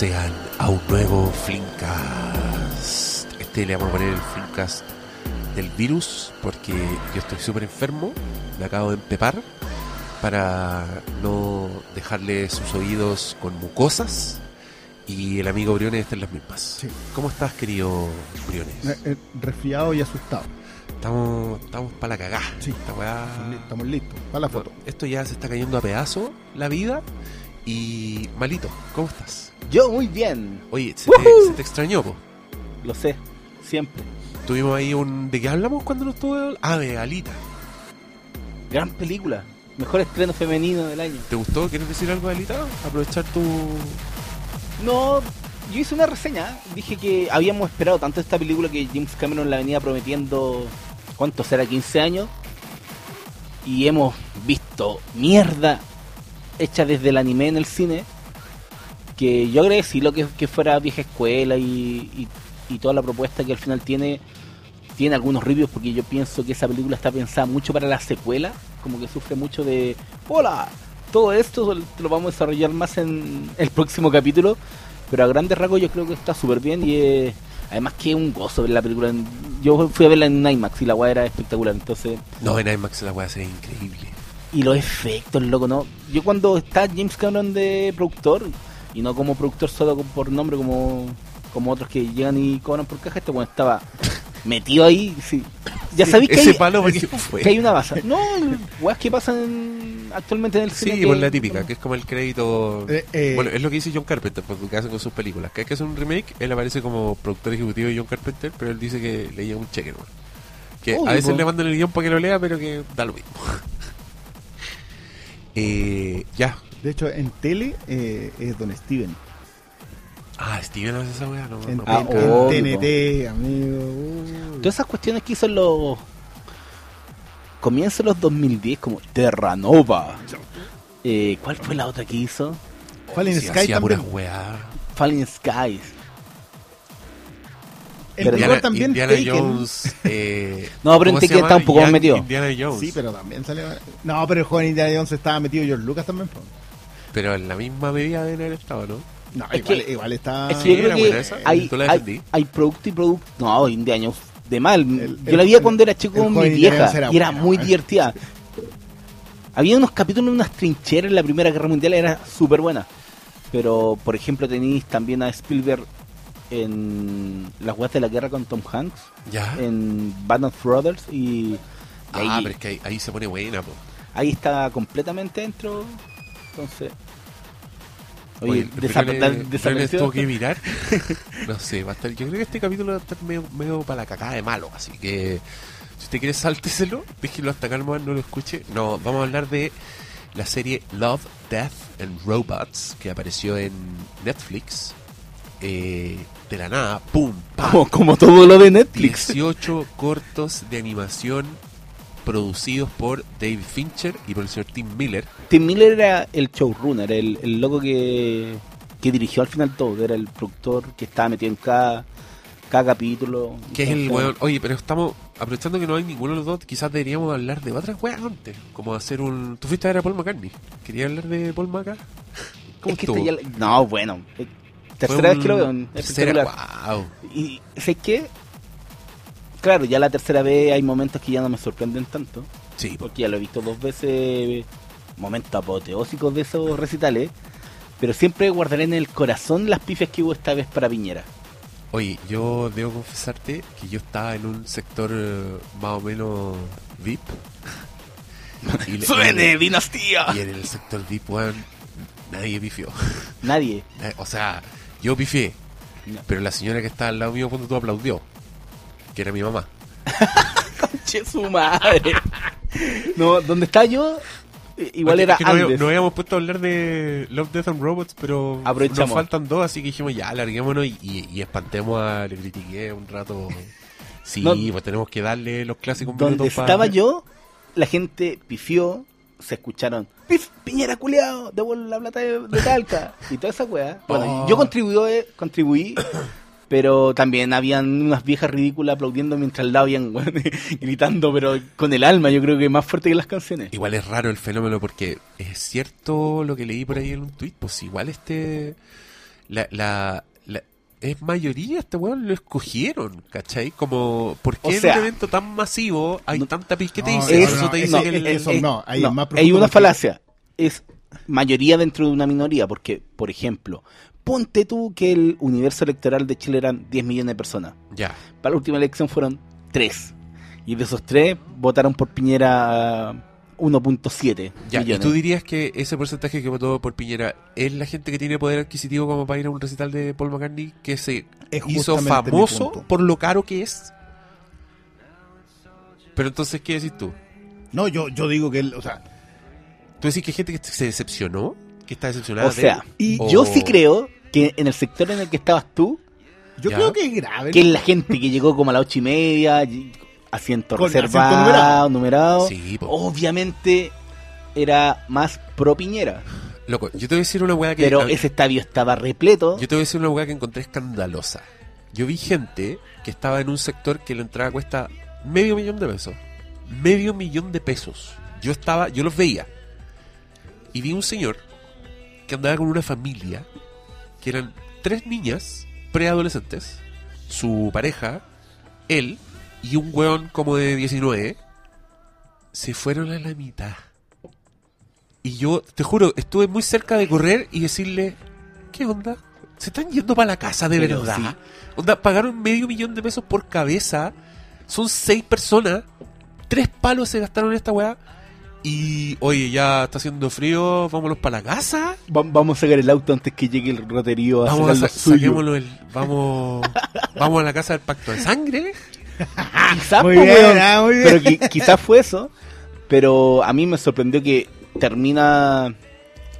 [0.00, 3.30] sean a un nuevo Flimcast.
[3.38, 4.82] Este le vamos a poner el Flimcast
[5.54, 8.12] del virus porque yo estoy súper enfermo,
[8.58, 9.42] me acabo de empepar
[10.22, 10.86] para
[11.22, 14.38] no dejarle sus oídos con mucosas
[15.06, 16.60] y el amigo Briones está en las mismas.
[16.80, 16.88] Sí.
[17.14, 18.08] ¿Cómo estás, querido
[18.48, 18.74] Briones?
[18.86, 20.44] Eh, eh, resfriado y asustado.
[20.88, 22.40] Estamos, estamos para la cagá.
[22.58, 22.70] Sí.
[22.70, 23.04] Estamos
[23.50, 24.72] li- Estamos listos para la foto.
[24.86, 27.02] Esto ya se está cayendo a pedazos, la vida.
[27.66, 29.52] Y malito, ¿cómo estás?
[29.70, 31.46] Yo muy bien, Oye, se, te, ¡Woohoo!
[31.48, 32.14] se te extrañó, po.
[32.84, 33.14] lo sé,
[33.64, 34.02] siempre.
[34.46, 35.30] Tuvimos ahí un...
[35.30, 36.56] ¿De qué hablamos cuando nos estuvo?
[36.60, 37.30] Ah, de Alita.
[38.70, 39.44] Gran película,
[39.76, 41.20] mejor estreno femenino del año.
[41.28, 41.68] ¿Te gustó?
[41.68, 42.66] ¿Quieres decir algo de Alita?
[42.86, 43.40] Aprovechar tu...
[44.84, 45.20] No,
[45.72, 49.58] yo hice una reseña, dije que habíamos esperado tanto esta película que James Cameron la
[49.58, 50.66] venía prometiendo,
[51.16, 51.66] ¿cuánto será?
[51.66, 52.28] 15 años.
[53.66, 54.14] Y hemos
[54.46, 55.80] visto mierda
[56.60, 58.04] hecha desde el anime en el cine.
[59.16, 62.26] Que yo agradecí lo que, fuera vieja escuela y,
[62.68, 64.20] y- toda la propuesta que al final tiene.
[64.96, 68.52] Tiene algunos reviews porque yo pienso que esa película está pensada mucho para la secuela.
[68.82, 69.96] Como que sufre mucho de.
[70.28, 70.68] ¡Hola!
[71.12, 74.56] Todo esto lo vamos a desarrollar más en el próximo capítulo.
[75.10, 77.34] Pero a grandes rasgos yo creo que está súper bien y es-
[77.70, 79.12] además que es un gozo ver la película.
[79.62, 81.74] yo fui a verla en IMAX y la weá era espectacular.
[81.74, 84.08] Entonces, No, en IMAX la weá sería increíble.
[84.52, 85.86] Y los efectos, loco, ¿no?
[86.12, 88.46] Yo cuando está James Cameron de productor,
[88.94, 91.06] y no como productor solo con- por nombre como,
[91.52, 93.80] como otros que llegan y cobran por caja, este bueno estaba
[94.44, 95.42] metido ahí, sí.
[95.96, 96.92] Ya Sí, sabéis que, Ese hay-
[97.42, 98.02] que hay una base.
[98.04, 98.18] No,
[98.80, 100.96] weas que pasan actualmente en el cine.
[100.96, 102.86] Sí, por la típica, que es como el crédito...
[102.88, 105.12] Eh, eh, Bueno, es lo que dice John Carpenter, por lo que hacen con sus
[105.12, 105.50] películas.
[105.52, 108.70] Que hay que hacer un remake, él aparece como productor ejecutivo de John Carpenter, pero
[108.70, 109.98] él dice que le llega un cheque, ¿no?
[110.82, 111.36] Que a veces po.
[111.36, 113.30] le mandan el guion para que lo lea, pero que da lo mismo.
[115.54, 116.56] Eh, ya.
[116.82, 119.14] De hecho, en tele eh, es Don Steven.
[120.38, 123.78] Ah, Steven hace esa weá, no, En, no Ah, en- puedo en TNT, amigo.
[123.78, 124.58] uy.
[124.62, 125.98] Todas esas cuestiones que hizo en los.
[127.60, 130.16] Comienzo los 2010 como Terranova.
[131.04, 132.56] Eh, ¿Cuál fue la otra que hizo?
[133.14, 134.00] Fallen Sí, Sky también.
[134.94, 135.80] Fallen Skies.
[138.20, 139.28] El Pero también Indiana Taken.
[139.32, 139.94] Jones.
[140.04, 142.16] Eh, No, pero en está un poco más metido.
[142.16, 142.80] Indiana Jones.
[142.80, 143.64] Sí, pero también salió.
[144.04, 146.28] No, pero el joven Indiana Jones estaba metido George Lucas también.
[146.28, 146.40] po.
[147.12, 148.94] Pero en la misma medida deben haber estado, ¿no?
[149.34, 150.50] No, Es igual, que- igual está.
[150.50, 153.26] Es que yo creo que hay, tú la hay, hay producto y producto.
[153.38, 154.18] No, Indiana Jones
[154.48, 154.80] de mal.
[154.80, 157.42] El- Yo el- la vi cuando era chico con mi vieja era y era buena,
[157.44, 157.60] muy ¿eh?
[157.64, 158.12] divertida.
[159.54, 162.86] Había unos capítulos en unas trincheras en la Primera Guerra Mundial, era súper buena.
[163.52, 165.84] Pero, por ejemplo, tenéis también a Spielberg
[166.50, 169.00] en Las Weas de la Guerra con Tom Hanks,
[169.30, 169.56] Ya.
[169.58, 171.56] en Band of Brothers y,
[172.12, 173.72] ah, ahí, pero es que ahí, ahí se pone buena, po.
[174.14, 175.84] ahí está completamente dentro.
[176.50, 176.92] Entonces,
[178.40, 178.68] oye,
[179.50, 180.10] desapareció.
[180.10, 180.56] que mirar.
[181.48, 182.10] no sé, va a estar.
[182.10, 184.70] Yo creo que este capítulo va a estar medio, medio para la cagada de malo.
[184.74, 185.40] Así que,
[185.98, 187.04] si usted quiere, sálteselo.
[187.22, 188.64] Déjelo hasta acá nomás, no lo escuche.
[188.74, 189.70] No, vamos a hablar de
[190.34, 193.72] la serie Love, Death and Robots que apareció en
[194.24, 194.94] Netflix.
[195.62, 196.16] Eh,
[196.48, 197.32] de la nada, ¡pum!
[197.54, 197.70] ¡pam!
[197.70, 199.28] como, como todo lo de Netflix.
[199.28, 201.46] 18 cortos de animación
[202.24, 205.24] producidos por David Fincher y por el señor Tim Miller.
[205.48, 208.54] Tim Miller era el showrunner, el, el loco que,
[209.00, 212.04] que dirigió al final todo, era el productor que estaba metido en cada,
[212.70, 213.56] cada capítulo.
[213.74, 214.36] Que es el weón.
[214.40, 216.60] Oye, pero estamos aprovechando que no hay ninguno de los dos.
[216.64, 218.56] Quizás deberíamos hablar de otras weas antes.
[218.72, 219.56] Como hacer un.
[219.56, 220.50] Tú fuiste a ver a Paul McCartney.
[220.84, 222.06] ¿Querías hablar de Paul McCartney?
[222.80, 224.20] ¿Cómo Es que este ya No, bueno.
[225.00, 225.86] Tercera vez que lo veo.
[225.94, 226.44] Tercera,
[226.88, 227.06] wow.
[227.34, 228.26] Y sé que,
[229.60, 232.44] claro, ya la tercera vez hay momentos que ya no me sorprenden tanto,
[232.76, 233.06] Sí, po.
[233.06, 234.64] porque ya lo he visto dos veces,
[235.16, 237.30] momentos apoteósicos de esos recitales,
[237.98, 241.24] pero siempre guardaré en el corazón las pifias que hubo esta vez para Piñera.
[241.92, 246.56] Oye, yo debo confesarte que yo estaba en un sector eh, más o menos
[246.98, 247.20] VIP.
[248.86, 250.26] Y ¡Suene, dinastía!
[250.34, 251.54] Y en el sector VIP, weón,
[252.30, 252.88] nadie pifió.
[253.42, 253.82] Nadie.
[254.18, 254.62] O sea,
[255.02, 255.52] yo pifié,
[256.06, 256.20] No.
[256.26, 258.20] pero la señora que estaba al lado mío cuando tú aplaudió,
[259.14, 259.66] que era mi mamá.
[261.04, 262.12] Che su madre.
[263.16, 264.18] No, donde está yo,
[264.94, 268.62] igual era es que no, habíamos puesto a hablar de Love, Death and Robots, pero
[268.64, 272.92] nos faltan dos, así que dijimos ya, larguémonos y, y, y espantemos a Le Critiqué
[272.92, 273.48] un rato.
[274.22, 274.54] Sí, No.
[274.72, 277.24] pues tenemos que darle los clásicos Donde estaba yo,
[277.74, 279.04] la gente pifió,
[279.40, 281.50] se escucharon, ¡Pif, Piñera culiao!
[281.52, 283.14] ¡Devuelve la plata de, de Talca!
[283.30, 283.98] Y toda esa weá.
[284.08, 284.48] Bueno, Oh.
[284.48, 285.94] yo contribuí, eh, contribuí,
[286.68, 290.12] pero también habían unas viejas ridículas aplaudiendo mientras lado habían
[290.80, 293.70] gritando, pero con el alma, yo creo que más fuerte que las canciones.
[293.72, 297.30] Igual es raro el fenómeno porque es cierto lo que leí por ahí en un
[297.30, 298.76] tweet, pues igual este
[299.48, 300.29] la, la, la-
[301.00, 303.70] es mayoría este weón lo escogieron, ¿cachai?
[303.70, 307.02] Como, ¿por qué O en sea, un evento tan masivo hay no- tanta pis que
[307.02, 309.52] te No, eso te no, dice no, que el- es- eso no, es más hay
[309.52, 310.20] una falacia.
[310.56, 310.84] Es
[311.26, 313.82] mayoría dentro de una minoría, porque, por ejemplo,
[314.24, 317.74] ponte tú que el universo electoral de Chile eran 10 millones de personas.
[317.94, 319.40] Ya, Para la última elección fueron
[319.72, 320.14] 3.
[320.66, 323.29] Y de esos 3 votaron por Piñera
[323.60, 324.80] 1.7 ya.
[324.80, 325.00] ¿Y millones.
[325.06, 328.60] tú dirías que ese porcentaje que votó por Piñera es la gente que tiene poder
[328.60, 332.72] adquisitivo como para ir a un recital de Paul McCartney que se Es hizo famoso
[332.88, 333.92] por lo caro que es?
[336.14, 337.12] Pero entonces, ¿qué decís tú?
[337.72, 339.02] No, yo, yo digo que, él, o sea,
[340.00, 341.54] ¿Tú decís que hay gente que se decepcionó?
[341.86, 342.48] ¿Que está decepcionada?
[342.48, 343.18] O sea, de él?
[343.20, 346.00] y yo sí creo que en el sector en el que estabas tú,
[346.60, 346.76] yo Ya.
[346.76, 347.50] creo que es grave.
[347.50, 349.92] que es la gente que llegó como a las ocho y media, y-
[350.30, 351.88] asiento Con reservado, asiento numerado.
[351.90, 352.86] numerado, Sí, po.
[352.88, 353.92] obviamente
[354.54, 356.22] era más pro Piñera.
[356.66, 357.84] Loco, yo te voy a decir una weá que...
[357.84, 359.58] Pero ese estadio estaba repleto.
[359.58, 361.40] Yo te voy a decir una weá que encontré escandalosa.
[361.92, 364.88] Yo vi gente que estaba en un sector que la entrada cuesta
[365.24, 366.14] medio millón de pesos.
[366.82, 368.12] Medio millón de pesos.
[368.40, 369.46] Yo estaba, yo los veía.
[370.72, 371.36] Y vi un señor
[372.28, 373.44] que andaba con una familia
[374.20, 376.78] que eran tres niñas preadolescentes,
[377.28, 378.20] su pareja,
[378.88, 379.18] él
[379.62, 381.36] y un weón como de 19.
[382.52, 383.72] Se fueron a la mitad.
[385.22, 388.16] Y yo, te juro, estuve muy cerca de correr y decirle,
[388.72, 389.16] ¿qué onda?
[389.58, 391.16] ¿Se están yendo para la casa de Pero verdad?
[391.16, 391.36] sí.
[391.76, 394.12] Onda, pagaron medio millón de pesos por cabeza.
[394.66, 395.82] Son seis personas.
[396.48, 397.98] Tres palos se gastaron en esta weá.
[398.62, 401.96] Y, oye, ya está haciendo frío, vámonos para la casa.
[402.14, 404.88] Va- vamos a sacar el auto antes que llegue el roterío a Vamos a sa-
[404.88, 405.54] suyo.
[405.54, 406.66] el- vamos,
[407.16, 408.72] vamos a la casa del pacto de sangre.
[409.74, 411.04] Quizás, Muy po, bien, ah, muy bien.
[411.04, 412.30] Pero qui- quizás fue eso.
[412.88, 415.74] Pero a mí me sorprendió que termina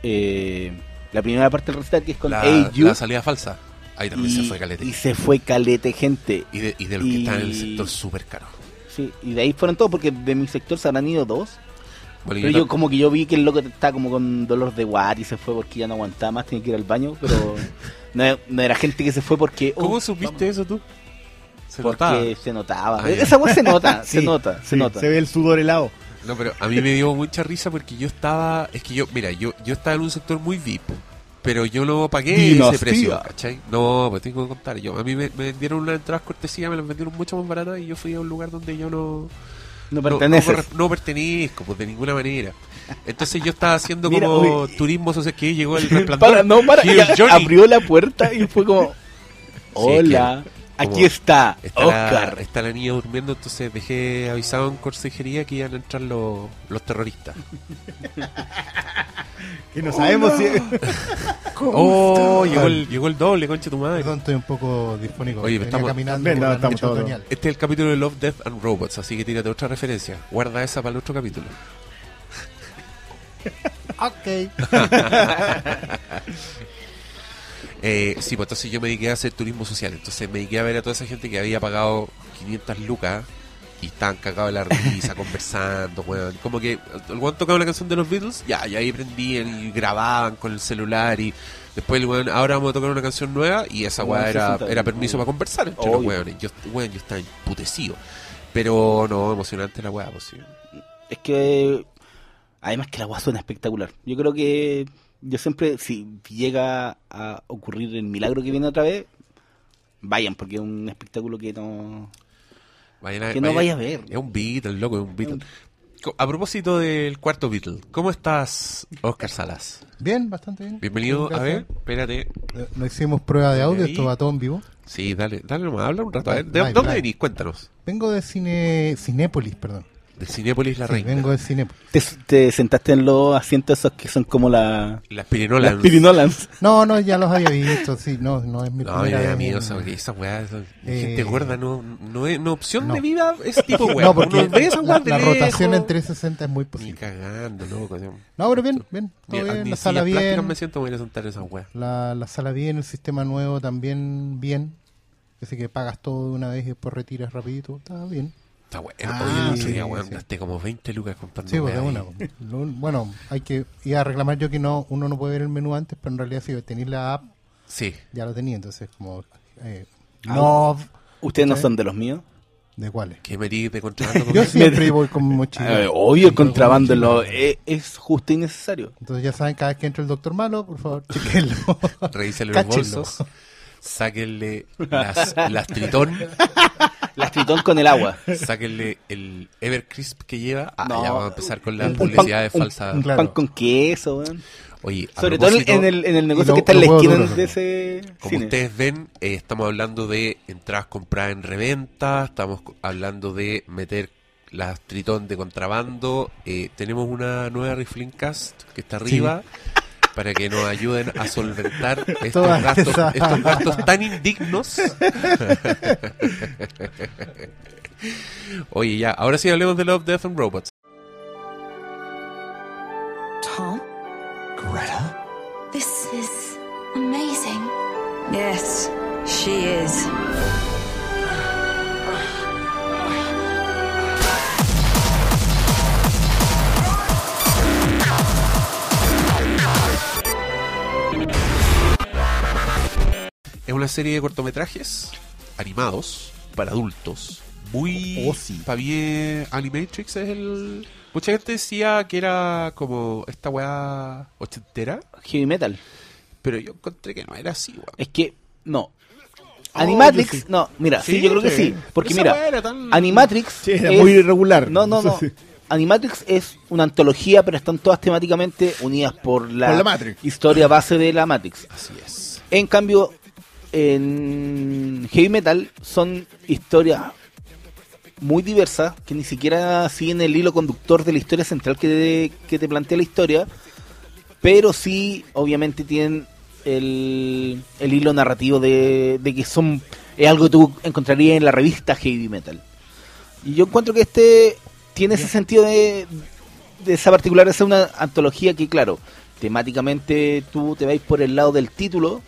[0.03, 0.73] eh,
[1.13, 2.87] la primera parte del recital que es con La, Hey You.
[2.87, 3.59] la salida falsa.
[3.97, 4.85] Ahí también se fue calete.
[4.85, 6.45] y se fue calete gente.
[6.53, 8.47] Y de, y de los que y- están en el sector súper caro.
[8.89, 11.51] Sí, y de ahí fueron todos porque de mi sector se habrán ido dos.
[12.25, 14.75] Bueno, Pero yo yo como que yo vi que el loco estaba como con dolor
[14.75, 17.17] de guat y se fue porque ya no aguantaba más, tenía que ir al baño,
[17.21, 17.55] pero
[18.15, 19.73] no, no era gente que se fue porque...
[19.73, 20.81] ¿Cómo oh, supiste eso tú?
[21.71, 22.23] Se Porque notaba.
[22.43, 23.01] se notaba.
[23.05, 23.11] Ah.
[23.11, 25.01] Esa weá se nota, se Sí, nota, se sí, nota.
[25.01, 25.91] Se ve el sudor helado.
[26.27, 28.69] No, pero a mí me dio mucha risa porque yo estaba.
[28.73, 30.83] Es que yo, mira, yo, yo estaba en un sector muy VIP,
[31.43, 32.69] pero yo no pagué Dinastía.
[32.71, 33.59] ese precio, ¿cachai?
[33.71, 34.77] No, pues tengo que contar.
[34.77, 37.79] yo A mí me, me vendieron unas entradas cortesía, me las vendieron mucho más baratas
[37.79, 39.29] y yo fui a un lugar donde yo no.
[39.93, 40.49] No no- perteneces.
[40.49, 42.53] No, corre- no pertenezco, pues de ninguna manera.
[43.07, 46.19] Entonces yo estaba haciendo Mira, como turismo social que llegó el resplandor.
[46.19, 46.83] Para, no, para,
[47.33, 48.93] abrió la puerta y fue como...
[49.73, 52.39] Hola, como- aquí está, Está la, Oscar.
[52.41, 56.83] está la niña durmiendo, entonces dejé avisado en consejería que iban a entrar los, los
[56.83, 57.35] terroristas.
[59.73, 60.45] Que no sabemos si.
[61.63, 63.99] Oh, llegó el, llegó el doble, concha tu madre.
[64.03, 65.43] Perdón, estoy un poco disfónico.
[65.43, 67.23] Oye, estamos- caminando Ven, no, por la estamos otoñal.
[67.29, 70.17] Este es el capítulo de Love, Death and Robots, así que tírate otra referencia.
[70.31, 71.47] Guarda esa para el otro capítulo.
[74.03, 74.51] Ok.
[77.83, 79.93] Eh, sí, pues entonces yo me dediqué a hacer turismo social.
[79.93, 83.25] Entonces me dediqué a ver a toda esa gente que había pagado 500 lucas
[83.83, 86.37] y estaban cagados de la risa, conversando, weón.
[86.43, 86.79] Como que
[87.09, 90.53] el weón tocaba una canción de los Beatles, ya, y ahí prendían y grababan con
[90.53, 91.33] el celular y
[91.75, 94.73] después el weón, ahora vamos a tocar una canción nueva y esa weá era, 60,
[94.73, 95.97] era permiso para conversar entre Obvio.
[95.97, 96.39] los weones.
[96.39, 97.97] Yo, weón, yo estaba emputecido.
[98.53, 100.37] Pero no, emocionante la weá, pues sí.
[101.09, 101.85] Es que...
[102.63, 103.91] Además que la weá suena espectacular.
[104.05, 104.87] Yo creo que...
[105.23, 109.07] Yo siempre, si llega a ocurrir el milagro que viene otra vez,
[110.01, 112.11] vayan, porque es un espectáculo que no...
[113.03, 114.05] Vayan a- Que no vaya a ver.
[114.09, 115.39] Es un Beatle, loco, es un Beatle.
[116.17, 119.87] A propósito del cuarto Beatle, ¿cómo estás, Oscar Salas?
[119.99, 120.81] Bien, bastante bien.
[120.81, 122.21] Bienvenido, a ver, espérate.
[122.21, 122.29] Eh,
[122.77, 124.63] No hicimos prueba de audio, esto va todo en vivo.
[124.87, 126.31] Sí, dale, dale nomás, habla un rato.
[126.31, 127.17] A ver, ¿de dónde venís?
[127.17, 127.71] Cuéntanos.
[127.85, 129.85] Vengo de cine Cinépolis, perdón.
[130.21, 131.15] De Cinépolis La Sí, Reina.
[131.15, 131.81] vengo de Cinépolis.
[131.91, 135.03] Te, te sentaste en los asientos esos que son como la...
[135.09, 135.73] Las Pirinolas.
[135.73, 136.49] Las Pirinolans.
[136.61, 139.29] No, no, ya los había visto, sí, no, no es mi No, primera me da
[139.31, 142.53] vez miedo en- esa, porque esa weá, esa- Eh, gente gorda no, no es no
[142.53, 142.95] opción no.
[142.95, 144.07] de vida ese tipo weá.
[144.07, 146.95] No, porque esa la, la rotación en 360 es muy Ni posible.
[147.01, 147.97] cagando, loco.
[147.97, 150.93] yo- No, pero bien, bien, Ni, todo bien, ni la sala bien, me siento voy
[150.93, 151.67] a sentar en esa weá.
[151.75, 154.75] la, la sala bien, el sistema nuevo también bien.
[155.43, 158.35] Así que pagas todo de una vez y después retiras rapidito, está bien.
[158.71, 158.99] Está bueno.
[159.05, 160.13] Ah, Oye, sí, día, weón, sí.
[160.15, 162.05] gasté como 20 lucas comprando Sí, pues de una.
[162.49, 165.49] Lo- Bueno, hay que ir a reclamar yo que no uno no puede ver el
[165.49, 167.25] menú antes, pero en realidad si tenéis la app,
[167.67, 167.93] Sí.
[168.13, 169.25] ya lo tenía, entonces como...
[169.63, 169.87] Eh,
[170.29, 170.79] Ah, no,
[171.23, 172.21] ¿Ustedes no son de los míos?
[172.77, 173.19] ¿De cuáles?
[173.23, 175.83] ¿Qué metí de contrabando con Yo siempre voy con mi mochila.
[175.83, 177.07] Eh, obvio, el contrabando mochila.
[177.15, 178.93] lo- es, es justo y necesario.
[179.01, 181.57] Entonces ya saben, cada vez que entra el doctor malo, por favor, chequenlo.
[182.13, 183.25] Revísale los bolsos.
[183.81, 186.17] Sáquenle las, las tritón.
[187.17, 188.17] Las tritón con el agua.
[188.37, 190.73] Sáquenle el Evercrisp que lleva.
[190.77, 191.03] Ah, No.
[191.03, 192.95] ya vamos a empezar con las publicidades un- falsas.
[192.95, 193.17] Un Claro.
[193.19, 194.43] pan con queso, weón.
[194.83, 197.45] Oye, Sobre todo en, el, en el negocio lo- que está en la esquina de
[197.45, 198.45] ese Como cine.
[198.45, 204.09] ustedes ven, eh, estamos hablando de entradas compradas en reventa, estamos hablando de meter
[204.51, 206.31] las tritón de contrabando.
[206.47, 209.43] eh, tenemos una nueva Rifling Cast que está arriba
[210.15, 214.81] para que nos ayuden a solventar estos Todas gastos, esas- estos gastos tan indignos.
[218.71, 220.71] Oye, ya, ahora sí hablemos de Love, Death and Robots.
[223.57, 223.81] Tom,
[224.57, 225.17] Greta?
[225.73, 226.57] this is
[226.95, 227.69] amazing.
[228.33, 228.91] Yes,
[229.27, 230.07] she is.
[243.71, 245.13] Es una serie de cortometrajes
[245.57, 247.41] animados para adultos.
[247.73, 248.61] Muy Oh, sí.
[248.67, 255.47] para bien Animatrix es el mucha gente decía que era como esta weá ochentera, Heavy
[255.47, 255.79] metal.
[256.43, 257.85] pero yo encontré que no era así, weón.
[257.97, 258.35] Es que,
[258.65, 258.81] no.
[258.81, 258.93] Oh,
[259.75, 260.45] Animatrix, sí.
[260.49, 261.73] no, mira, sí, Sí, yo creo que sí.
[261.93, 263.53] Porque Esa mira, weá era tan- Animatrix.
[263.63, 264.69] Sí, era es- muy irregular.
[264.69, 265.17] No, no, no.
[265.69, 270.25] Animatrix es una antología, pero están todas temáticamente unidas por la, Por la Matrix.
[270.25, 271.69] historia base de la Matrix.
[271.71, 272.43] Así es.
[272.51, 273.13] En cambio,
[273.73, 277.13] en Heavy Metal son historias
[278.21, 282.59] muy diversas que ni siquiera siguen el hilo conductor de la historia central que, que
[282.59, 283.47] te plantea la historia,
[284.41, 286.27] pero sí, obviamente, tienen
[286.65, 289.83] el, el hilo narrativo de, de que son
[290.17, 292.63] es algo que tú encontrarías en la revista Heavy Metal.
[293.45, 294.57] Y yo encuentro que este
[294.93, 296.07] tiene ese sentido de,
[296.85, 298.99] de esa particular, de ser una antología que, claro,
[299.41, 302.21] temáticamente tú te vais por el lado del título,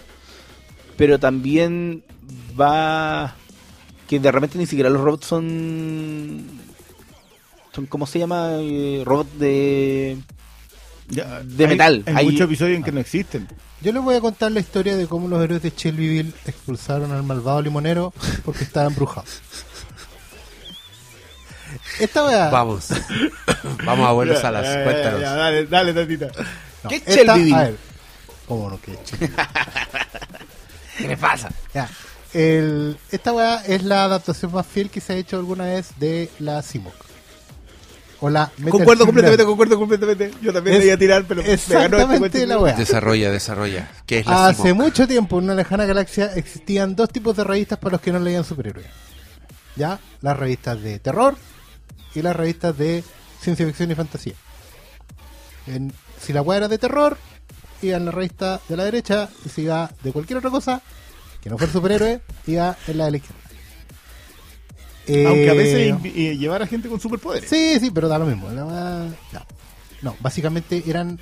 [0.96, 2.02] pero también
[2.60, 3.34] va
[4.08, 6.46] que de repente ni siquiera los robots son
[7.74, 10.18] son cómo se llama Eh, robots de
[11.08, 12.02] Ya, de hay- metal.
[12.06, 13.48] Hay, Hay- muchos episodios en que no existen.
[13.80, 17.22] Yo les voy a contar la historia de cómo los héroes de Shelbyville expulsaron al
[17.24, 18.12] malvado limonero
[18.44, 19.26] porque estaba embrujado.
[21.98, 22.50] Esta weá.
[22.50, 22.88] Vamos.
[23.84, 25.20] Vamos a Buenos Aires, ya, ya, cuéntanos.
[25.20, 26.26] ya, dale, dale, tatita.
[26.84, 27.54] no, ¿Qué Shelbyville?
[27.54, 27.76] a ver,
[28.46, 29.34] ¿Cómo no que Shelbyville?
[31.02, 31.50] ¿Qué le pasa?
[31.74, 31.88] Ya.
[32.32, 36.30] El, esta weá es la adaptación más fiel que se ha hecho alguna vez de
[36.38, 36.94] la CIMOC.
[38.20, 40.30] O la Metal Concuerdo Gear completamente, concuerdo completamente.
[40.40, 42.74] Yo también Es le iba a tirar, pero me ganó este Exactamente la weá.
[42.74, 43.90] Desarrolla, desarrolla.
[44.06, 44.76] ¿Qué es la Hace CIMOC?
[44.84, 48.20] mucho tiempo, en una lejana galaxia, existían dos tipos de revistas para los que no
[48.20, 48.86] leían superhéroes.
[49.76, 49.98] ¿Ya?
[50.20, 51.36] Las revistas de terror
[52.14, 53.02] y las revistas de
[53.40, 54.34] ciencia ficción y fantasía.
[55.66, 57.18] En- si la weá era de terror,
[57.82, 60.80] iba en la revista de la derecha, y si iba de cualquier otra cosa,
[61.40, 63.40] que no fuera superhéroe, iba en la de la izquierda.
[65.08, 67.50] Aunque a Eh, veces eh, llevar a gente con superpoderes.
[67.50, 68.48] Sí, sí, pero da lo mismo.
[68.50, 71.18] No, básicamente eran.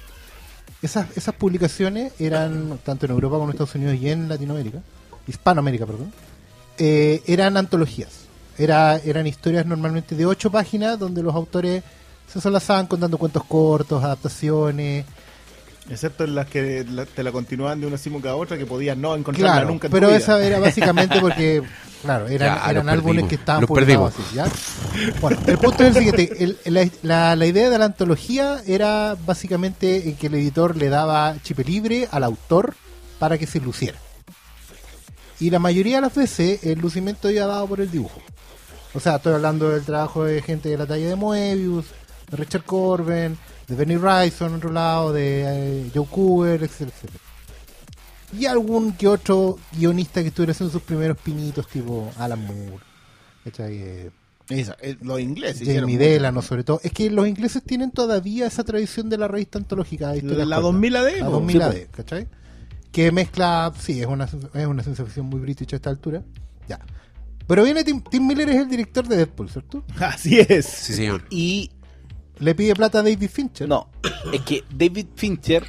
[0.83, 4.79] Esas, esas publicaciones eran tanto en Europa como en Estados Unidos y en Latinoamérica,
[5.26, 6.12] Hispanoamérica, perdón,
[6.79, 8.09] eh, eran antologías.
[8.57, 11.83] Era, eran historias normalmente de ocho páginas donde los autores
[12.31, 15.05] se solazaban contando cuentos cortos, adaptaciones.
[15.90, 18.97] Excepto en las que la- te la continuaban de una CIMOC a otra que podías
[18.97, 20.18] no encontrarla Claro, nunca en pero tu vida.
[20.23, 21.62] esa era básicamente porque,
[22.02, 24.47] claro, eran, Ya, eran álbumes perdimos, que estaban los publicados así, ¿ya?
[25.20, 29.16] Bueno, el punto es el siguiente, el- la, la- la idea de la antología era
[29.26, 32.75] básicamente en que el editor le daba chip libre al autor
[33.18, 33.99] para que se luciera.
[35.40, 38.20] Y la mayoría de las veces el lucimiento iba dado por el dibujo.
[38.94, 41.87] O sea, estoy hablando del trabajo de gente de la talla de Moebius,
[42.30, 43.38] de Richard Corben,
[43.77, 47.25] de Wrightson, en otro lado, de eh, Joe Cooper, etcétera, etcétera.
[48.39, 52.85] Y algún que otro guionista que estuviera haciendo sus primeros pinitos, tipo Alan Moore,
[53.45, 53.77] ¿cachai?
[53.79, 54.11] Eh,
[54.49, 55.67] Esa, eh, los ingleses.
[55.67, 55.99] Jamie.
[55.99, 56.81] Delano, sobre todo.
[56.85, 60.11] Es que los ingleses tienen todavía esa tradición de la revista antológica.
[60.12, 60.62] de La cortas.
[60.62, 61.31] 2000 AD, La po.
[61.33, 62.29] 2000 Sí, AD, ¿cachai?
[62.93, 66.23] Que mezcla, sí, es una, es una ciencia ficción muy british a esta altura.
[66.69, 66.79] Ya.
[67.49, 69.85] Pero viene Tim, Tim Miller, es el director de Deadpool, ¿cierto?
[70.00, 70.67] Así es.
[70.67, 71.25] Sí, señor.
[71.31, 71.71] Y
[72.40, 73.68] Le pide plata a David Fincher.
[73.68, 73.88] no,
[74.32, 75.64] es que David Fincher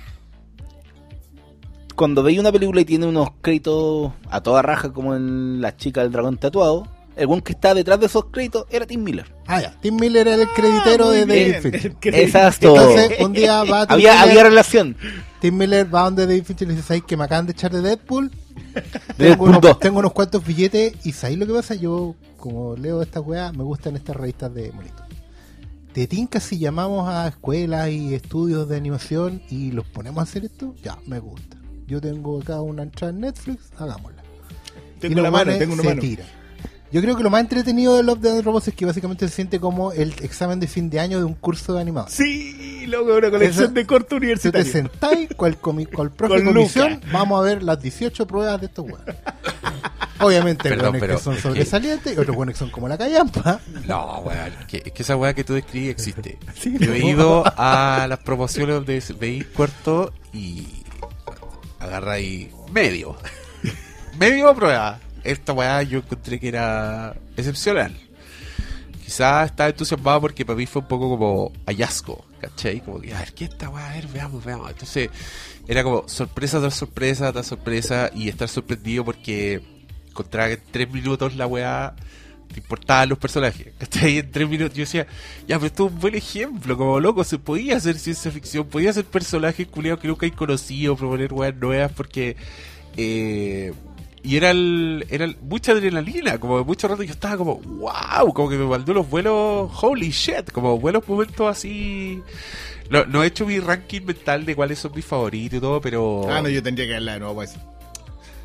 [1.96, 6.02] cuando veía una película y tiene unos créditos a toda raja como en La chica
[6.02, 9.32] del dragón tatuado, el buen que está detrás de esos créditos era Tim Miller.
[9.46, 9.78] Ah, ya.
[9.82, 11.62] Tim Miller era el creditero muy de David bien.
[11.62, 12.16] Fincher.
[12.16, 12.70] Exacto.
[12.70, 14.98] Entonces, un día va Tim había, Miller, había relación.
[15.40, 17.72] Tim Miller va donde David Fincher y le dice, ¿sabes que me acaban de echar
[17.72, 18.32] de Deadpool?
[19.18, 19.64] tengo, Deadpool 2.
[19.64, 21.76] unos, tengo unos cuantos billetes y ¿sabéis lo que pasa?
[21.76, 25.11] Yo, como leo estas weas, me gustan estas revistas de monitos.
[25.94, 30.46] ¿Te tinca si llamamos a escuelas y estudios de animación y los ponemos a hacer
[30.46, 30.74] esto?
[30.82, 31.58] Ya, me gusta.
[31.86, 34.24] Yo tengo acá una entrada en Netflix, hagámosla.
[35.02, 36.02] Tengo Y la mano, tengo una se mano.
[36.92, 39.60] Yo creo que lo más entretenido de Love Death Robots es que básicamente se siente
[39.60, 42.28] como el examen de fin de año de un curso de animación.
[42.28, 44.72] Sí, loco, una colección Eso- de corto Si te universitario.
[44.72, 47.08] sentáis el, comi- con el profe Con comisión, Luca.
[47.14, 49.16] vamos a ver las 18 pruebas de estos weones.
[50.20, 53.60] Obviamente, hay pero que son sobresalientes y otros weones que son como la callampa.
[53.88, 54.52] No, weón.
[54.68, 56.38] Que, es que esa weá que tú describes existe.
[56.56, 60.68] Sí, Yo he ido a las promociones de veis cuarto y
[61.80, 63.16] agarra ahí medio.
[64.20, 65.00] medio prueba.
[65.24, 67.96] Esta weá yo encontré que era excepcional.
[69.04, 72.80] Quizás estaba entusiasmado porque para mí fue un poco como hallazgo, ¿cachai?
[72.80, 73.90] Como que, a ver, ¿qué es esta weá?
[73.90, 74.70] A ver, veamos, veamos.
[74.70, 75.10] Entonces,
[75.68, 79.62] era como sorpresa tras sorpresa tras sorpresa y estar sorprendido porque
[80.10, 81.96] encontraba que en tres minutos la weá
[82.54, 83.74] te importaban los personajes.
[83.78, 84.20] ¿Cachai?
[84.20, 85.08] En tres minutos yo decía,
[85.48, 88.92] ya, pero esto es un buen ejemplo, como loco, se podía hacer ciencia ficción, podía
[88.92, 92.36] hacer personajes culiados que nunca hay conocido, proponer weas nuevas porque...
[92.98, 93.74] Eh,
[94.24, 98.34] y era el, era el- mucha adrenalina, como de mucho rato yo estaba como, wow,
[98.34, 102.22] como que me mandó los vuelos, holy shit, como vuelos momentos así.
[102.90, 106.28] No, no he hecho mi ranking mental de cuáles son mis favoritos y todo, pero.
[106.30, 107.56] Ah, no, yo tendría que verla de nuevo, pues.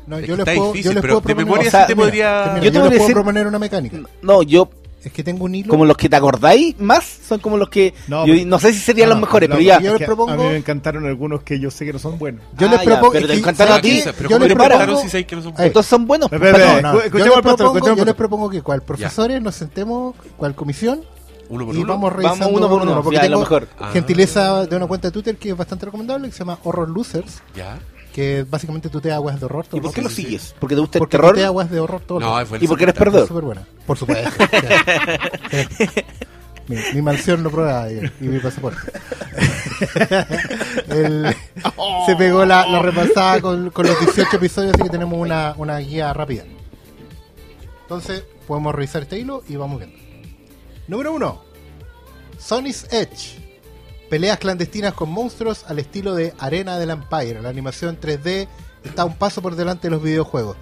[0.07, 1.71] No, Es yo les está puedo, difícil, yo les pero puedo de proponer, memoria O
[1.71, 2.51] sea, sí te mira, podría.
[2.53, 3.97] mira, Yo yo, te voy les puedo decir- proponer una mecánica.
[4.21, 4.69] No, yo,
[5.07, 5.69] Es que tengo un hilo.
[5.69, 7.93] como los que te acordáis más, son como los que.
[8.07, 9.79] No, yo no sé si serían no, los mejores, pero ya.
[9.79, 12.17] yo es les propongo- A mí me encantaron algunos que yo sé que no son
[12.19, 12.41] buenos.
[12.57, 13.11] Yo Ah, les ya, propongo.
[13.13, 13.89] pero te encantaron ¿sabes a ti,
[14.29, 15.01] yo les propongo.
[15.09, 15.67] si que no son Ah, buenos.
[15.67, 16.31] Entonces son buenos.
[16.31, 18.05] Espera, pero- espera, No, no, escu- yo, escuchemos les al patrón, propongo, escuchemos yo al
[18.05, 18.15] les patrón.
[18.29, 21.01] propongo que cual profesores nos sentemos, cual comisión,
[21.49, 21.87] Uno por y uno.
[21.93, 23.67] vamos revisando Vamos uno por uno, porque ya, tengo lo mejor.
[23.79, 23.89] Ah.
[23.93, 27.41] gentileza de una cuenta de Twitter que es bastante recomendable que se llama Horror Losers
[27.55, 27.79] Ya.
[28.17, 30.55] Que básicamente tú te aguas de horror todo ¿Y por qué lo sigues?
[30.59, 31.33] ¿Porque te gusta el porque terror?
[31.33, 32.41] tú te aguas de horror todo No.
[32.59, 33.13] ¿Y por qué eres Perdón.
[33.13, 33.27] perdedor?
[33.27, 34.31] súper buena por supuesto
[36.67, 38.79] mi, mi mansión lo prueba y, y mi pasaporte
[40.89, 41.35] El-
[42.07, 45.77] se pegó la, la repasada con, con los 18 episodios así que tenemos una, una
[45.77, 46.43] guía rápida
[47.83, 49.95] entonces podemos revisar este hilo y vamos viendo
[50.87, 51.41] número 1
[52.39, 53.46] Sony's Edge
[54.09, 58.47] peleas clandestinas con monstruos al estilo de Arena del Empire la animación 3D
[58.83, 60.55] está un paso por delante de los videojuegos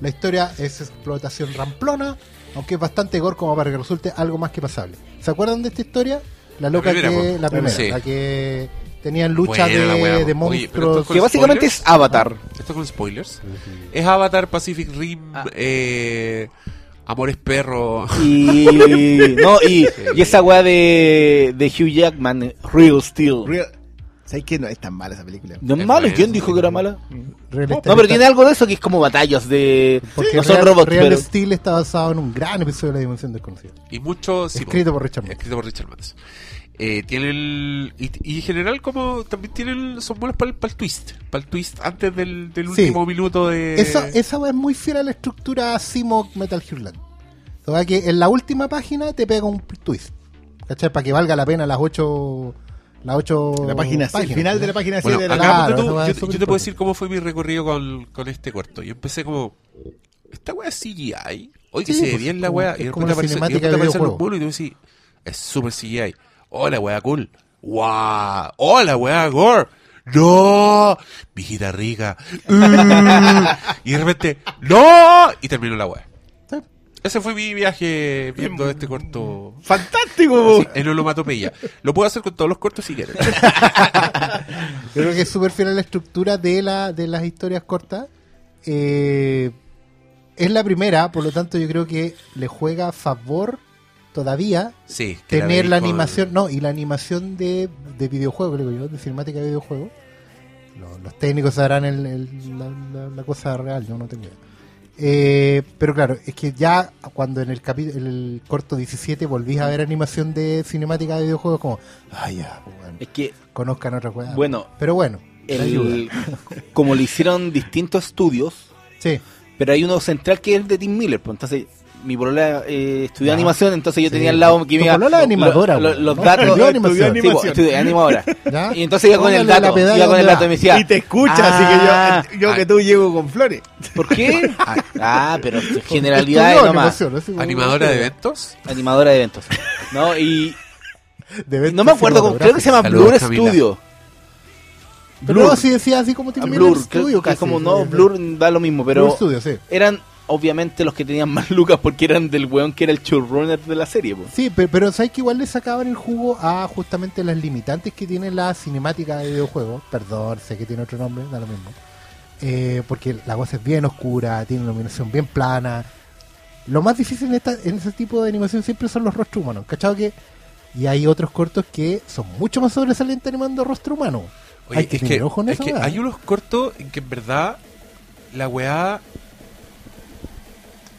[0.00, 2.18] la historia es explotación ramplona,
[2.54, 4.94] aunque es bastante gore como para que resulte algo más que pasable.
[5.22, 6.20] ¿Se acuerdan de esta historia?
[6.60, 7.38] La loca primera, que.
[7.38, 7.88] La primera, Sí.
[7.88, 8.68] la que
[9.02, 9.90] tenían lucha de.
[10.22, 11.08] Oye, monstruos.
[11.08, 11.80] Que básicamente es?
[11.86, 12.36] Avatar.
[12.58, 13.40] Esto con spoilers.
[13.90, 15.46] Es Avatar, Pacific Rim, Ah.
[15.54, 16.50] eh,
[17.06, 18.06] Amores Perro.
[18.22, 18.66] Y.
[19.42, 23.44] no, y, y esa weá de, de Hugh Jackman, Real Steel.
[23.46, 23.66] Real-
[24.24, 24.58] ¿Sabes qué?
[24.58, 25.56] No es tan mala esa película.
[25.60, 26.98] No es Es mala, ¿quién dijo que era mala?
[27.52, 30.02] Real No, pero tiene algo de eso que es como batallas de.
[30.16, 31.16] Porque no son Real, robots, Real pero.
[31.16, 33.70] Steel está basado en un gran episodio de la Dimensión Desconocida.
[33.88, 34.48] Y mucho.
[34.48, 34.94] sí, escrito po.
[34.98, 35.30] por Richard.
[35.30, 35.86] Escrito por Richard.
[36.78, 37.94] Eh, tiene el.
[37.98, 40.02] Y, y en general, como también tienen.
[40.02, 41.12] Son buenos para el, twist.
[41.30, 42.82] Para el twist antes del, del Sí.
[42.82, 43.80] último minuto de.
[43.80, 46.98] Esa, esa wea es muy fiel a la estructura Simo Metal Gear Land.
[47.64, 50.10] O sea que en la última página te pega un twist.
[50.68, 50.92] ¿Cachai?
[50.92, 52.54] Para que valga la pena las ocho.
[53.04, 53.54] Las ocho.
[53.66, 54.66] La página, el páginas, final de ¿no?
[54.68, 56.92] la página Bueno, 7 de la Claro, tú, yo, yo súper te puedo decir cómo
[56.92, 58.82] fue mi recorrido con, con este corto.
[58.82, 59.56] Yo empecé como.
[60.30, 61.52] Esta weá es CGI.
[61.70, 63.16] Oye, que Sí, se ve pues, bien la es Y de como repente la aparece,
[63.16, 64.72] y de cinemática repente de aparecen los monos y tú decís,
[65.24, 66.14] es super CGI.
[66.48, 67.30] Oh, la weá cool.
[67.62, 68.52] ¡Wow!
[68.56, 69.68] ¡Oh, la weá gore!
[70.06, 70.96] ¡No!
[71.34, 72.16] Viejita rica.
[72.48, 73.46] Uh,
[73.84, 75.30] y de repente, ¡No!
[75.40, 76.06] Y terminó la weá.
[77.02, 80.64] Ese fue mi viaje viendo este corto ¡Fantástico!
[80.74, 81.52] en onomatopeya.
[81.82, 83.14] Lo puedo hacer con todos los cortos si quieres.
[84.94, 88.06] Yo creo que es súper fiel a la estructura de, la, de las historias cortas.
[88.64, 89.52] Eh,
[90.36, 93.60] es la primera, por lo tanto yo creo que le juega a favor
[94.16, 95.18] todavía Sí.
[95.28, 99.38] tener la con- animación, no, y la animación de, de videojuego, creo yo, de cinemática
[99.40, 99.90] de videojuego.
[100.80, 104.34] Los, los técnicos sabrán el- el- la, la- la cosa real, yo no tengo idea.
[104.98, 109.68] Eh, pero claro, es que ya cuando en el capítulo, el corto 17 volvís a
[109.68, 111.78] ver animación de cinemática de videojuegos, como,
[112.12, 114.34] ah, ya, pues, bueno, Es que, conozcan otra cosa.
[114.34, 116.08] bueno, Pero bueno, el,
[116.72, 118.54] como lo hicieron distintos estudios,
[118.98, 119.20] Sí,
[119.58, 121.20] pero hay uno central que es el de Tim Miller.
[121.20, 121.66] Pues entonces,
[122.04, 124.14] mi polola eh, estudió animación, entonces yo Sí.
[124.14, 124.94] tenía al lado que me iba.
[124.94, 126.22] polola animadora, lo- lo- los ¿no?
[126.22, 126.44] datos.
[126.46, 127.32] Estudió Sí, animación.
[127.32, 128.24] pues, estudié animadora.
[128.52, 128.72] ¿ya?
[128.74, 130.78] Y entonces iba con el dato, iba con el dato y me decía.
[130.78, 133.62] Y te escucha, Ah, así que yo, yo que tú llego con flores.
[133.94, 134.50] ¿Por qué?
[134.58, 137.00] Ah, ah, pero generalidades nomás.
[137.00, 138.56] animación, así Animadora de eventos.
[138.68, 139.44] Animadora de eventos.
[139.92, 140.54] No, y
[141.46, 143.50] de eventos no me acuerdo, cómo- creo que se llama Blur Camila.
[143.50, 143.78] Studio.
[145.26, 145.50] Pero Blur.
[145.50, 147.34] no, si decía así como Ah, tiene Blur, Studio creo que casi.
[147.34, 147.88] es como no, sí.
[147.88, 149.56] Blur da lo mismo, pero Blur Studio, sí.
[149.70, 153.60] eran obviamente los que tenían más lucas porque eran del weón que era el showrunner
[153.60, 154.14] de la serie.
[154.16, 154.24] po.
[154.32, 158.06] Sí, pero, pero sabes que igual le sacaban el jugo a justamente las limitantes que
[158.06, 159.82] tiene la cinemática de videojuegos.
[159.90, 161.70] Perdón, sé que tiene otro nombre, da lo mismo.
[162.42, 165.84] Eh, porque la cosa es bien oscura, tiene una iluminación bien plana.
[166.66, 169.64] Lo más difícil en, esta, en ese tipo de animación siempre son los rostros humanos.
[169.66, 170.12] ¿Cachado que?
[170.74, 174.24] Y hay otros cortos que son mucho más sobresalientes animando rostro humano.
[174.68, 175.84] Oye, hay que es tener que, ojo en es esa que weá.
[175.84, 177.56] hay unos cortos en que en verdad
[178.34, 179.00] la weá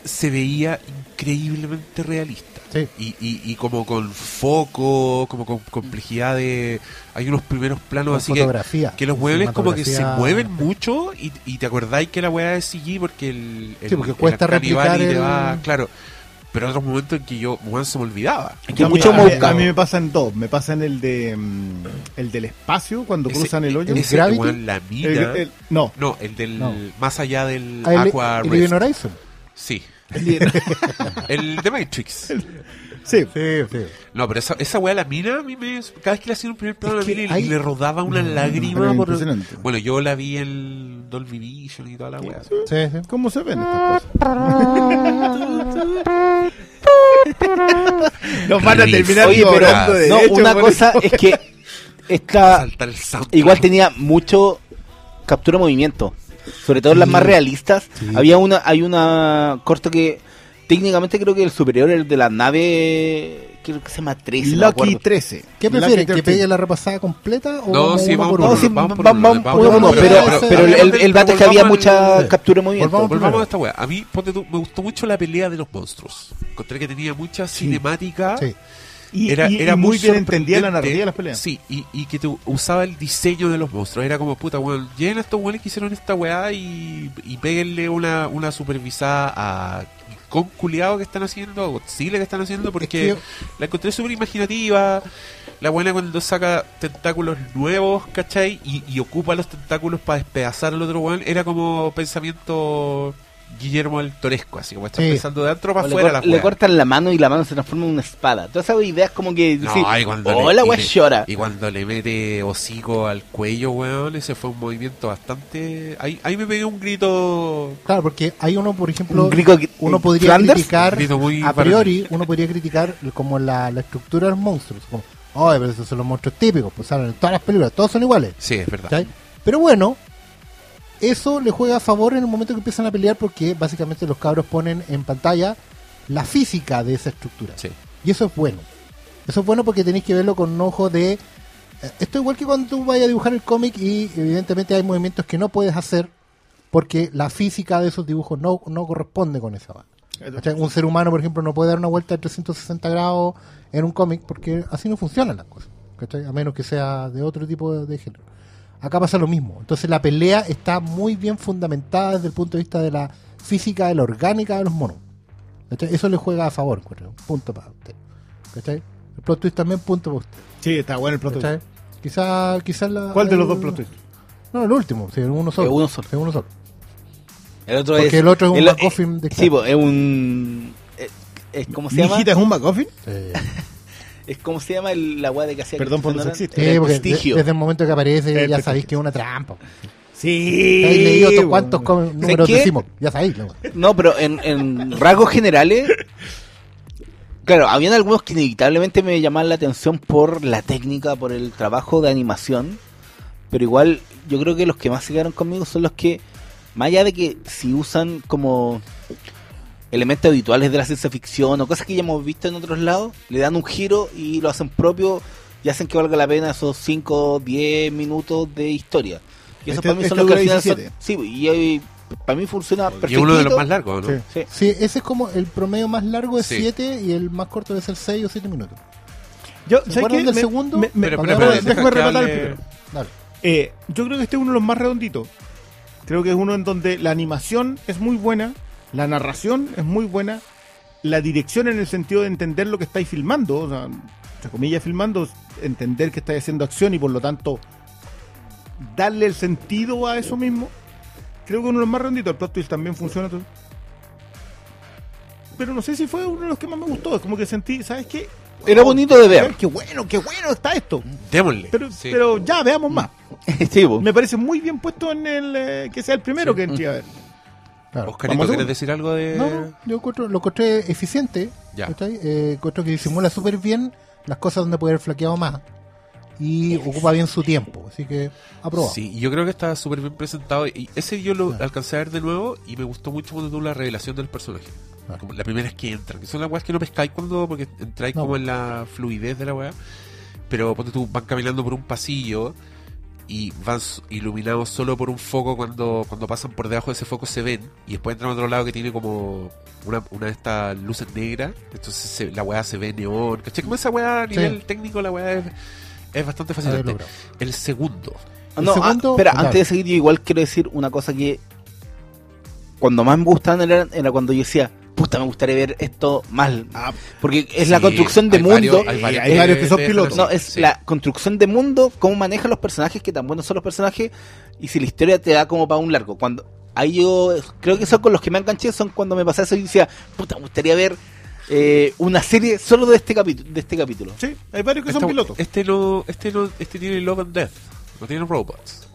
[0.08, 0.80] se veía
[1.14, 2.62] increíblemente realista.
[2.72, 2.88] Sí.
[3.00, 6.80] Y, y, y como con foco, como con complejidad de...
[7.14, 8.94] Hay unos primeros planos Con así que, fotografía.
[8.98, 12.56] que los muebles como que se mueven mucho y, y te acordáis que la weá
[12.56, 15.58] es CG porque el, el, Sí, porque el cuesta replicar Valley te el- va...
[15.64, 15.90] Claro,
[16.52, 18.56] pero otros momentos en que yo, weón, se me olvidaba.
[18.76, 20.36] Que a, mí, mucho mí- a mí me pasa en dos.
[20.36, 21.84] Me pasa en el de mm,
[22.18, 23.96] el del espacio cuando Ese- cruzan el hoyo.
[23.96, 24.40] ese, Gravity?
[24.40, 25.10] weón, la El- mina...
[25.36, 25.94] el- no.
[25.98, 26.60] No, el del...
[26.60, 26.74] No.
[27.00, 29.12] Más allá del Ah, el, Aqua Horizon.
[29.56, 29.82] Sí.
[31.28, 32.14] el de Matrix.
[32.14, 32.36] Sí.
[33.04, 33.24] Sí,
[33.72, 33.78] sí.
[34.14, 36.50] No, pero esa, esa weá, la mina, a mí me, cada vez que le hacía
[36.50, 39.08] un primer plano a la mina y, hay- le rodaba una pero lágrima por...
[39.08, 39.56] impresionante.
[39.62, 42.44] Bueno, yo la vi en Dolby Vision y toda la weá.
[42.44, 42.76] sí, sí.
[43.08, 44.18] ¿Cómo se ven estas cosas?
[48.50, 51.00] Nos van a terminar Oye, pero cobrando no, una cosa eso.
[51.02, 51.40] es que
[52.10, 52.68] esta
[53.32, 54.60] igual tenía mucho
[55.26, 56.14] captura de movimiento,
[56.66, 57.14] sobre todo en las Sí.
[57.14, 57.88] más realistas.
[58.00, 58.08] Sí.
[58.16, 60.20] Había una hay una corto que
[60.68, 64.58] técnicamente creo que el superior el de la nave creo que se llama 13, no
[64.58, 64.96] me Lucky.
[64.96, 65.44] 13.
[65.60, 66.06] ¿Qué prefieren?
[66.06, 66.24] ¿Que 13.
[66.24, 68.56] pegue la repasada completa o No, vamos sí, vamos por No, uno?
[68.58, 71.44] sí, Vamos por vamos, uno, pero- pero, pero- pero el, el, el dato es que
[71.44, 72.92] había volvamos mucha captura de movimiento.
[72.98, 73.40] volvamos Volvamos primero.
[73.40, 73.74] a esta weá.
[73.78, 76.30] A mí, ponte tú, me gustó mucho la pelea de los monstruos.
[76.50, 78.38] Encontré que tenía mucha cinemática.
[78.38, 78.56] Sí.
[79.18, 81.40] Y, era, y- era y muy bien entendida la narrativa de las peleas.
[81.40, 84.06] Sí, y, y que te usaba el diseño de los monstruos.
[84.06, 87.90] Era como, puta, weón, lleguen a estos weones que hicieron esta weá y, y péguenle
[87.90, 89.86] una, una supervisada a
[90.30, 93.16] con culiado que están haciendo, a Godzilla que están haciendo, porque que-
[93.60, 95.02] la encontré súper imaginativa.
[95.62, 98.60] La buena cuando saca tentáculos nuevos, ¿cachai?
[98.64, 101.24] Y, y ocupa los tentáculos para despedazar al otro weón.
[101.26, 103.16] Era como pensamiento
[103.60, 105.10] Guillermo del Toresco, así como está Sí.
[105.10, 107.28] pensando de adentro para O le, afuera cor- la le cortan la mano y la
[107.30, 108.48] mano se transforma en una espada.
[108.48, 111.24] Todas esas ideas como que No, y cuando le- hola, y le- llora.
[111.28, 115.96] Y cuando le mete hocico al cuello, weón, ese fue un movimiento bastante...
[116.00, 117.74] Ahí, ahí me pegué un grito...
[117.86, 121.18] Claro, porque hay uno, por ejemplo, Un grito que- uno podría Flanders, criticar, un grito
[121.18, 124.84] muy a priori, uno podría criticar como la, la estructura de los monstruos.
[124.92, 127.90] Como, oye, pero esos son los monstruos típicos, pues salen en todas las películas, todos
[127.92, 128.34] son iguales.
[128.38, 128.90] Sí, es verdad.
[128.90, 129.08] ¿cachai?
[129.44, 129.98] Pero bueno,
[131.02, 134.18] eso le juega a favor en el momento que empiezan a pelear porque básicamente los
[134.18, 135.56] cabros ponen en pantalla
[136.08, 137.54] la física de esa estructura.
[137.58, 137.70] Sí.
[138.04, 138.60] Y eso es bueno.
[139.28, 141.14] Eso es bueno porque tenéis que verlo con un ojo de...
[141.14, 141.20] eh,
[142.00, 145.26] Esto es igual que cuando tú vayas a dibujar el cómic y evidentemente hay movimientos
[145.26, 146.10] que no puedes hacer
[146.72, 149.74] porque la física de esos dibujos no, no corresponde con esa.
[150.34, 150.54] ¿Cachai?
[150.60, 153.36] Un ser humano, por ejemplo, no puede dar una vuelta de 360 grados
[153.72, 155.70] en un cómic porque así no funcionan las cosas.
[155.98, 156.26] ¿cachai?
[156.26, 158.24] A menos que sea de otro tipo de, de género.
[158.82, 159.58] Acá pasa lo mismo.
[159.60, 163.10] Entonces la pelea está muy bien fundamentada desde el punto de vista de la
[163.44, 164.98] física, de la orgánica de los monos.
[165.70, 165.94] ¿cachai?
[165.94, 166.80] Eso le juega a favor.
[166.80, 167.14] encuentro.
[167.26, 167.96] Punto para usted.
[168.54, 168.82] ¿cachai?
[169.16, 170.38] El plot twist también punto para usted.
[170.62, 171.46] Sí, está bueno el plot twist.
[171.46, 171.62] ¿cachai?
[172.02, 173.94] Quizá, quizá la, ¿Cuál de los el- dos plot twists?
[174.54, 175.68] No, el último, sí, uno solo.
[175.70, 176.08] Es uno solo.
[176.08, 176.46] Es uno solo.
[177.66, 180.74] El otro Porque es, el otro es un el- MacGuffin de Sí, es un...
[180.98, 181.10] Es,
[181.52, 182.22] es- ¿Cómo se ¿Mi llama?
[182.22, 182.88] es un MacGuffin?
[183.04, 183.12] Sí.
[184.28, 186.62] Es como se llama el, la weá de que hacía Perdón por lo Cristiano sexista.
[186.62, 186.72] Ronaldo?
[186.74, 187.36] Sí, El porque de- prestigio.
[187.38, 189.56] desde el momento que aparece El ya sabéis que es una trampa.
[190.14, 190.82] Sí.
[190.84, 191.82] Habéis leído todos cuántos
[192.14, 192.84] números decimos.
[193.00, 193.38] Ya sabéis.
[193.38, 193.48] ¿no?
[193.74, 195.90] No, pero en, en rasgos generales,
[197.46, 202.02] claro, habían algunos que inevitablemente me llamaban la atención por la técnica, por el trabajo
[202.02, 202.78] de animación,
[203.50, 206.20] pero igual yo creo que los que más se quedaron conmigo son los que,
[206.76, 208.82] más allá de que si usan como
[209.92, 213.14] elementos habituales de la ciencia ficción o cosas que ya hemos visto en otros lados,
[213.30, 215.22] le dan un giro y lo hacen propio
[215.64, 219.22] y hacen que valga la pena esos 5 10 minutos de historia.
[219.66, 220.96] Y eso Este- para mí son este los que al final son- 17.
[221.00, 221.82] Sí, y, y
[222.26, 223.22] para mí funciona Y perfecto.
[223.22, 224.18] uno de los más largos, ¿no?
[224.18, 224.22] Sí.
[224.34, 224.42] Sí.
[224.50, 226.58] Sí, ese es como el promedio más largo es Sí.
[226.60, 228.78] 7 y el más corto debe ser 6 o 7 minutos.
[229.68, 230.26] Yo, ¿Se ¿sabes acuerdan qué?
[230.28, 230.78] del Me- segundo?
[230.78, 232.58] me- me- Pero, pero, déjame- pero, déjame rematar el primero.
[232.94, 233.10] Dale.
[233.44, 235.28] Eh, yo creo que este es uno de los más redonditos.
[236.06, 238.54] Creo que es uno en donde la animación es muy buena,
[238.94, 240.40] la narración es muy buena,
[241.04, 243.84] la dirección en el sentido de entender lo que estáis filmando, o sea,
[244.36, 245.28] entre comillas filmando,
[245.62, 247.60] entender que estáis haciendo acción y por lo tanto
[248.96, 250.70] darle el sentido a eso mismo.
[251.46, 253.30] Creo que uno de los más redonditos, el plot twist también funciona.
[253.30, 253.42] todo.
[255.58, 257.46] Pero no sé si fue uno de los que más me gustó, es como que
[257.46, 258.28] sentí, ¿sabes qué?
[258.66, 259.54] Era bonito de ver.
[259.56, 261.02] Qué bueno, qué bueno está esto.
[261.32, 261.70] Démosle.
[261.72, 262.10] Pero, Sí.
[262.12, 263.10] pero ya, veamos más.
[263.72, 263.88] sí.
[263.88, 266.92] Me parece muy bien puesto en el eh, que sea el primero que entré a
[266.92, 267.04] ver.
[267.92, 268.12] Claro.
[268.12, 269.36] Oscarito, ¿quieres decir algo de...?
[269.38, 271.50] No, no, yo encuentro- lo encontré eficiente.
[271.76, 271.88] Ya.
[272.02, 273.94] Eh, encuentro que disimula súper bien
[274.26, 275.62] las cosas donde puede haber flaqueado más.
[276.40, 277.86] Y ocupa bien su tiempo.
[277.92, 278.30] Así que,
[278.62, 278.94] aprobado.
[278.94, 280.68] Sí, yo creo que está súper bien presentado.
[280.68, 281.64] Y ese yo lo Claro.
[281.64, 284.66] alcancé a ver de nuevo y me gustó mucho cuando tuvo la revelación del personaje.
[285.08, 285.20] Claro.
[285.22, 287.68] Como la primera vez que entran, que son las weas que no pescáis cuando, porque
[287.80, 288.22] entráis No.
[288.24, 289.72] como en la fluidez de la wea.
[290.50, 292.54] Pero ponte tú, van caminando por un pasillo
[293.28, 297.26] y van iluminados solo por un foco cuando, cuando pasan por debajo de ese foco
[297.26, 297.62] se ven.
[297.86, 299.52] Y después entran a otro lado que tiene como
[299.86, 301.52] una, una de estas luces negras.
[301.74, 303.42] Entonces se- la weá se ve neón.
[303.42, 303.64] ¿Cachai?
[303.64, 304.32] Como esa weá a Sí.
[304.38, 305.46] nivel técnico, la weá es,
[306.14, 306.96] es bastante fascinante.
[307.40, 308.16] El segundo.
[308.56, 309.48] Ah, No, ah, segundo, espera, claro.
[309.48, 311.40] antes de seguir, yo igual quiero decir una cosa que
[312.80, 316.68] cuando más me gustaban era, era cuando yo decía, puta, me gustaría ver esto mal.
[316.74, 318.84] Ah, Porque es la construcción de hay mundo.
[318.84, 320.18] varios- hay varios, hay varios que son pilotos.
[320.18, 320.60] No, es sí.
[320.60, 324.12] la construcción de mundo, cómo manejan los personajes, que tan buenos son los personajes,
[324.60, 326.18] y si la historia te da como para un largo.
[326.18, 329.44] Cuando ahí yo creo que son con los que me enganché, son cuando me pasé
[329.44, 330.96] eso y decía, puta, me gustaría ver
[331.50, 334.12] eh, una serie solo de este capítulo, de este capítulo.
[334.18, 335.40] sí, hay varios que son Esta- pilotos.
[335.40, 337.52] Este no, este no, este tiene Love and Death.
[338.02, 338.88] No tiene robots.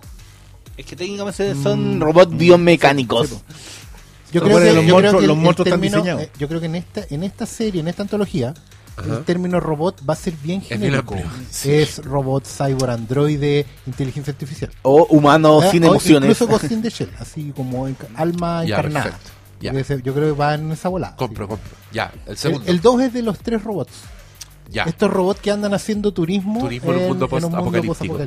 [0.76, 3.28] Es que técnicamente son robots biomecánicos.
[3.28, 3.36] sí.
[4.32, 6.22] Yo creo que, los yo creo monstruos- que el- los el monstruos están término, diseñados.
[6.22, 8.54] eh, yo creo que en esta, en esta serie, en esta antología,
[8.96, 9.08] Ajá.
[9.18, 11.14] el término robot va a ser bien bien genérico.
[11.50, 11.72] sí.
[11.72, 14.70] Es robot, cyborg, androide, inteligencia artificial.
[14.82, 16.30] O humanos Eh, sin o emociones.
[16.30, 19.04] Incluso Ghost in the Shell, así como enca- alma Ya, encarnada.
[19.04, 19.30] perfecto.
[19.60, 19.72] Ya.
[20.02, 21.14] Yo creo- que va en esa volada.
[21.16, 21.50] Compro, sí.
[21.50, 21.70] compro.
[21.92, 22.68] Ya, el segundo.
[22.68, 23.92] el 2 es de los tres robots.
[24.70, 24.84] ya.
[24.84, 28.18] Estos robots que andan haciendo turismo, Turismo en un mundo post-apocalíptico.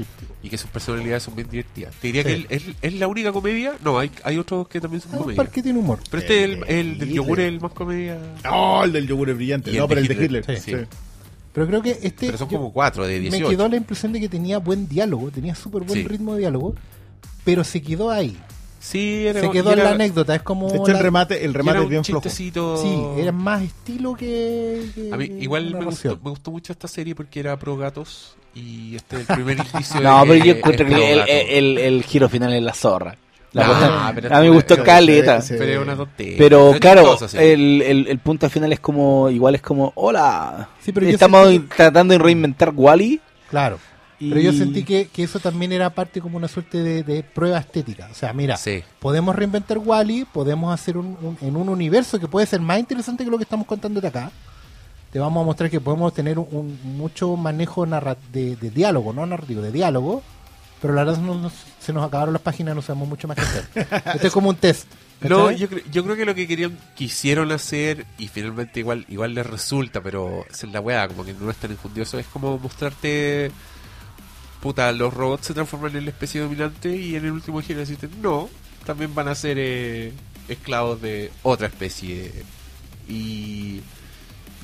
[0.46, 1.96] Y que sus personalidades son bien divertidas.
[1.96, 2.28] Te diría Sí.
[2.28, 3.74] que él- él- es la única comedia.
[3.84, 5.38] No, hay, hay otros que también son Ah, un comedia.
[5.38, 6.00] parque tiene humor.
[6.12, 8.18] Pero este, el, el del yogur, es el más comedia.
[8.44, 9.72] No, el del yogur es brillante.
[9.72, 10.62] Y No, el pero el de Hitler, Hitler.
[10.62, 10.72] sí.
[10.72, 10.78] sí.
[11.52, 12.28] Pero creo que este.
[12.28, 13.50] Pero son como cuatro de me 18.
[13.50, 16.08] quedó la impresión de que tenía buen diálogo, tenía súper buen Sí.
[16.08, 16.76] ritmo de diálogo,
[17.44, 18.38] pero se quedó ahí.
[18.80, 20.36] Sí, era, se quedó en la anécdota.
[20.36, 20.70] Es como.
[20.70, 22.22] De hecho, el remate, el remate era es un bien flojo.
[22.22, 22.78] chistecito.
[22.78, 24.86] Sí, era más estilo que.
[24.94, 28.36] que A mí igual me gustó, me gustó mucho esta serie porque era pro gatos
[28.56, 32.04] y este es el primer indicio No, de pero yo encuentro que el, el- el
[32.04, 33.16] giro final es la zorra.
[33.54, 35.42] La No, cosa- pero a mí me gustó caleta.
[35.42, 36.36] sí, Pero es una tontería.
[36.38, 37.38] Pero Es claro, sí.
[37.38, 40.68] el, el, el punto final es como, igual es como, hola.
[40.82, 43.22] Sí, pero yo Estamos sentí tratando de reinventar Wally.
[43.50, 43.80] Claro.
[44.20, 44.30] Y...
[44.30, 47.58] Pero yo sentí que, que eso también era parte como una suerte de, de prueba
[47.58, 48.08] estética.
[48.12, 48.84] O sea, mira, Sí.
[49.00, 53.24] podemos reinventar Wally, podemos hacer un, un- en un universo que puede ser más interesante
[53.24, 54.32] que lo que estamos contando de acá.
[55.16, 59.14] Te vamos a mostrar que podemos tener un, un- mucho manejo narra- de, de diálogo,
[59.14, 60.22] no narrativo, de diálogo.
[60.82, 61.50] Pero la verdad no
[61.80, 63.66] se nos acabaron las páginas, no sabemos mucho más que hacer.
[64.16, 64.88] Esto es como un test.
[65.22, 69.34] No, yo, cre- yo creo que lo que querían, quisieron hacer, y finalmente igual igual
[69.34, 73.52] les resulta, pero es la weá, como que no es tan injundioso, es como mostrarte,
[74.62, 78.10] puta, los robots se transforman en la especie dominante y en el último giro decirte,
[78.22, 78.50] no,
[78.86, 80.12] también van a ser eh,
[80.50, 82.34] esclavos de otra especie.
[83.08, 83.80] Y,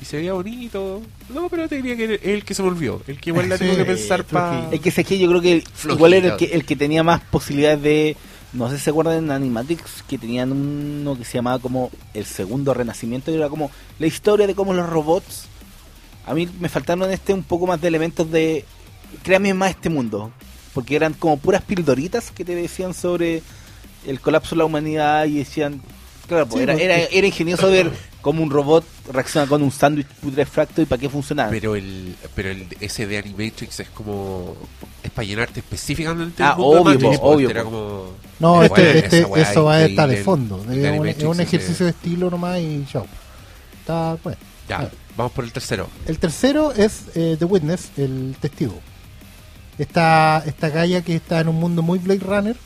[0.02, 1.00] y se veía bonito.
[1.32, 3.76] No, pero te diría que el que se volvió, el que igual la Sí, tengo
[3.76, 4.68] que pensar para...
[4.72, 5.94] Es que sé que yo creo que Flojito.
[5.94, 8.16] igual era el que, el que tenía más posibilidades de.
[8.52, 12.26] No sé si se acuerdan en Animatics que tenían uno que se llamaba como el
[12.26, 15.46] segundo renacimiento y era como la historia de cómo los robots.
[16.26, 18.64] A mí me faltaron en este un poco más de elementos de.
[19.22, 20.32] Créame más este mundo.
[20.74, 23.42] Porque eran como puras pildoritas que te decían sobre
[24.06, 25.80] el colapso de la humanidad y decían.
[26.26, 27.90] Claro, pues Sí, era, pues, era, era ingenioso ver
[28.22, 31.50] cómo un robot reacciona con un sándwich putrefacto y para qué funcionaba.
[31.50, 34.56] Pero el pero el ese de Animatrix es como
[35.02, 38.06] es para llenarte específicamente Ah, el mundo de obvio, Matrix, obvio, era como
[38.38, 40.64] No, este, bueno, este- eso va a estar de fondo.
[40.70, 43.06] el- Es el un, es ejercicio de estilo nomás y chao.
[43.80, 44.38] Está bueno.
[44.68, 48.78] ya vamos por el tercero El tercero es eh, The Witness, el testigo.
[49.78, 52.56] Esta, esta galla que está en un mundo muy Blade Runner,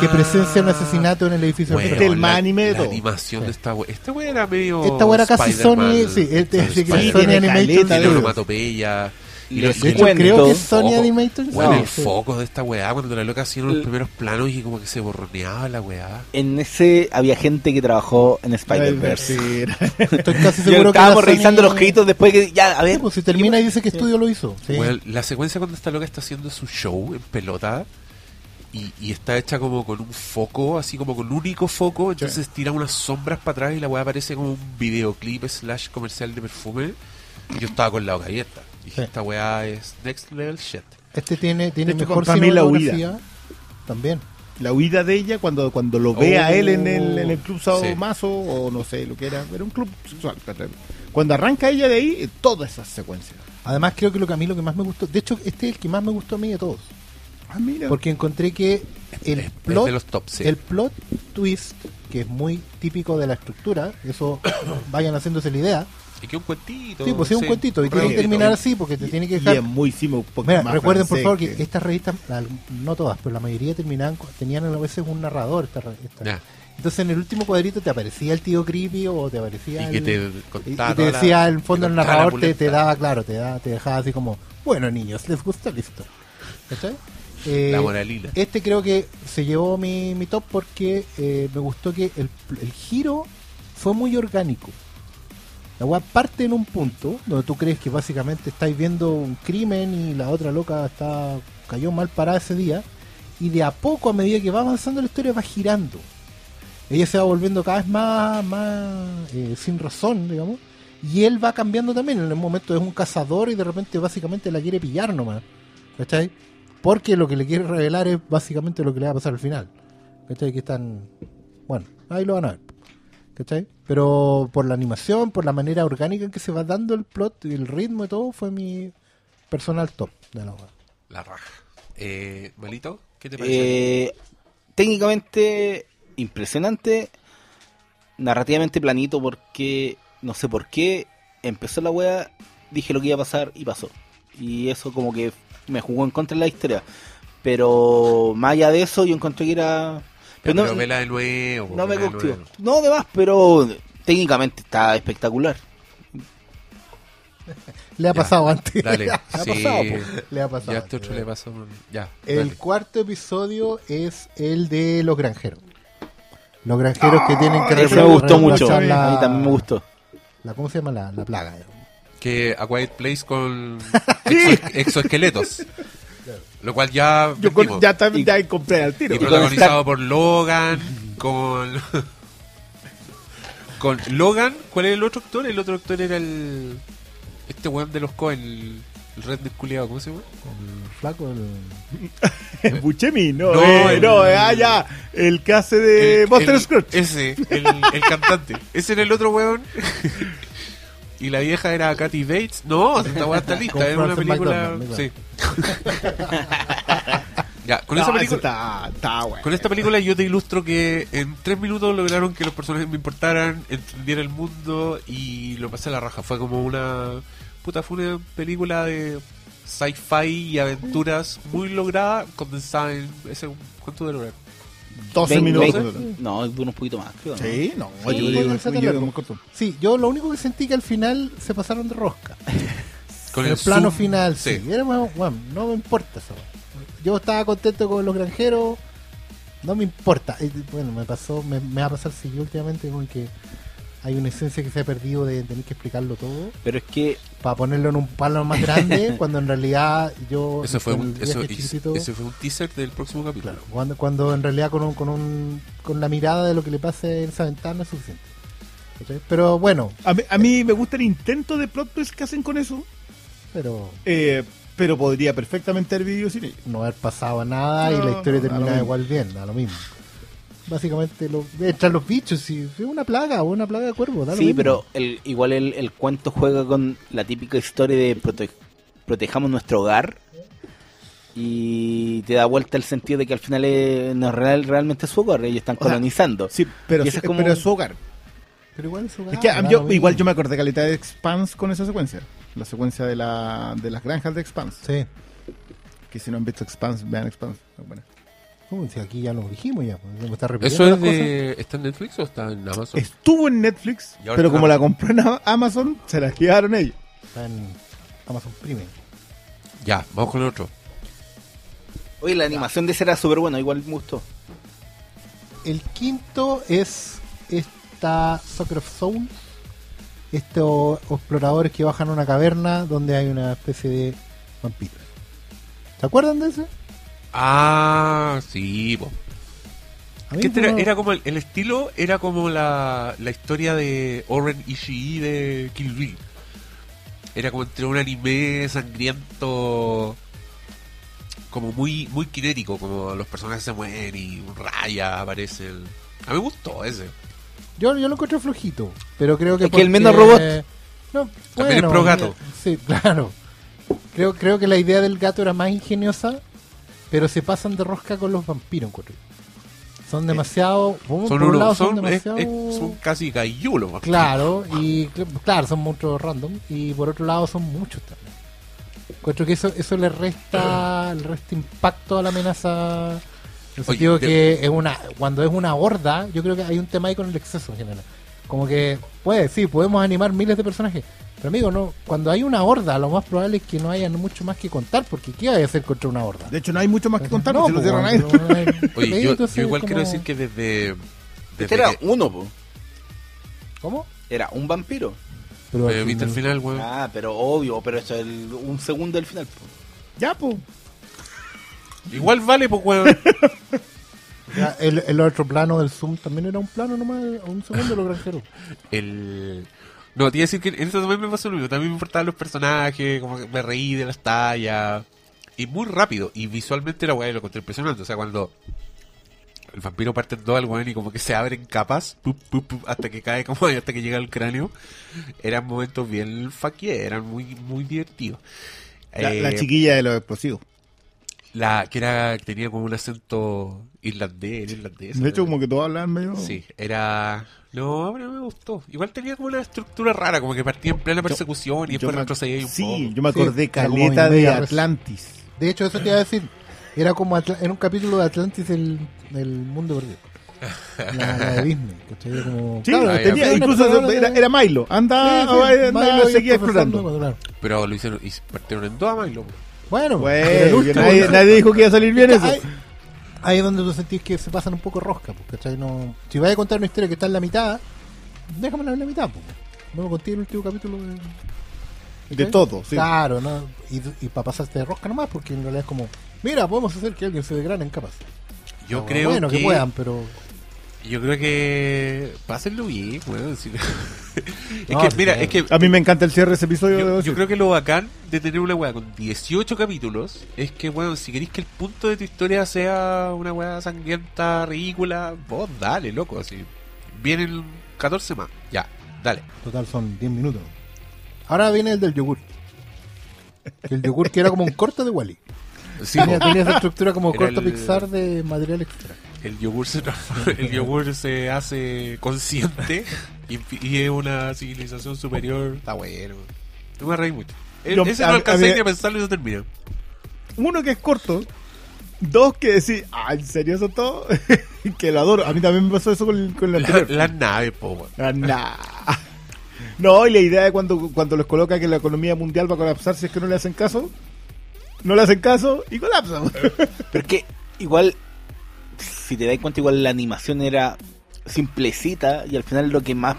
[0.00, 2.72] que presencia un asesinato en el edificio Bueno, Este es el más la- anime de
[2.72, 2.88] la todo.
[2.88, 6.68] animación de esta we- esta wea era medio Esta wea era casi Sony, sí, este-
[6.72, 9.12] sí, Spider-Man, Sony Animation tiene onomatopeya
[9.50, 11.50] y los- De hecho, creo que es Sony Ojo, Animation.
[11.52, 12.02] Bueno, No, el sí.
[12.02, 15.00] foco de esta weá cuando la loca hacían los primeros planos y como que se
[15.00, 19.36] borroneaba la weá en ese había gente que trabajó en Spider-Verse.
[19.38, 19.64] Sí,
[19.98, 23.00] Estoy casi seguro que estábamos revisando Sony- los créditos después que ya, a Sí, ver,
[23.00, 24.54] pues si termina y dice que estudio lo hizo.
[24.66, 24.76] Sí.
[25.06, 27.84] La secuencia cuando esta loca está haciendo su show en pelota
[28.72, 32.48] y, y está hecha como con un foco, así como con un único foco, entonces
[32.48, 36.42] tira unas sombras para atrás y la weá parece como un videoclip slash comercial de
[36.42, 36.94] perfume.
[37.54, 38.60] Y yo estaba con la boca abierta.
[38.84, 39.02] Dije, Sí.
[39.02, 40.82] esta weá es next level shit.
[41.14, 43.18] Este tiene, tiene hecho, mejor para mí la cinematografía.
[43.86, 44.20] También.
[44.60, 47.60] la huida de ella cuando, cuando lo ve a él en el, en el club
[47.60, 47.94] Sao sí.
[47.96, 50.36] Mazo o no sé lo que era, era un club sexual.
[51.12, 53.36] Cuando arranca ella de ahí, todas esas secuencias.
[53.64, 55.68] Además, creo que lo que a mí lo que más me gustó, de hecho, este
[55.68, 56.80] es el que más me gustó a mí de todos.
[57.50, 57.88] Ah, mira.
[57.88, 58.82] Porque encontré que
[59.24, 60.44] el Es- es plot, de los tops, sí.
[60.44, 60.92] el plot
[61.32, 61.74] twist,
[62.10, 64.40] que es muy típico de la estructura, eso
[64.90, 65.86] vayan haciéndose la idea.
[66.20, 67.04] Y que un cuentito.
[67.04, 69.38] Sí, pues es un cuentito y tiene que terminar así porque te tiene que y
[69.38, 69.56] dejar.
[69.58, 72.42] es muy simo, un poco Mira, más recuerden por favor que, estas revistas, la-
[72.82, 75.64] no todas, pero la mayoría terminaban, con- tenían a veces un narrador.
[75.64, 76.40] esta re- esta.
[76.76, 79.98] Entonces en el último cuadrito te aparecía el tío creepy o te aparecía Y que
[79.98, 82.70] el- te y- contaba y te toda la- decía en fondo el narrador te, te
[82.70, 86.04] daba claro te da, te dejaba así como bueno niños les gusta listo
[86.68, 86.94] ¿Cachai?
[87.48, 88.30] Eh, La moralina.
[88.34, 92.28] este creo que se llevó mi, mi top porque eh, me gustó que el,
[92.60, 93.24] el giro
[93.76, 94.70] fue muy orgánico
[95.78, 100.10] la weá parte en un punto donde tú crees que básicamente estáis viendo un crimen
[100.10, 102.82] y la otra loca está cayó mal parada ese día
[103.40, 105.98] y de a poco a medida que va avanzando la historia va girando
[106.90, 110.58] ella se va volviendo cada vez más, más eh, sin razón, digamos,
[111.02, 112.18] y él va cambiando también.
[112.18, 115.42] En el momento es un cazador y de repente básicamente la quiere pillar nomás,
[115.98, 116.30] ¿cachai?
[116.82, 119.38] Porque lo que le quiere revelar es básicamente lo que le va a pasar al
[119.38, 119.68] final,
[120.28, 120.52] ¿cachai?
[120.52, 121.08] Que están,
[121.66, 122.60] bueno, ahí lo van a ver,
[123.34, 123.66] ¿cachai?
[123.86, 127.46] Pero por la animación, por la manera orgánica en que se va dando el plot
[127.46, 128.92] y el ritmo y todo, fue mi
[129.48, 130.68] personal top de la obra.
[131.08, 131.50] La raja.
[131.96, 132.52] Eh,
[133.18, 134.04] ¿qué te parece?
[134.04, 134.14] Eh,
[134.74, 135.86] técnicamente
[136.16, 137.10] impresionante,
[138.18, 141.06] narrativamente planito porque no sé por qué
[141.42, 142.30] empezó la wea,
[142.70, 143.90] dije lo que iba a pasar y pasó.
[144.38, 145.32] Y eso como que
[145.68, 146.82] me jugó en contra de la historia.
[147.42, 150.02] Pero más allá de eso yo encontré que era...
[150.42, 151.74] pero no, pero vela de nuevo.
[151.76, 152.36] no me gustó.
[152.58, 153.68] No, de más, pero
[154.04, 155.56] técnicamente está espectacular.
[157.96, 158.82] Le ha Ya, pasado antes.
[158.82, 159.08] Dale.
[159.32, 159.50] Ha sí.
[159.50, 160.22] pasado, po.
[160.30, 161.52] Le ha pasado Ya este otro le pasó.
[161.90, 162.08] Ya.
[162.26, 162.54] El dale.
[162.54, 165.60] cuarto episodio es el de los granjeros.
[166.64, 168.68] Los granjeros que tienen que Ese me gustó mucho.
[168.80, 169.82] La, A mí también me gustó.
[170.44, 170.92] La, ¿Cómo se llama?
[170.92, 171.54] La, la plaga.
[172.20, 173.78] Que A Quiet Place con
[174.24, 175.62] exo- exoesqueletos.
[176.62, 177.34] Lo cual ya.
[177.40, 179.14] Yo con- ya, también ya compré al tiro.
[179.14, 180.80] Y protagonizado por Logan,
[181.16, 181.80] con.
[183.78, 185.46] con Logan, ¿cuál es el otro actor?
[185.46, 186.78] El otro actor era el.
[187.48, 188.82] Este weón de los Cohen, el,
[189.16, 190.22] el red culiado, ¿cómo se llama?
[190.84, 191.32] El flaco.
[192.62, 192.80] El...
[192.80, 196.88] Buchemi, no, No, eh, el- no, eh, ah, ya, el que hace de Buster Scrooge.
[196.98, 198.56] Ese, el, el cantante.
[198.74, 199.62] Ese era el otro weón.
[201.20, 202.62] Y la vieja era Kathy Bates.
[202.64, 203.86] No, esta weá está lista.
[203.86, 204.76] Era una película.
[204.96, 205.10] Sí.
[207.66, 208.36] ya, con No, esa película.
[208.36, 209.42] está, está bueno.
[209.42, 212.96] Con esta película yo te ilustro que en tres minutos lograron que los personajes me
[212.96, 216.22] importaran, entendiera el mundo y lo pasé a la raja.
[216.22, 217.20] Fue como una...
[217.62, 219.18] Puta, fue una película de
[219.66, 223.10] sci-fi y aventuras muy lograda, condensada en...
[223.30, 223.48] Ese,
[223.80, 224.34] ¿Cuánto debe lograr?
[225.14, 225.94] 12 Vein- minutos.
[225.94, 227.36] vein- No, duró un poquito más, creo.
[227.36, 227.42] ¿no?
[227.42, 229.38] Sí, no, Sí, yo corto.
[229.52, 232.36] Sí, yo lo único que sentí que al final se pasaron de rosca.
[233.32, 234.58] Con el, plano zoom, final, sí.
[234.58, 234.72] sí.
[234.72, 236.34] Era más- bueno, no me importa eso.
[237.04, 238.76] Yo estaba contento con los granjeros.
[239.62, 240.36] No me importa.
[240.40, 243.28] Eh, Bueno, me pasó, me, me va a pasar si últimamente con que
[244.02, 246.50] hay una esencia que se ha perdido de tener que explicarlo todo.
[246.64, 250.80] Pero es que para ponerlo en un palo más grande cuando en realidad yo Eso
[250.80, 253.52] fue, un, eso, ese fue un teaser del próximo capítulo.
[253.52, 256.70] claro, cuando, cuando en realidad con un, con un con la mirada de lo que
[256.70, 258.22] le pase en esa ventana es suficiente.
[259.28, 259.92] Pero bueno.
[260.04, 262.84] A mí, a mí me gusta el intento de plot twist que hacen con eso,
[263.52, 264.42] pero eh,
[264.76, 266.54] pero podría perfectamente haber vivido sin ello.
[266.66, 269.76] no haber pasado nada y la historia no, terminaba igual bien, da lo mismo.
[270.68, 274.34] Básicamente lo, entran los bichos, si es una plaga o una plaga de cuervo, da
[274.36, 274.56] Sí, mismo.
[274.56, 278.50] pero el, igual el, el cuento juega con la típica historia de prote-
[279.06, 280.18] protejamos nuestro hogar
[281.34, 285.06] y te da vuelta el sentido de que al final es, no es real, realmente
[285.06, 286.48] es su hogar, ellos están O sea, colonizando.
[286.50, 287.94] Sí, pero, Y es como- pero es su hogar.
[288.76, 291.70] Pero igual es, Es que a- yo, igual yo me acordé calidad de Expanse con
[291.70, 292.20] esa secuencia.
[292.54, 294.78] La secuencia de, la, de las granjas de Expanse.
[294.86, 295.06] Sí.
[296.10, 297.58] Que si no han visto Expanse, vean Expanse.
[297.78, 297.84] es
[298.70, 298.88] ¿Cómo?
[298.88, 299.96] Si aquí ya lo dijimos ya.
[299.96, 301.56] pues, está ¿Eso repitiendo es de.
[301.58, 303.00] ¿Está en Netflix o está en Amazon?
[303.00, 306.94] Estuvo en Netflix, pero como la compró en Amazon, se la llevaron ellos.
[307.22, 307.66] Está en
[308.26, 308.82] Amazon Prime.
[309.84, 310.68] Ya, vamos con el otro.
[312.20, 314.20] Oye, la animación de ese era súper buena, igual me gustó.
[315.64, 319.30] El quinto es esta Soccer of Souls.
[320.30, 324.14] Estos exploradores que bajan a una caverna donde hay una especie de
[324.62, 324.94] vampiros.
[325.98, 326.66] ¿Se acuerdan de ese?
[327.32, 329.10] Ah, sí, po.
[330.30, 333.74] A mí Que este era, era como el, el estilo, era como la, la historia
[333.74, 336.16] de Oren Ishii de Kill Bill.
[337.34, 340.16] Era como entre un anime sangriento
[341.50, 345.68] como muy muy kinético, como los personajes se mueven y un raya aparece.
[345.68, 345.84] el-
[346.26, 347.06] A mí me gustó ese.
[347.78, 349.64] Yo, yo lo encuentro flojito, pero creo que...
[349.66, 350.26] Es que el menos porque-
[350.56, 350.64] robot.
[351.14, 351.20] No,
[351.54, 352.34] También es bueno, pro gato.
[352.62, 353.30] Sí, claro.
[354.14, 356.40] Creo, creo que la idea del gato era más ingeniosa,
[357.10, 359.14] pero se pasan de rosca con los vampiros, encuentro.
[360.10, 360.96] Son demasiado...
[361.06, 362.38] por Son, un uno- lado son, demasiado...
[362.72, 363.30] son casi
[364.00, 368.28] que- Claro, y cl- claro, son monstruos random y por otro lado son muchos también.
[369.18, 373.16] Encuentro que eso eso le resta le resta impacto a la amenaza en
[373.76, 376.78] el Oye, sentido de- que es una cuando es una horda, yo creo que hay
[376.78, 378.04] un tema ahí con el exceso en general.
[378.46, 381.04] Como que puede, sí, podemos animar miles de personajes,
[381.38, 384.44] pero amigo, no, cuando hay una horda, lo más probable es que no haya mucho
[384.44, 386.48] más que contar, porque ¿qué hay a hacer contra una horda?
[386.50, 388.68] De hecho, no hay mucho más que contar, No, porque se lo pues, cierran ahí.
[388.84, 390.94] no Oye, yo, yo igual como- quiero decir que desde.
[390.94, 390.96] desde
[391.58, 392.46] Este era que- uno, po.
[393.80, 394.06] ¿Cómo?
[394.28, 395.14] Era un vampiro.
[395.70, 396.80] Pero eh, ¿Viste el final- weón?
[396.82, 399.46] Ah, pero obvio, pero eso es el- un segundo del final.
[399.46, 399.60] po.
[400.18, 400.56] Ya, pues.
[402.12, 403.18] Igual vale, pues, weón.
[404.56, 407.96] Ya, el, el otro plano del Zoom también era un plano nomás, un segundo de
[407.96, 408.42] los granjeros.
[408.90, 409.66] el.
[410.18, 411.68] No, te iba a decir que en eso también me pasó lo mismo.
[411.68, 415.04] También me importaban los personajes, como que me reí de las tallas.
[415.56, 416.32] Y muy rápido.
[416.34, 418.02] Y visualmente la weá lo encontré impresionante.
[418.02, 418.50] O sea, cuando
[419.72, 422.66] el vampiro parte en dos al weón y como que se abren capas, pup, pup,
[422.66, 424.72] pup, hasta que cae como hasta que llega al cráneo.
[425.42, 428.40] Eran momentos bien faquier, eran muy, muy divertidos.
[429.12, 430.60] La, Eh, la chiquilla de los explosivos.
[431.58, 435.20] La que era que tenía como un acento irlandés, irlandés.
[435.20, 436.36] De hecho, como que todos hablan medio.
[436.36, 437.44] Sí, era.
[437.72, 438.82] No, pero me gustó.
[438.88, 442.60] Igual tenía como una estructura rara, como que partía en plena persecución y después retrocedía
[442.64, 443.14] un Sí, poco.
[443.14, 445.28] yo me Sí, acordé era como caleta de Atlantis.
[445.60, 446.48] De hecho, eso te iba a decir.
[446.96, 448.98] Era como Atla- en un capítulo de Atlantis el,
[449.34, 450.16] el mundo perdido.
[451.16, 451.96] La, la de Disney.
[452.08, 452.32] ¿cachai?
[452.32, 454.86] Era como, Sí, claro, tenía, incluso era, era Milo.
[454.88, 457.02] Anda, Sí, sí, anda, Milo y seguía explorando.
[457.02, 457.36] no, claro.
[457.60, 459.42] Pero lo hicieron y partieron en dos a Milo.
[459.44, 461.30] Bueno, Bueno, último, nadie, ¿no?
[461.30, 462.44] nadie dijo que iba a salir bien eso.
[462.44, 462.60] Ahí,
[463.42, 465.76] ahí es donde tú sentís que se pasan un poco rosca, pues, ¿cachai?
[465.76, 467.80] No, si vas a contar una historia que está en la mitad,
[468.60, 469.44] déjamela en la mitad, pues.
[469.94, 470.98] No me conté el último capítulo
[472.30, 472.46] de...
[472.46, 472.90] Todo, sí.
[472.94, 473.62] Claro, ¿no?
[473.90, 476.06] Y, y para pasarte de rosca nomás, porque en realidad es como,
[476.42, 478.12] mira, podemos hacer que alguien se degrane en capas.
[478.86, 480.22] Yo No, creo bueno, que, que, puedan, pero...
[481.08, 482.32] Yo creo que.
[482.46, 483.56] Pásenlo bien, weón.
[483.56, 483.70] sí.
[484.36, 485.40] es No, que, mira, sí.
[485.44, 485.64] es que.
[485.70, 486.98] A mí me encanta el cierre de ese episodio.
[486.98, 490.90] Yo, yo creo que lo bacán de tener una weá con 18 capítulos es que,
[490.90, 495.68] weón, si queréis que el punto de tu historia sea una weá sangrienta, ridícula, vos
[495.80, 496.64] dale, loco, así.
[497.22, 497.64] Vienen
[497.96, 498.86] 14 más, ya,
[499.24, 499.42] dale.
[499.64, 500.62] Total son 10 minutos.
[501.48, 502.38] Ahora viene el del yogur.
[503.90, 505.36] El yogur que era como un corto de Wally.
[506.04, 509.14] Sí, tenía, esa estructura como Era corto el- Pixar de material extra.
[509.44, 510.02] El yogur se
[510.58, 513.04] el yogur se hace consciente
[513.48, 515.76] y, y es una civilización superior.
[515.76, 516.34] Está bueno.
[517.00, 517.54] No me reí mucho.
[517.84, 519.64] E- Yo- ese a- no a alcancé ni a pensarlo y no termina.
[520.56, 521.42] Uno que es corto.
[522.20, 524.26] Dos que decir, ah, ¿en serio eso todo?
[524.98, 525.46] que lo adoro.
[525.46, 527.08] A mí también me pasó eso con, con La, anterior.
[527.10, 528.08] la nave, po.
[528.18, 528.74] Ah, nah.
[529.98, 532.78] No, y la idea de cuando, cuando les coloca que la economía mundial va a
[532.78, 534.10] colapsar si es que no le hacen caso.
[535.04, 536.42] No le hacen caso y colapsa.
[536.52, 536.74] Pero
[537.12, 537.44] es que
[537.80, 538.14] igual,
[539.28, 540.96] si te das cuenta, igual la animación era
[541.44, 543.36] simplecita y al final lo que más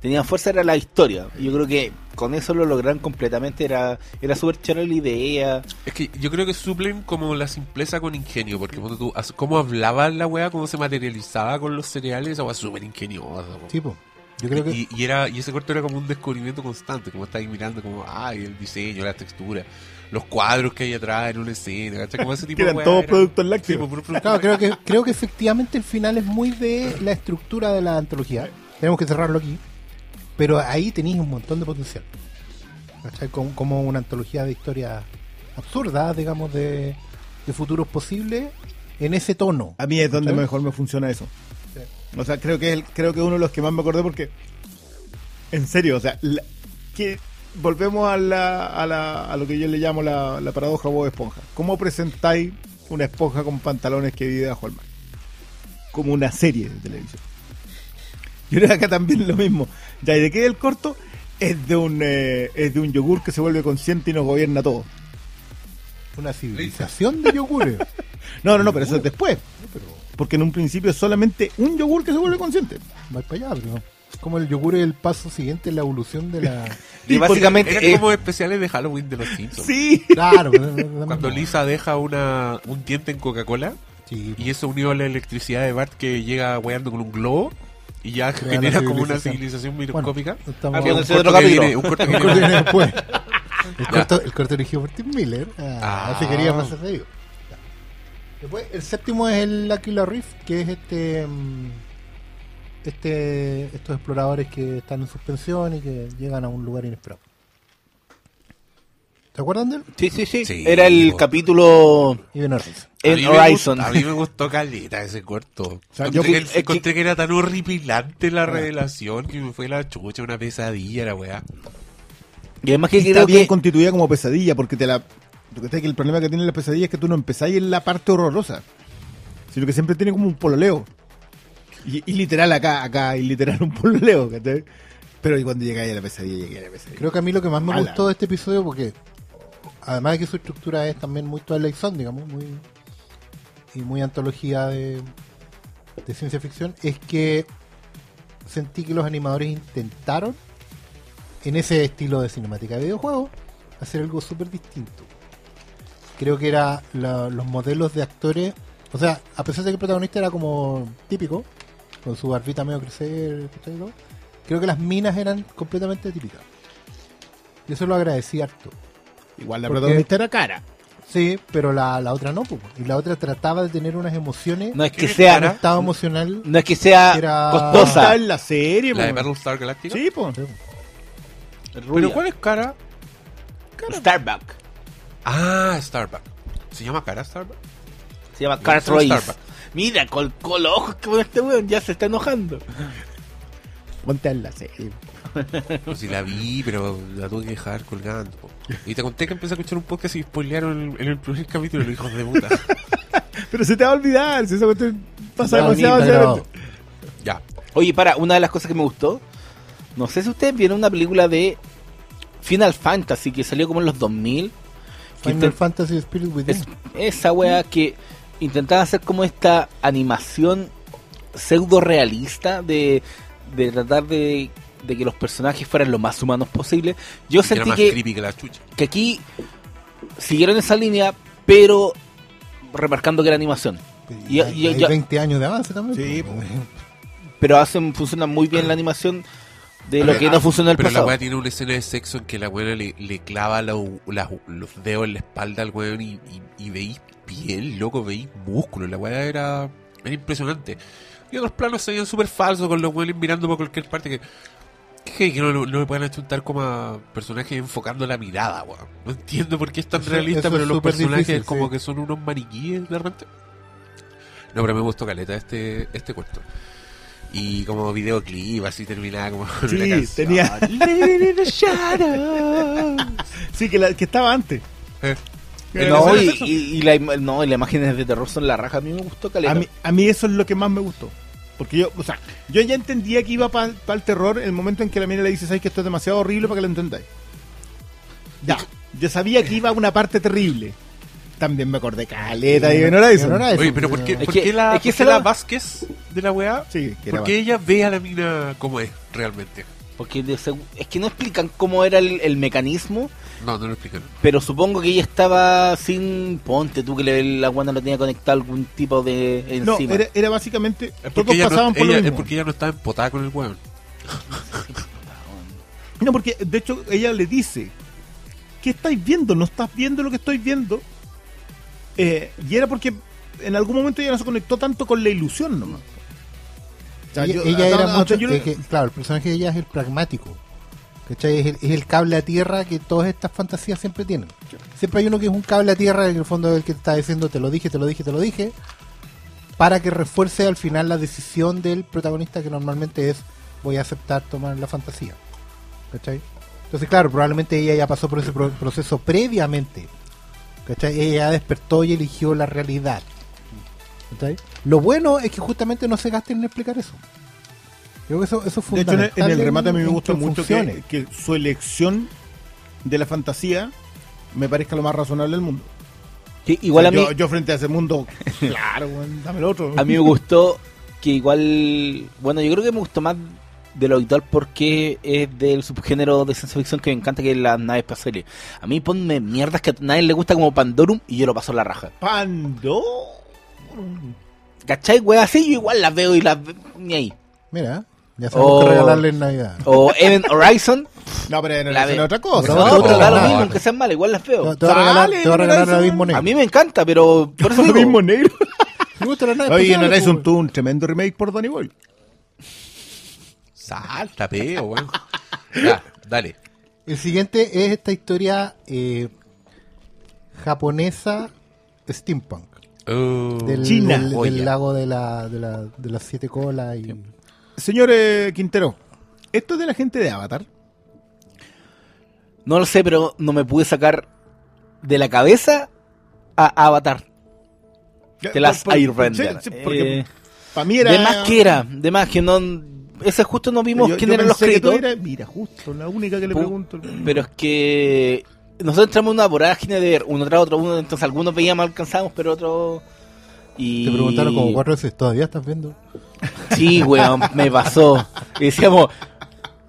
[0.00, 1.28] tenía fuerza era la historia.
[1.38, 5.62] Y Yo creo que con eso lo lograron completamente, era, era súper chévere la idea.
[5.86, 9.56] Es que yo creo que suplen como la simpleza con ingenio, porque cuando tú, cómo
[9.56, 13.48] hablaba la weá, cómo se materializaba con los cereales, esa weá súper ingeniosa.
[13.58, 13.66] po.
[13.68, 13.96] Tipo,
[14.42, 17.24] yo creo que y, y era y ese corto era como un descubrimiento constante, como
[17.24, 19.64] estáis mirando como, ay, el diseño, la textura,
[20.12, 22.20] los cuadros que hay atrás en una escena, ¿cachai?
[22.20, 23.88] Como ese tipo Que de eran todos productos lácteos.
[23.88, 27.80] producto Claro, creo que, creo que efectivamente el final es muy de la estructura de
[27.82, 28.48] la antología.
[28.78, 29.58] Tenemos que cerrarlo aquí.
[30.36, 32.04] Pero ahí tenéis un montón de potencial.
[33.02, 33.28] ¿Cachai?
[33.28, 35.02] Como, como una antología de historias
[35.56, 36.94] absurdas, digamos, de,
[37.46, 38.50] de futuros posibles
[39.00, 39.74] en ese tono.
[39.78, 41.26] A mí es donde mejor me funciona eso.
[42.16, 43.80] O sea, creo que es el- creo que es uno de los que más me
[43.80, 44.28] acordé porque
[45.50, 46.42] en serio, o sea, la-
[46.94, 47.18] que
[47.56, 51.06] volvemos a la, a la a lo que yo le llamo la, la paradoja Bob
[51.06, 51.40] Esponja.
[51.54, 52.52] ¿Cómo presentáis
[52.88, 54.84] una esponja con pantalones que vive bajo el mar?
[55.90, 57.20] Como una serie de televisión.
[58.50, 59.68] Yo creo que acá también es lo mismo.
[60.02, 60.96] Ya, ¿y de qué es el corto?
[61.40, 64.62] Es de un eh, es de un yogur que se vuelve consciente y nos gobierna
[64.62, 64.84] todo.
[66.16, 67.78] Una civilización de yogures.
[68.44, 69.36] No, no, no, pero eso es después.
[70.16, 72.78] Porque en un principio es solamente un yogur que se vuelve consciente.
[73.14, 73.82] Va para allá, pero
[74.22, 76.64] como el yogur es el paso siguiente en la evolución de la.
[77.08, 79.66] Y básicamente Eran eh, como especiales de Halloween de los Simpsons.
[79.66, 80.04] Sí.
[80.08, 80.52] Claro,
[81.06, 83.72] Cuando Lisa deja una un diente en Coca-Cola
[84.08, 87.52] Sí, y eso unido a la electricidad de Bart que llega weando con un globo
[88.04, 89.74] y ya Crea genera como una civilización.
[89.76, 90.36] Bueno, microscópica.
[90.48, 92.92] estamos- Ah, un, corto que viene, un corto que viene- después.
[93.78, 95.48] El corto, el corto dirigido por Tim Miller.
[95.58, 96.14] Ah, Ah.
[96.16, 97.04] así quería ello.
[97.50, 97.56] Ya.
[98.40, 101.26] Después, el séptimo es el Aquila Reef, que es este.
[101.26, 101.70] mm,
[102.90, 107.20] este estos exploradores que están en suspensión y que llegan a un lugar inesperado.
[109.34, 109.84] ¿Se acuerdan de él?
[109.96, 110.44] Sí, sí, sí.
[110.44, 112.12] Sí, Era el capítulo.
[112.34, 113.78] A en Horizon.
[113.78, 115.80] gustó- a mí me gustó caleta ese corto.
[115.90, 119.88] sea, yo encontré, que, encontré que era tan horripilante la revelación que me fue la
[119.88, 121.42] chucha, una pesadilla la weá.
[122.62, 123.46] Y además que Y creo está bien que...
[123.46, 125.02] constituida como pesadilla, porque te la.
[125.62, 127.82] Está que el problema que tiene la pesadilla es que tú no empezáis en la
[127.82, 128.62] parte horrorosa,
[129.52, 130.84] sino que siempre tiene como un pololeo.
[131.84, 134.64] Y, y literal acá, acá, y literal un pololeo, ¿cachai?
[135.20, 136.98] Pero cuando llegáis a la pesadilla, llegué a la pesadilla.
[136.98, 137.82] Creo que a mí lo que más me Mala.
[137.82, 138.92] gustó de este episodio, porque
[139.82, 142.46] además de que su estructura es también muy Twilight Zone, digamos, muy
[143.74, 145.00] y muy antología de,
[146.06, 147.46] de ciencia ficción, es que
[148.46, 150.34] sentí que los animadores intentaron,
[151.44, 153.30] en ese estilo de cinemática de videojuego,
[153.80, 155.04] hacer algo súper distinto.
[156.18, 158.54] Creo que era la- los modelos de actores,
[158.92, 161.44] o sea, a pesar de que el protagonista era como típico,
[162.04, 163.48] con su barbita medio crecer,
[164.46, 166.40] creo que las minas eran completamente típicas.
[167.68, 168.70] Y eso lo agradecí harto.
[169.38, 170.62] Igual la porque- protagonista era cara.
[171.08, 172.60] Sí, pero la, la otra no, pues.
[172.78, 175.36] Y la otra trataba de tener unas emociones, No es que ¿Qué sea...
[175.38, 176.40] un estado emocional.
[176.44, 178.14] No es que sea Era- costosa.
[178.14, 179.12] en la serie, La de.
[179.12, 179.94] Battlestar Galactica.
[179.94, 180.34] Sí, pues.
[181.72, 182.74] Pero ¿cuál es cara?
[183.92, 184.42] Starbuck.
[185.24, 186.20] Ah, Starbuck.
[186.70, 187.56] ¿Se llama cara Starbuck?
[188.36, 189.06] Se llama Me Car gusta Race.
[189.06, 189.41] Starbuck.
[189.74, 192.58] Mira, con, con los ojos que pone este weón ya se está enojando.
[194.04, 194.90] Ponte en la serie.
[195.86, 198.30] Pues sí la vi, pero la tuve que dejar colgando.
[198.84, 201.84] Y te conté que empecé a escuchar un podcast y spoilearon en, el primer capítulo,
[201.84, 202.48] los hijos de puta.
[203.50, 205.02] Pero se te va a olvidar, si esa cuestión
[205.36, 206.00] pasa No, demasiado.
[206.00, 206.50] ni- pero- acelerante.
[207.24, 207.40] ya.
[207.74, 209.20] Oye, para, una de las cosas que me gustó.
[209.96, 211.56] No sé si ustedes vieron una película de
[212.42, 214.50] Final Fantasy que salió como en los 2000.
[215.22, 216.50] que Final Fantasy Spirit Within.
[216.56, 216.64] es-
[216.94, 217.94] esa wea que
[218.40, 220.68] intentaba hacer como esta animación
[221.34, 223.02] pseudo realista de,
[223.56, 224.50] de tratar de,
[224.86, 226.96] de que los personajes fueran lo más humanos posible.
[227.28, 228.60] Yo Era sentí que, que la chucha.
[228.76, 229.20] que aquí
[230.18, 231.14] siguieron esa línea,
[231.46, 231.92] pero
[232.74, 233.78] remarcando que era animación.
[234.28, 235.96] Y, y- hay, y- hay ya- 20 años de avance también.
[235.96, 236.46] Sí, pues.
[237.40, 239.24] Pero hacen, funciona muy bien la animación
[239.90, 241.06] de lo que no funcionó en el Pero la pasado.
[241.08, 244.30] weá tiene una escena de sexo en que la weá le, le clava lo- la-
[244.46, 248.86] los dedos en la espalda al weón y, y, y veis piel, loco, veis músculo.
[248.86, 249.68] La weá era,
[250.04, 250.78] era impresionante.
[251.30, 254.20] Y otros planos se veían súper falsos con los weones mirando por cualquier parte que.
[255.04, 258.86] Que, que no, no me pueden achuntar como a personajes enfocando la mirada, weón.
[259.04, 261.72] No entiendo por qué es tan Eso- realista, eso pero los personajes difícil, como sí.
[261.72, 263.26] que son unos maniquíes de repente.
[264.54, 266.40] No, pero me gustó caleta este, este cuento.
[267.32, 270.28] Y como videoclip, así terminaba como Sí, una canción.
[270.28, 270.58] tenía-.
[273.52, 274.60] Sí, que, la, que estaba antes.
[275.02, 275.16] Eh.
[275.74, 278.78] No, Esa- y, y- y la, no, y las imágenes de terror son la raja.
[278.78, 279.52] A mí me gustó caleta.
[279.52, 281.10] A mí, a mí eso es lo que más me gustó.
[281.58, 282.18] Porque yo, o sea,
[282.48, 285.30] yo ya entendía que iba para el terror el momento en que la mina le
[285.30, 287.04] dice, ¿sabes que esto es demasiado horrible para que lo entendáis?
[288.44, 288.58] Ya,
[288.98, 290.72] yo sabía que iba a una parte terrible.
[291.38, 293.30] También me acordé caleta y Horizon.
[293.30, 293.60] Ben Horizon.
[293.60, 295.86] Oye, pero ¿por qué, Es por que- qué la, es que qué la la- Vázquez
[296.10, 296.64] de la weá?
[296.68, 299.64] Sí, que era Porque ella ve a la mina como es realmente.
[299.96, 303.10] Porque de segu- es que no explican cómo era el, el mecanismo,
[303.44, 304.02] No, no lo explican.
[304.22, 306.40] pero supongo que ella estaba sin.
[306.44, 309.94] Ponte tú que le- la guana lo tenía conectado a algún tipo de No, encima.
[309.94, 310.86] era, era básicamente.
[310.86, 313.10] Es Todos porque, ella no, pasaban por ella- lo es porque ella no está empotada
[313.10, 313.56] con el weón.
[316.00, 317.70] No, porque de hecho ella le dice:
[318.62, 319.34] ¿Qué estáis viendo?
[319.34, 320.80] ¿No estás viendo lo que estoy viendo?
[321.96, 322.92] Eh, y era porque
[323.40, 325.80] en algún momento ella no se conectó tanto con la ilusión nomás.
[327.12, 328.14] Sea, ella, yo- ella hasta- era mucho.
[328.14, 330.36] es que, claro, el personaje de ella es el pragmático.
[331.08, 331.40] ¿Cachai?
[331.40, 334.28] Es el, es el cable a tierra que todas estas fantasías siempre tienen.
[334.78, 336.72] Siempre hay uno que es un cable a tierra, en el fondo es el que
[336.74, 338.52] te está diciendo te lo dije, te lo dije, te lo dije,
[339.56, 343.18] para que refuerce al final la decisión del protagonista que normalmente es
[343.62, 345.14] voy a aceptar tomar la fantasía.
[345.90, 346.20] ¿Cachai?
[346.66, 349.88] Entonces, claro, probablemente ella ya pasó por ese pro- proceso previamente.
[350.66, 350.98] ¿Cachai?
[350.98, 353.02] Ella ya despertó y eligió la realidad.
[354.12, 354.36] ¿Cachai?
[354.64, 356.92] Lo bueno es que justamente no se gasten en explicar eso.
[358.06, 359.30] Creo que eso, eso es De hecho, en el, fundamental.
[359.32, 362.08] en el remate a mí me gusta que mucho que, que su elección
[362.84, 363.70] de la fantasía
[364.34, 365.62] me parezca lo más razonable del mundo.
[366.44, 368.06] Que igual O a mí, yo, yo frente a ese mundo,
[368.40, 369.74] claro, weón, dame el otro.
[369.76, 370.58] a mí me gustó
[371.00, 372.04] que igual.
[372.20, 373.16] Bueno, yo creo que me gustó más
[373.74, 377.36] de lo habitual porque es del subgénero de ciencia ficción que me encanta, que es
[377.36, 378.24] las naves espaciales.
[378.60, 381.52] A mí ponme mierdas que a nadie le gusta como Pandorum y yo lo paso
[381.52, 381.90] a la raja.
[382.00, 382.82] Pando.
[384.66, 385.22] ¿Cachai, wea?
[385.24, 387.12] Así yo igual las veo y las ve- ni ahí.
[387.50, 387.84] Mira,
[388.16, 388.60] ya sabemos Oh.
[388.64, 389.58] que regalarle en Navidad.
[389.64, 390.88] O Event Horizon,
[391.28, 392.54] No, pero en La la ve- otra cosa.
[392.54, 393.42] No, No, pero da lo no, mismo, no.
[393.42, 394.56] aunque sean malas, igual las veo.
[394.56, 395.74] te voy a regalar, Sale, te voy a regalar Horizon.
[395.78, 396.18] el abismo negro.
[396.18, 398.34] A mí me encanta, pero por eso mismo negro.
[399.00, 400.22] Me gusta la nave Oye, en Horizon pues.
[400.24, 401.72] tuvo un tremendo remake por Donny Boy.
[403.52, 404.88] Salta, peo, weón.
[405.54, 406.36] Ya, dale.
[406.86, 409.08] El siguiente es esta historia eh,
[410.44, 411.30] japonesa
[411.88, 412.46] steampunk.
[412.86, 413.38] Oh.
[413.46, 413.98] Del, China.
[413.98, 416.76] del- lago de, la, de, la, de las siete colas.
[416.78, 416.94] Y...
[417.56, 418.74] Señor eh, Quintero,
[419.32, 420.44] ¿esto es de la gente de Avatar?
[422.44, 424.08] no lo sé, pero no me pude sacar
[424.82, 425.68] de la cabeza
[426.36, 427.04] a Avatar.
[428.20, 429.38] De las Por- Airbender.
[429.40, 430.04] sí, sí, porque Eh,
[430.54, 430.90] para mí era...
[430.92, 432.40] De más que era, de más que no.
[433.04, 434.74] Ese justo no vimos Yo- quién yo eran los créditos.
[435.00, 436.80] Mira, justo, la única que le pregunto.
[437.04, 438.24] Pero es que
[438.62, 442.12] nosotros entramos en una vorágine de ver uno tras otro, uno, entonces algunos veíamos, alcanzamos,
[442.14, 442.82] pero otros.
[443.56, 443.84] Y...
[443.84, 445.74] Te preguntaron como cuatro veces, ¿todavía estás viendo?
[446.56, 448.06] Sí, weón, me pasó.
[448.40, 448.88] Y decíamos,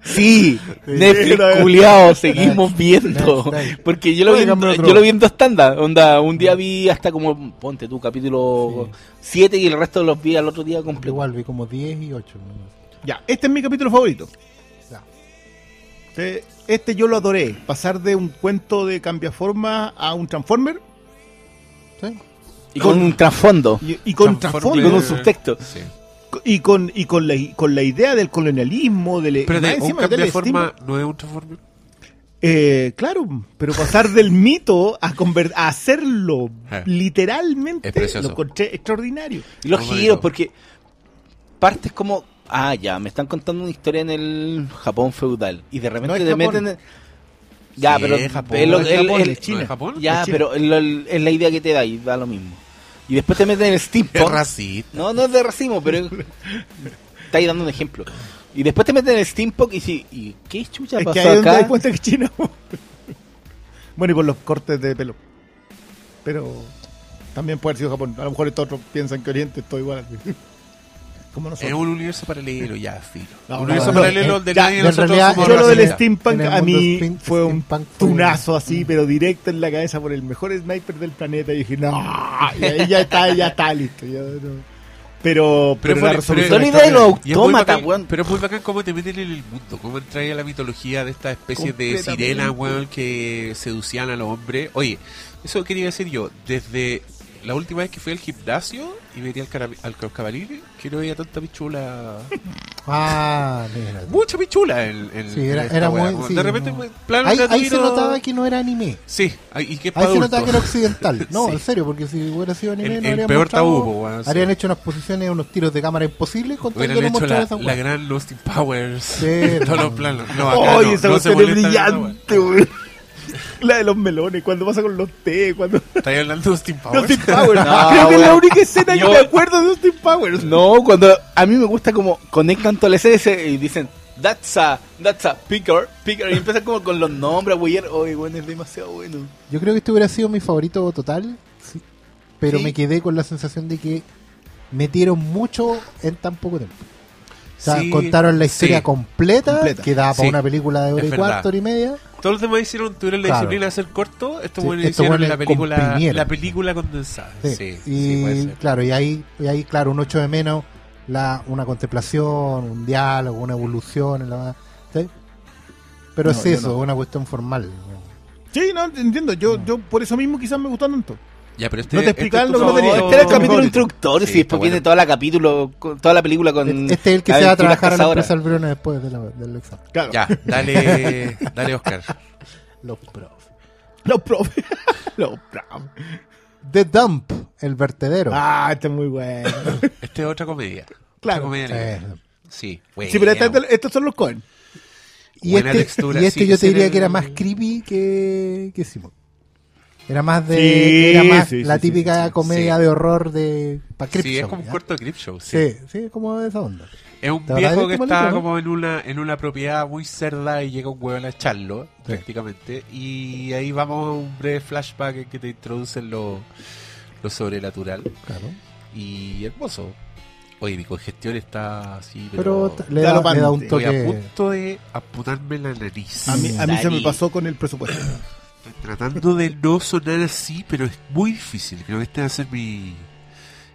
[0.02, 3.52] sí, Netflix culiao, seguimos viendo.
[3.84, 4.86] Porque yo lo, vi en, Óigame otro.
[4.86, 5.76] yo lo vi en dos tandas.
[5.78, 8.88] Onda, un día vi hasta como, ponte tu capítulo
[9.20, 11.08] 7 y el resto los vi al otro día completo.
[11.08, 12.26] Igual vi como 10 y 8.
[13.04, 14.28] Ya, este es mi capítulo favorito.
[16.16, 17.56] Este, este yo lo adoré.
[17.66, 20.80] Pasar de un cuento de cambiaforma a un Transformer
[22.00, 22.18] ¿Sí?
[22.74, 23.78] Y con un trasfondo.
[23.82, 24.82] y, y con trasfondo.
[24.82, 25.56] Con un subtexto.
[25.60, 25.80] Sí.
[26.44, 29.82] Y con, y con, la, con la idea del colonialismo, del Pero más de un
[29.82, 30.86] encima cambio del de forma estímulo.
[30.94, 31.58] no es un transformer.
[32.42, 35.14] Eh, claro, pero pasar del mito a,
[35.54, 36.82] a hacerlo Eh.
[36.86, 39.42] literalmente Es lo encontré extraordinario.
[39.62, 40.50] Y los giros, porque
[41.58, 45.62] partes como, ah, ya, me están contando una historia en el Japón feudal.
[45.70, 46.38] Y de repente No te Japón.
[46.38, 46.78] meten en...
[47.76, 48.56] Ya, Sí, pero es Japón.
[48.56, 49.56] el- Japón, el- es China.
[49.56, 49.94] ¿No es Japón?
[50.00, 50.32] Ya, China.
[50.38, 52.54] pero es la idea que te da y da lo mismo.
[53.08, 54.30] Y después te meten en el Es steampunk.
[54.30, 54.88] racista.
[54.96, 58.04] No, no es de racismo, pero está ahí dando un ejemplo.
[58.54, 61.20] Y después te meten en el steampunk y si, ¿y qué chucha Es pasó que
[61.20, 61.66] ahí es donde acá?
[61.68, 62.30] cuenta que es China.
[63.96, 65.14] bueno, y por los cortes de pelo.
[66.22, 66.62] Pero
[67.34, 68.14] también puede haber sido Japón.
[68.18, 70.06] A lo mejor estos otros piensan que Oriente es todo igual.
[71.34, 73.26] Como Es un universo paralelo, ya, filo.
[73.48, 75.56] No, un no, universo no, paralelo de ya, nadie de en nosotros realidad, somos Yo
[75.56, 77.64] lo del steampunk a mí fue un
[77.98, 81.52] tunazo así, pero directo en la cabeza por el mejor sniper del planeta.
[81.52, 81.90] Y dije, no,
[82.60, 84.06] y ahí ya está, ya está listo.
[84.06, 84.74] ya no.
[85.22, 87.00] Pero, pero, Pero la fue- resolución Son pero-
[87.40, 88.06] autómatas, bacán- weón.
[88.08, 91.02] Pero es muy bacán cómo te meten en el mundo, cómo entras a la mitología
[91.02, 94.68] de esta especie de sirenas, weón, que seducían a los hombres.
[94.74, 94.98] Oye,
[95.42, 97.02] eso quería decir yo, desde
[97.44, 101.14] la última vez que fui al gimnasio y veía al, al cabalín, que no veía
[101.14, 102.18] tanta pichula.
[102.86, 104.02] Ah, mira.
[104.10, 106.00] Mucha pichula en, en- Sí, era, era muy.
[106.12, 106.76] como sí, de repente, no.
[106.76, 108.98] pues, plano ahí, ahí se notaba que no era anime.
[109.06, 111.26] Sí, ahí- y que Ahí se notaba que era occidental.
[111.30, 111.52] No, Sí.
[111.52, 114.28] en serio, porque si hubiera sido anime, El- no el habrían peor mostrado- tabú, sí.
[114.28, 117.56] Habrían hecho unas posiciones, unos tiros de cámara imposibles con tal no hecho la, esa
[117.56, 119.02] la gran Austin Powers.
[119.02, 119.24] Sí,
[119.64, 119.82] Todos no.
[119.84, 120.28] los planos.
[120.36, 122.68] No, acá Oye, no, esa no se es brillante, güey.
[123.60, 125.80] La de los melones, cuando pasa con los té, cuando...
[125.94, 126.98] ¿Estáis hablando de Austin Powers?
[127.10, 127.64] Austin Powers.
[127.64, 130.44] No, Creo que es la única escena Yo- que me acuerdo de Austin Powers.
[130.44, 133.88] No, cuando a mí me gusta como conectan toda la escena y dicen,
[134.20, 137.78] that's a, that's a picker, picker, y empiezan como con los nombres, güey.
[137.78, 139.18] Oye, bueno, es demasiado bueno.
[139.50, 141.80] Yo creo que este hubiera sido mi favorito total, sí,
[142.38, 142.64] pero Sí.
[142.64, 144.02] me quedé con la sensación de que
[144.70, 146.74] metieron mucho en tan poco tiempo.
[147.58, 148.82] O sea, Sí, contaron la historia sí.
[148.82, 149.82] completa, Completa.
[149.82, 151.94] que daba para Sí, una película de hora es y cuarto, hora y media.
[152.24, 153.40] Todos los demás hicieron, tuvieron la Claro.
[153.42, 154.40] disciplina de hacer corto.
[154.40, 156.16] Estos Sí, buenos estos hicieron la película, comprimieron.
[156.16, 157.32] la película condensada.
[157.42, 157.54] Sí.
[157.54, 158.54] Sí, y sí, puede ser.
[158.54, 160.64] claro, y ahí, y ahí, claro, un 8 de menos,
[161.06, 162.24] la, una contemplación,
[162.64, 164.56] un diálogo, una evolución, en la,
[164.94, 165.06] ¿sí?
[166.16, 166.78] Pero No, es eso, no.
[166.78, 167.70] una cuestión formal.
[168.52, 169.34] Sí, no, entiendo.
[169.34, 171.16] Yo, yo por eso mismo quizás me gustó tanto.
[171.56, 172.94] Ya, pero este, No te explicaban este es lo que no.
[172.94, 176.52] Este era el capítulo introductorio, Sí, y después viene toda la capítulo, toda la película
[176.52, 176.68] con...
[176.90, 179.20] Este es el que se va a trabajar a la empresa Albrona después de la-
[179.20, 179.84] del examen.
[179.92, 180.12] Claro.
[180.12, 182.02] Ya, dale, dale Oscar.
[182.82, 183.48] Los profes.
[184.04, 184.64] Los profes.
[185.16, 185.90] Los profes.
[186.72, 187.30] The Dump,
[187.60, 188.30] el vertedero.
[188.34, 189.48] Ah, este es muy bueno.
[190.02, 190.84] Este es otra comedia.
[191.20, 191.38] Claro.
[191.38, 192.14] Otra comedia negra.
[192.48, 193.12] Sí, bueno.
[193.12, 194.42] Sí, pero este- este- estos son los Cohen.
[195.40, 198.72] y buena este, textura, y este sí, yo te diría que era más creepy que,
[198.74, 199.12] que Simon.
[200.08, 200.56] Era más de.
[200.56, 202.82] Sí, era más sí, la sí, típica comedia Sí.
[202.82, 203.80] de horror de.
[203.96, 205.40] Pa Sí, es como un corto de Crip Show.
[205.40, 205.70] Sí.
[205.70, 206.86] Sí, sí, como de esa onda.
[207.22, 208.34] Es un ¿Te acuerdas viejo que está no?
[208.34, 212.84] como en una, en una propiedad muy cerda y llega un hueón a echarlo, prácticamente.
[212.92, 216.40] Y ahí vamos a un breve flashback en que te introducen lo,
[217.22, 218.02] lo sobrenatural.
[218.26, 218.46] Claro.
[218.94, 219.90] Y hermoso.
[220.60, 222.90] Oye, mi congestión está así, Pero pero...
[222.90, 224.02] le, da, le da un Estoy a toque.
[224.04, 226.28] punto de apuntarme la nariz.
[226.28, 227.98] A mí, a mí se me pasó con el presupuesto.
[228.66, 231.82] Estoy tratando de no sonar así, pero es muy difícil.
[231.84, 232.94] Creo que este va a ser mi,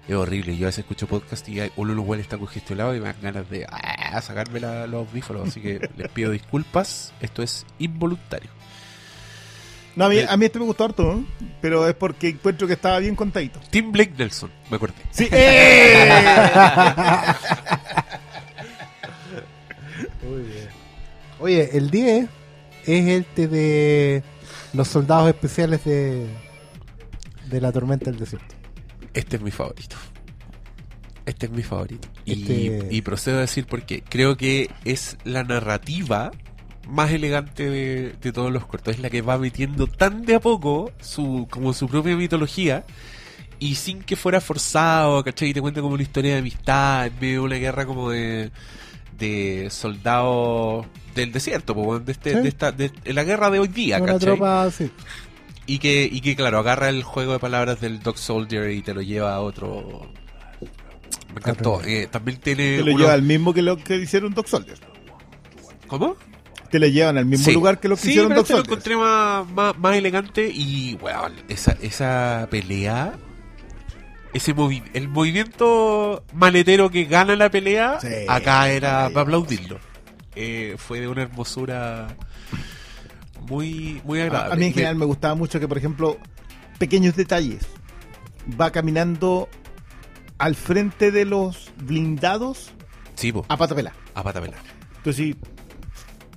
[0.08, 0.58] Es horrible.
[0.58, 3.06] Yo a veces escucho podcast y hay- uno de los cuales está congestionado y me
[3.06, 5.48] dan ganas de ah, sacarme la- los audífonos.
[5.50, 7.14] Así que les pido disculpas.
[7.22, 8.50] Esto es involuntario.
[9.96, 10.26] No, a mí, Eh.
[10.30, 11.26] a mí este me gustó harto, ¿no?
[11.62, 13.60] pero es porque encuentro que estaba bien contadito.
[13.70, 14.94] Tim Blake Nelson, me acordé.
[15.12, 16.10] Sí, ¡eh!
[21.40, 22.30] Oye, el 10
[22.98, 24.24] es este de
[24.74, 26.28] los soldados especiales de,
[27.50, 28.56] de la tormenta del desierto.
[29.14, 29.96] Este es mi favorito.
[31.26, 32.08] Este es mi favorito.
[32.26, 36.32] Y, Este- y procedo a decir porque creo que es la narrativa
[36.88, 38.96] más elegante de, de todos los cortos.
[38.96, 42.84] Es la que va metiendo tan de a poco su, como su propia mitología
[43.60, 45.50] y sin que fuera forzado, ¿cachai?
[45.50, 48.52] Y te cuenta como una historia de amistad en medio de una guerra como de,
[49.20, 52.40] de soldados del desierto, po, de, este, Sí.
[52.42, 54.20] de, esta, de, de la guerra de hoy día, Una ¿cachai?
[54.20, 54.90] tropa, sí.
[55.66, 58.94] Y que, y que, claro, agarra el juego de palabras del Dog Soldier y te
[58.94, 60.10] lo lleva a otro.
[61.34, 61.82] Me encantó.
[61.86, 62.78] Eh, también tiene.
[62.78, 64.80] Te lo lleva al mismo que lo que hicieron Doc Soldier.
[65.88, 66.16] ¿Cómo?
[66.72, 67.52] Te lo llevan al mismo Sí.
[67.54, 68.74] lugar que lo que Sí, hicieron pero Doc este lo Soldier.
[68.74, 73.14] encontré más, más, más elegante y, weón, esa, esa pelea.
[74.34, 79.80] Ese movi el movimiento maletero que gana la pelea, Sí, acá era para aplaudirlo.
[80.36, 82.16] Eh, fue de una hermosura
[83.48, 84.54] muy, muy agradable.
[84.54, 86.18] a mí en general me gustaba mucho que, por ejemplo,
[86.78, 87.66] pequeños detalles.
[88.60, 89.50] Va caminando
[90.38, 92.72] al frente de los blindados
[93.16, 93.92] Sí, po, a pata pelá.
[94.14, 94.62] a pata pelada.
[94.98, 95.36] Entonces,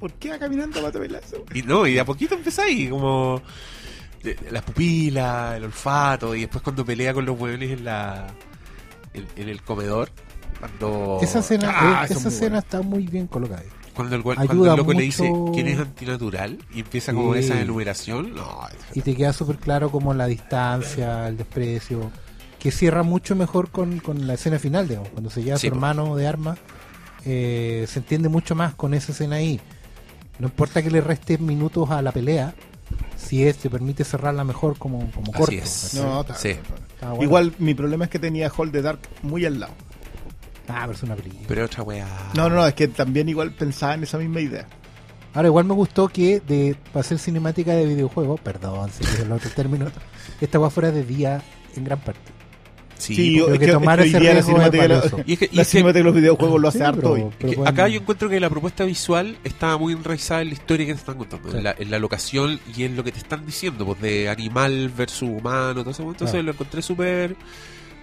[0.00, 1.20] ¿por qué va caminando a pata pelá?
[1.54, 3.40] Y no, y de a poquito empezáis, como
[4.50, 8.26] las pupilas, el olfato, y después cuando pelea con los hueones en la
[9.14, 10.10] en, en el comedor,
[10.58, 13.62] cuando Esa escena, Ah, esa escena está muy bien colocada.
[13.94, 17.40] cuando el, cuando el loco le dice quién es antinatural y empieza como Sí.
[17.40, 18.60] esa enumeración, no,
[18.94, 22.10] Y te queda súper claro como la distancia, el desprecio,
[22.58, 25.66] que cierra mucho mejor con, con la escena final, digamos, cuando se lleva a su
[25.66, 26.58] hermano de armas,
[27.24, 29.60] eh, se entiende mucho más con esa escena ahí.
[30.38, 32.54] No importa que le restes minutos a la pelea,
[33.32, 35.54] si es, te permite cerrarla mejor como, como Así corto.
[35.54, 35.94] es.
[35.94, 36.54] No, Sí.
[37.00, 37.22] Bueno.
[37.22, 39.72] Igual mi problema es que tenía Hold the Dark muy al lado.
[40.68, 41.44] Ah, pero es una película.
[41.48, 42.06] pero otra wea.
[42.34, 44.66] No, no, no, es que también igual pensaba en esa misma idea.
[45.32, 49.32] Ahora, igual me gustó que de para hacer cinemática de videojuego, perdón, si es el
[49.32, 49.86] otro término,
[50.42, 51.40] esta va fuera de día
[51.74, 52.20] en gran parte.
[53.02, 54.46] Sí, es que tomar ese la es
[55.26, 57.12] y que, y La es que- cinemática de los videojuegos lo hace Sí, harto pero-
[57.12, 57.24] hoy.
[57.38, 57.70] pero que bueno.
[57.70, 60.98] acá yo encuentro que la propuesta visual está muy enraizada en la historia que te
[61.00, 61.56] están contando, Sí.
[61.58, 64.90] en, la, en la locación y en lo que te están diciendo, pues de animal
[64.96, 66.02] versus humano, todo eso.
[66.02, 66.42] Entonces Claro.
[66.44, 67.36] lo encontré súper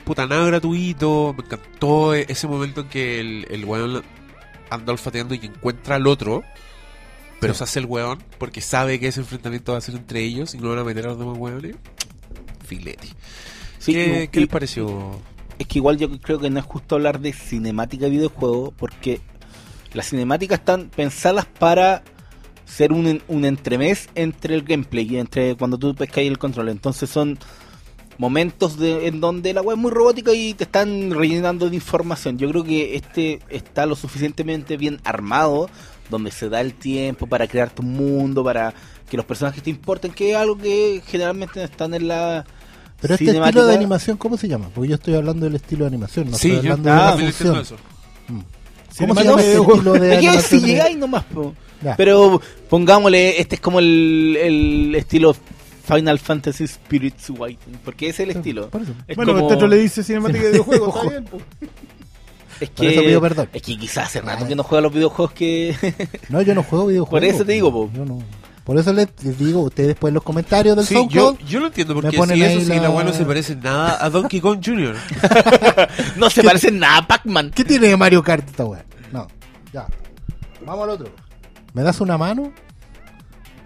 [0.06, 1.34] puta nada gratuito.
[1.38, 4.04] Me encantó e- ese momento en que el, el weón
[4.70, 6.44] anda olfateando y encuentra al otro,
[7.40, 7.60] pero Sí.
[7.60, 10.58] se hace el weón porque sabe que ese enfrentamiento va a ser entre ellos y
[10.58, 11.76] no van a meter a los demás weones.
[12.66, 13.08] Filete.
[13.80, 15.20] Sí, ¿Qué, les pareció?
[15.58, 19.22] Es que igual yo creo que no es justo hablar de cinemática de videojuego porque
[19.94, 22.04] las cinemáticas están pensadas para
[22.66, 26.70] ser un, un entremés entre el gameplay y entre cuando tú pescas el control.
[26.70, 27.40] Entonces son
[28.20, 32.38] momentos de, en donde la web es muy robótica y te están rellenando de información.
[32.38, 35.70] Yo creo que este está lo suficientemente bien armado,
[36.10, 38.74] donde se da el tiempo para crear tu mundo, para
[39.10, 42.46] que los personajes te importen, que es algo que generalmente no están en la
[43.02, 43.50] Pero este cinemática.
[43.50, 44.70] estilo de animación, ¿cómo se llama?
[44.74, 47.10] Porque yo estoy hablando del estilo de animación, no Sí, estoy yo hablando de la
[47.10, 47.80] también entiendo función.
[47.80, 48.34] eso.
[48.34, 48.40] Mm.
[49.00, 49.74] ¿Cómo se llama de este videojuego.
[49.76, 50.44] estilo de Es que animación?
[50.44, 51.54] si de- llegáis nomás, po.
[51.82, 51.96] Ya.
[51.96, 55.34] Pero pongámosle, este es como el, el estilo
[55.86, 58.70] Final Fantasy Spirits White, porque ese es el estilo.
[59.08, 61.24] Es bueno, como- el teatro le dice cinemática de videojuegos, está bien.
[61.26, 61.44] pues.
[62.60, 63.50] es por eso que, pido perdón.
[63.54, 64.48] es que quizás hace rato Ah.
[64.50, 65.74] que no juega los videojuegos que...
[66.28, 67.10] No, yo no juego videojuegos.
[67.22, 67.90] Por eso te digo, po.
[67.96, 68.22] Yo no.
[68.70, 69.08] Por eso les,
[69.40, 72.44] digo, ustedes después en los comentarios del Sí, yo, SoundCloud, yo lo entiendo porque si
[72.44, 74.96] eso sí, la weá no se parece nada a Donkey Kong Jr.
[76.18, 77.50] no se parece nada a Pac-Man.
[77.50, 78.86] ¿qué tiene de Mario Kart esta weá?
[79.12, 79.28] No,
[79.74, 79.88] ya.
[80.64, 81.12] Vamos al otro.
[81.74, 82.54] ¿Me das una mano?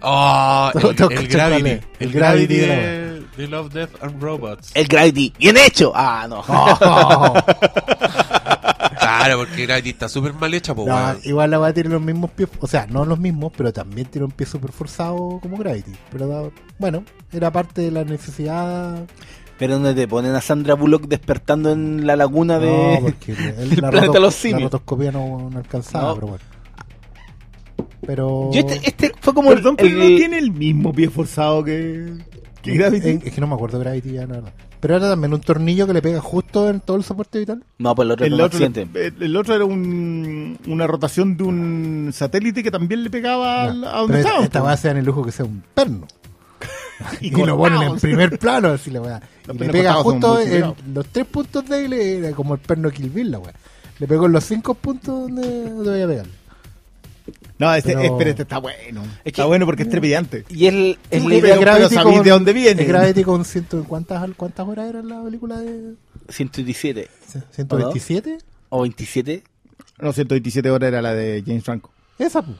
[0.00, 1.80] Tengo- el, Gravity.
[1.98, 4.70] El Gravity Gravity de de, de Love, Death and Robots.
[4.72, 5.92] El Gravity, bien hecho.
[5.94, 6.42] Ah, no.
[9.04, 11.18] Claro, porque Gravity está súper mal hecha, po, No, weón.
[11.24, 14.24] igual la weá tiene los mismos pies, o sea, no los mismos, pero también tiene
[14.26, 15.92] un pie súper forzado como Gravity.
[16.10, 19.04] Pero da- bueno, era parte de la necesidad.
[19.58, 22.66] Pero donde te ponen a Sandra Bullock despertando en la laguna de...
[22.66, 26.14] No, porque el, el la, planeta de los la rotoscopía no, no alcanzaba, No.
[26.16, 26.44] pero bueno.
[28.06, 28.50] Pero.
[28.52, 31.64] Yo este, este fue como el- Perdón, pero el- no tiene el mismo pie forzado
[31.64, 32.12] que,
[32.72, 33.08] Gravity.
[33.08, 34.52] Eh, Es que no me acuerdo de Gravity ya, la verdad.
[34.80, 37.64] Pero era también un tornillo que le pega justo en todo el soporte vital.
[37.78, 39.06] No, pues el otro El un otro, accidente.
[39.06, 43.72] el, el otro era un, una rotación de un satélite que también le pegaba a
[43.72, 44.44] donde estaba.
[44.44, 46.06] esta ser en el lujo que sea un perno.
[47.20, 49.20] Y, lo ponen en primer plano, así la weá.
[49.52, 53.10] Y le pega justo en los tres puntos de él, era como el perno Kill
[53.10, 53.52] Bill, la weá.
[53.98, 56.32] Le pegó en los cinco puntos donde, donde voy a pegarle.
[57.58, 59.02] No, este, Pero- pero este está bueno.
[59.22, 60.44] que- está bueno porque es trepidante.
[60.50, 62.82] Y el, es Sí, pero- Gravity sabéis con- de dónde viene.
[62.82, 65.94] es Gravity con ciento, ¿cuántas, ¿cuántas horas era la película de
[66.28, 67.08] 117
[67.52, 68.38] 127?
[68.70, 69.44] o 27.
[70.00, 71.90] No, 127 horas era la de James Franco.
[72.18, 72.56] Esa, pues.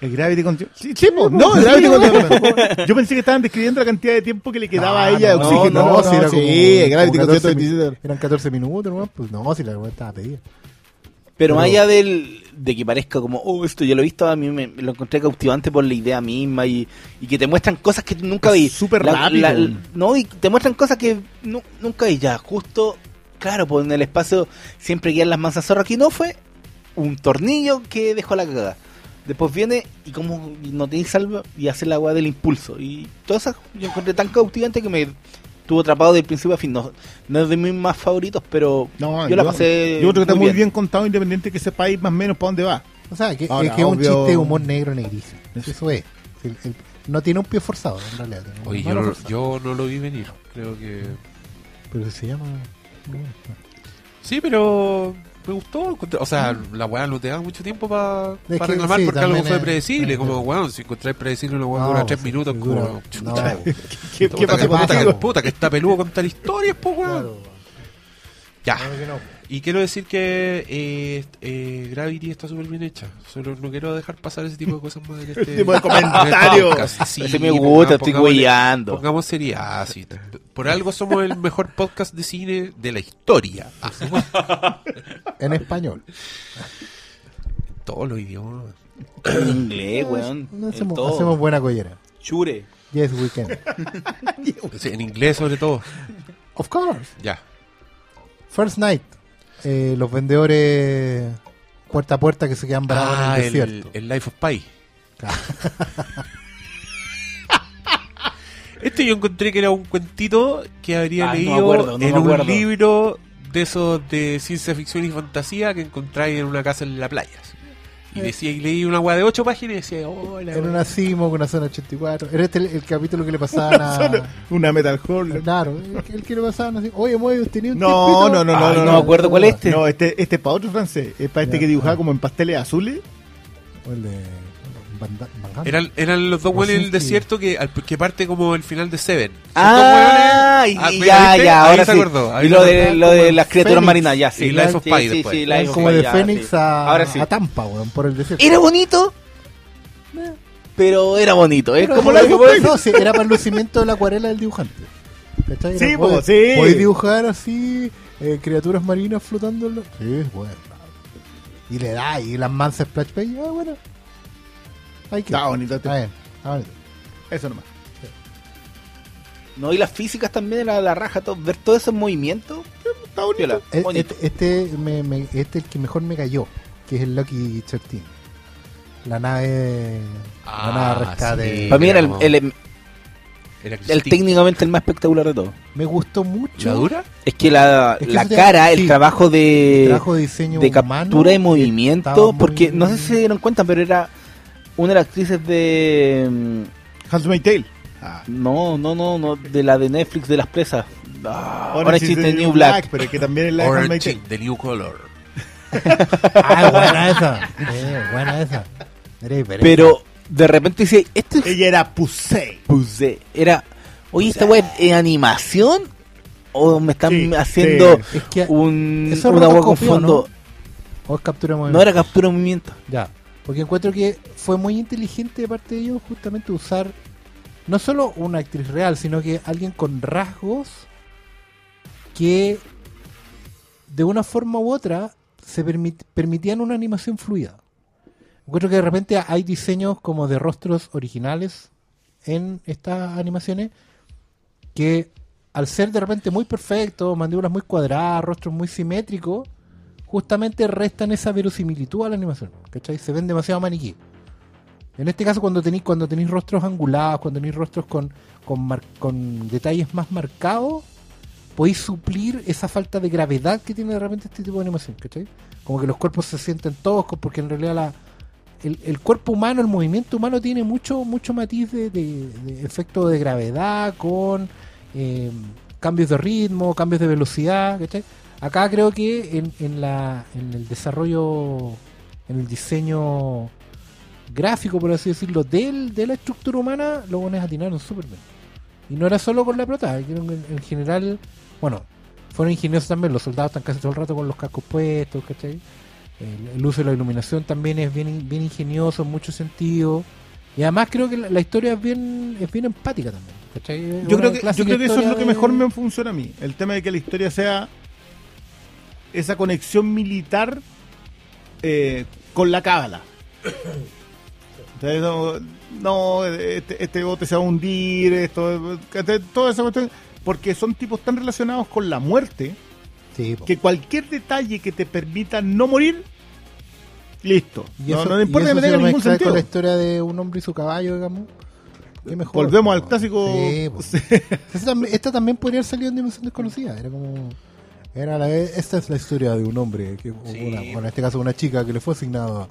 [0.00, 0.58] El Gravity con...
[0.58, 1.30] Sí, sí, po.
[1.30, 2.86] no, el Gravity con...
[2.86, 5.38] Yo pensé que estaban describiendo la cantidad de tiempo que le quedaba a ella de
[5.38, 5.70] no, oxígeno.
[5.84, 7.98] no, No, si era sí, como, el Gravity como con 14 mi- 127 horas.
[8.02, 9.06] Eran 14 minutos, ¿no?
[9.06, 10.38] Pues no, si la estaba pedida.
[10.42, 14.26] Pero, Pero- más allá del, de que parezca como, oh, esto ya lo he visto,
[14.28, 16.86] a mí me, lo encontré cautivante por la idea misma y,
[17.20, 18.68] y que te muestran cosas que nunca vi.
[18.68, 19.40] súper rápido.
[19.42, 22.38] la- no, y te muestran cosas que nu- nunca vi ya.
[22.38, 22.96] Justo,
[23.38, 24.48] claro, pues en el espacio
[24.78, 25.84] siempre quedan las manzas zorras.
[25.84, 26.36] Aquí no fue
[26.96, 28.76] un tornillo que dejó la cagada.
[29.26, 32.78] Después viene y como no te salva y hace la agua del impulso.
[32.78, 35.08] Y todas esas yo encontré tan cautivante que me
[35.66, 36.72] tuvo atrapado del principio a fin.
[36.72, 36.92] No,
[37.28, 39.98] no es de mis más favoritos, pero No, yo la pasé.
[40.02, 40.70] Yo creo que está muy bien.
[40.70, 42.82] contado, independiente que sepáis más o menos para dónde va.
[43.10, 45.40] O sea, que, Ahora, es que es un chiste de humor negro negrísimo.
[45.54, 46.04] Eso es.
[46.42, 46.74] El- el-
[47.06, 48.44] no tiene un pie forzado, en realidad.
[48.64, 49.28] Oye, yo forzada.
[49.28, 50.26] yo no lo vi venir.
[50.54, 51.02] Creo que.
[51.92, 52.46] Pero se llama.
[54.22, 55.14] Sí, pero
[55.46, 55.98] me gustó.
[56.20, 59.42] O sea, la weá no te da mucho tiempo para que reclamar sí, porque algo
[59.44, 60.12] fue predecible.
[60.14, 63.02] es- como, weón, si encontráis predecible una weá No, dura tres minutos, dura- como.
[63.22, 63.34] no,
[63.64, 63.74] ¿Qué,
[64.18, 67.12] qué puta que- puta que- puta que está peludo contar historias, pues, weón.
[67.12, 67.36] Claro.
[68.64, 68.76] Ya.
[68.76, 69.33] Claro que no.
[69.48, 73.06] Y quiero decir que eh, eh, Gravity está súper bien hecha.
[73.30, 76.70] Solo no quiero dejar pasar ese tipo de cosas más en este tipo de comentario.
[77.06, 78.94] Sí, Ese me gusta, estoy huellando.
[78.94, 79.86] Pongamos seriedad.
[79.88, 80.06] sí.
[80.54, 83.70] Por algo somos el mejor podcast de cine de la historia.
[83.82, 84.80] Ah,
[85.38, 86.02] En español.
[87.84, 88.64] todos los idiomas.
[89.24, 90.48] En inglés, weón.
[90.52, 91.14] No hacemos, todo.
[91.14, 91.98] hacemos buena collera.
[92.20, 92.64] Chure.
[92.92, 93.48] Yes, we can.
[94.78, 95.82] Sí, En inglés sobre todo.
[96.54, 97.10] Of course.
[97.22, 97.40] Ya.
[98.48, 99.02] First Night.
[99.64, 101.24] Eh, los vendedores
[101.90, 103.90] puerta a puerta que se quedan varados Ah, en el el, desierto.
[103.94, 104.64] el Life of Pi.
[105.18, 105.34] Claro.
[108.82, 112.08] Este yo encontré que era un cuentito que habría Ah, no leído acuerdo, no me
[112.08, 113.18] en un libro
[113.52, 117.30] de esos de ciencia ficción y fantasía que encontráis en una casa en la playa.
[118.14, 120.70] Y decía, y leí una weá de ocho páginas y decía, la En weá".
[120.70, 122.28] una Simo con una zona 84.
[122.32, 124.22] Era este el, el capítulo que le pasaban a.
[124.50, 125.42] Una Metal Horror.
[125.42, 126.90] Claro, el, el que le pasaban así.
[126.94, 128.28] Oye, hemos tenido un No, tiempito".
[128.28, 129.70] no, no, no, Ay, no, no me acuerdo cuál es este.
[129.70, 131.14] No, este, este es para otro francés.
[131.18, 131.60] Es para este Ya.
[131.60, 133.00] que dibujaba como en pasteles azules.
[133.88, 134.18] O el de.
[135.64, 138.90] Eran, eran los dos weones en el desierto que, al- que parte como el final
[138.90, 139.30] de Seven.
[139.32, 141.44] Son Ah, y dos weones- y Ah, ya, ¿viste?
[141.44, 141.98] ya, Ahí ahora se sí.
[142.00, 142.72] acordó, ahí Y se lo acordó.
[142.72, 143.86] de, lo de las criaturas Fénix.
[143.86, 144.44] marinas, ya, sí.
[144.46, 145.36] Y Life of Sí, Pi sí, después.
[145.36, 146.56] sí, Eran Life of como Pi, de ya, Fénix sí.
[146.56, 147.20] a, Ahora sí.
[147.20, 148.44] a Tampa, weón, por el desierto.
[148.44, 149.14] Era bonito,
[150.76, 151.74] pero era bonito.
[151.76, 152.60] Es como of Pi.
[152.62, 154.74] no, sí, era para el lucimiento de la acuarela del dibujante.
[155.48, 155.78] ¿Cachai?
[155.78, 156.52] Sí, Era, po, podés- sí.
[156.56, 157.90] podés dibujar así,
[158.20, 159.66] eh, criaturas marinas flotando.
[159.66, 160.52] en la- Sí, bueno.
[161.70, 163.76] Y le da, y las mansas splash page, ah, bueno.
[165.22, 165.32] Que.
[165.34, 165.88] Está bonito este.
[165.88, 166.70] Está bien, está bonito.
[167.30, 167.64] Eso nomás.
[169.56, 172.64] No, y las físicas también era la raja, todo, ver todo ese movimiento.
[173.06, 173.62] Está bonito.
[173.72, 174.14] Eh, bonito.
[174.20, 176.48] Este, este, me, me- este es el que mejor me cayó,
[176.88, 178.00] que es el Lucky 13.
[179.06, 180.00] La nave.
[180.44, 181.56] Ah, la nave rescate.
[181.62, 181.66] sí.
[181.68, 182.52] Para mí era el,
[183.62, 185.52] el, técnicamente el más espectacular de todo.
[185.76, 186.68] Me gustó mucho.
[186.70, 187.04] ¿La dura?
[187.24, 190.58] Es que la, Es que la te- cara, el trabajo de, El trabajo de diseño
[190.58, 194.08] de humano captura de movimiento, muy- porque no sé si se dieron cuenta, pero era
[194.76, 196.28] una de las actrices de...
[196.30, 197.64] mm, Handmaid's Tale.
[198.02, 198.22] Ah.
[198.26, 200.84] No, no, no, no, de la de Netflix de las presas.
[201.24, 202.88] Ah, Orange Orange is is the the New Black, Black.
[202.90, 205.00] pero que también es la de the New Color.
[206.34, 207.40] Ah, buena esa.
[207.72, 208.64] Eh, buena esa.
[209.60, 212.60] Pero de repente dice, este es Ella era Pusey.
[212.66, 213.18] Puse.
[213.32, 213.64] Era,
[214.12, 215.82] oye, esta weá es animación
[216.52, 220.28] o me están Sí, haciendo Es que un, es una weá con fondo.
[221.06, 221.82] o es captura de No movimiento.
[221.82, 222.72] era captura de movimiento.
[222.88, 223.08] Ya.
[223.44, 226.90] Porque encuentro que fue muy inteligente de parte de ellos justamente usar
[227.66, 230.68] no solo una actriz real, sino que alguien con rasgos
[232.14, 232.58] que
[233.88, 235.12] de una forma u otra
[235.44, 237.58] se permit- permitían una animación fluida.
[238.46, 241.70] Encuentro que de repente hay diseños como de rostros originales
[242.24, 243.70] en estas animaciones
[244.74, 245.10] que
[245.52, 249.48] al ser de repente muy perfectos, mandíbulas muy cuadradas, rostros muy simétricos,
[250.14, 252.48] justamente restan esa verosimilitud a la animación.
[252.70, 252.98] ¿Cachai?
[252.98, 253.96] Se ven demasiado maniquí.
[254.96, 258.12] En este caso, cuando tenéis cuando tenéis rostros angulados, cuando tenéis rostros con,
[259.00, 260.84] con, detalles más marcados,
[261.56, 264.94] podéis suplir esa falta de gravedad que tiene de repente este tipo de animación.
[265.00, 265.26] ¿Cachai?
[265.64, 267.92] Como que los cuerpos se sienten toscos porque en realidad la,
[268.62, 273.08] el, el cuerpo humano, el movimiento humano tiene mucho mucho matiz de, de- de efecto
[273.08, 274.48] de gravedad con
[274.94, 275.32] eh,
[275.80, 277.80] cambios de ritmo, cambios de velocidad.
[277.80, 278.04] ¿cachai?
[278.44, 281.70] Acá creo que en, en, la, en el desarrollo,
[282.28, 283.48] en el diseño
[284.34, 288.20] gráfico, por así decirlo, del, de la estructura humana, los buenos atinaron súper bien.
[288.90, 289.72] Y no era solo con la que
[290.12, 291.18] en, en general,
[291.58, 291.80] bueno,
[292.34, 295.58] fueron ingeniosos también, los soldados están casi todo el rato con los cascos puestos, ¿cachai?
[296.20, 300.04] El, el uso de la iluminación también es bien, bien ingenioso en muchos sentidos.
[300.54, 303.34] Y además creo que la, la historia es bien, es bien empática también.
[303.54, 304.06] ¿cachai?
[304.06, 306.12] Yo creo que, yo creo que eso es lo que de- mejor me funciona a
[306.12, 306.30] mí.
[306.42, 307.68] El tema de que la historia sea
[309.14, 310.60] esa conexión militar
[311.62, 312.04] eh,
[312.34, 313.00] con la cábala.
[314.74, 315.40] Entonces, no,
[315.80, 318.78] no, este, este bote se va a hundir, esto,
[319.32, 319.90] toda esa cuestión.
[320.22, 322.54] Porque son tipos tan relacionados con la muerte
[323.16, 326.02] Sí, que cualquier detalle que te permita no morir,
[327.22, 327.64] listo.
[327.78, 329.30] Y no, eso, no y importa que no si tenga ningún sentido.
[329.30, 331.28] con la historia de un hombre y su caballo, digamos.
[332.06, 332.46] qué mejor.
[332.46, 333.32] Volvemos al clásico.
[333.32, 333.70] Sí.
[333.80, 333.98] Sí.
[334.52, 336.78] Esta también, esta también podría haber salido en Dimensión Desconocida.
[336.78, 337.28] Era como.
[337.94, 340.40] Era la, esta es la historia de un hombre, que, Sí.
[340.48, 342.48] una- bueno, en este caso una chica que le fue asignado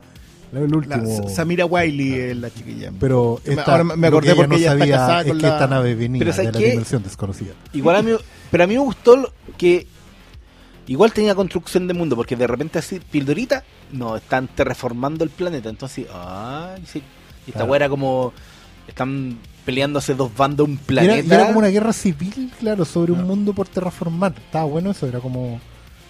[0.53, 1.29] el La- último.
[1.29, 2.91] Samira Wiley es la chiquilla.
[2.99, 5.27] pero Me- esta, ahora me lo acordé ella porque no ella está sabía casada es
[5.27, 6.69] que la- esta nave venía de ¿sabes la qué?
[6.69, 7.53] dimensión desconocida.
[7.73, 8.11] Igual a mí,
[8.51, 9.87] pero a mí me gustó que
[10.87, 15.69] igual tenía construcción de mundo, porque de repente así, pildorita, no, están terraformando el planeta,
[15.69, 16.99] entonces, ah, sí,
[17.45, 17.71] y esta Claro.
[17.71, 18.31] weá era como,
[18.87, 21.35] están peleándose dos bandos un era, planeta.
[21.35, 24.33] era como una guerra civil, claro, sobre un mundo por terraformar.
[24.37, 25.55] Estaba bueno eso, era como.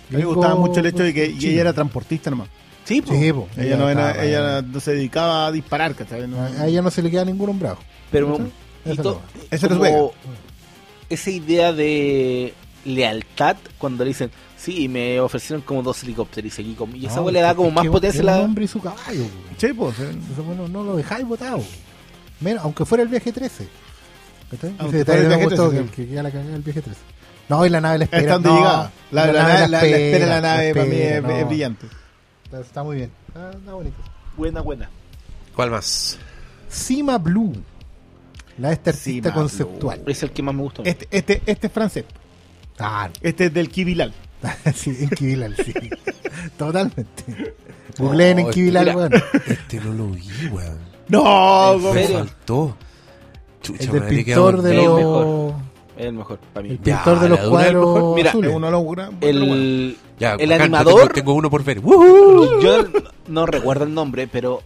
[0.10, 2.50] A mí me gustaba mucho el hecho de que ella era transportista nomás.
[2.86, 3.14] Sí, po.
[3.14, 3.48] Sí, po.
[3.58, 6.28] Ella, no, era, estaba- ella no se dedicaba a disparar, ¿cachai?
[6.28, 7.78] No- a, ella no se le queda ningún hombrado.
[8.12, 8.38] pero
[8.86, 9.18] Eso
[9.52, 10.14] es como
[11.10, 12.54] esa idea de
[12.86, 17.22] lealtad cuando le dicen, sí, me ofrecieron como dos helicópteros y seguí como, y esa
[17.22, 18.40] No, le da como más potencia a un la...
[18.42, 19.24] hombre y su caballo.
[19.24, 19.56] po.
[19.58, 20.00] Sí, pues.
[20.00, 20.12] eh.
[20.34, 21.64] Eso, bueno, no lo dejáis botado.
[22.40, 23.68] Menos, aunque fuera el viaje 13.
[24.52, 24.76] ¿Cachai?
[24.80, 26.62] Aunque Ese fuera el detalle me viaje gustó, 13, que, que queda la cagada el
[26.62, 27.00] viaje 13.
[27.50, 28.22] No, y la nave la espera.
[28.22, 28.92] Está donde no, llegaba.
[29.12, 31.30] La, la, nave- la- la espera de la nave para mí espera, es, no.
[31.32, 31.88] es brillante.
[32.46, 33.12] Está, está muy bien.
[33.28, 33.98] Está, está bonito.
[34.38, 34.90] Buena, buena.
[35.56, 36.18] ¿Cuál más?
[36.70, 37.54] Cima Blue.
[38.58, 39.42] La de este artista Cima Blue.
[39.42, 40.02] conceptual.
[40.08, 40.84] Es el que más me gustó.
[40.86, 42.06] Este, este, este es francés.
[42.80, 44.14] Ah, Este es del Kibilal.
[44.76, 45.74] sí, en Kibilal, sí.
[46.58, 47.56] Totalmente.
[47.98, 48.98] Googleen en Oh, Kibilal, mira.
[48.98, 49.14] weón.
[49.48, 50.80] Este no lo vi, weón.
[51.14, 52.18] No, ¿En serio?
[52.20, 52.78] faltó.
[53.62, 54.96] Chucha, El del pintor de los.
[54.98, 55.54] mejor.
[55.96, 56.70] El mejor para mí.
[56.72, 58.50] El Ya, pintor de los cuadros Mira, azules.
[58.50, 59.10] Es uno bueno.
[59.22, 61.80] El, Ya, el bacán, animador, Tengo, tengo uno por ver.
[61.80, 62.60] ¡Woohoo!
[62.64, 62.86] yo
[63.28, 64.62] no recuerdo el nombre, pero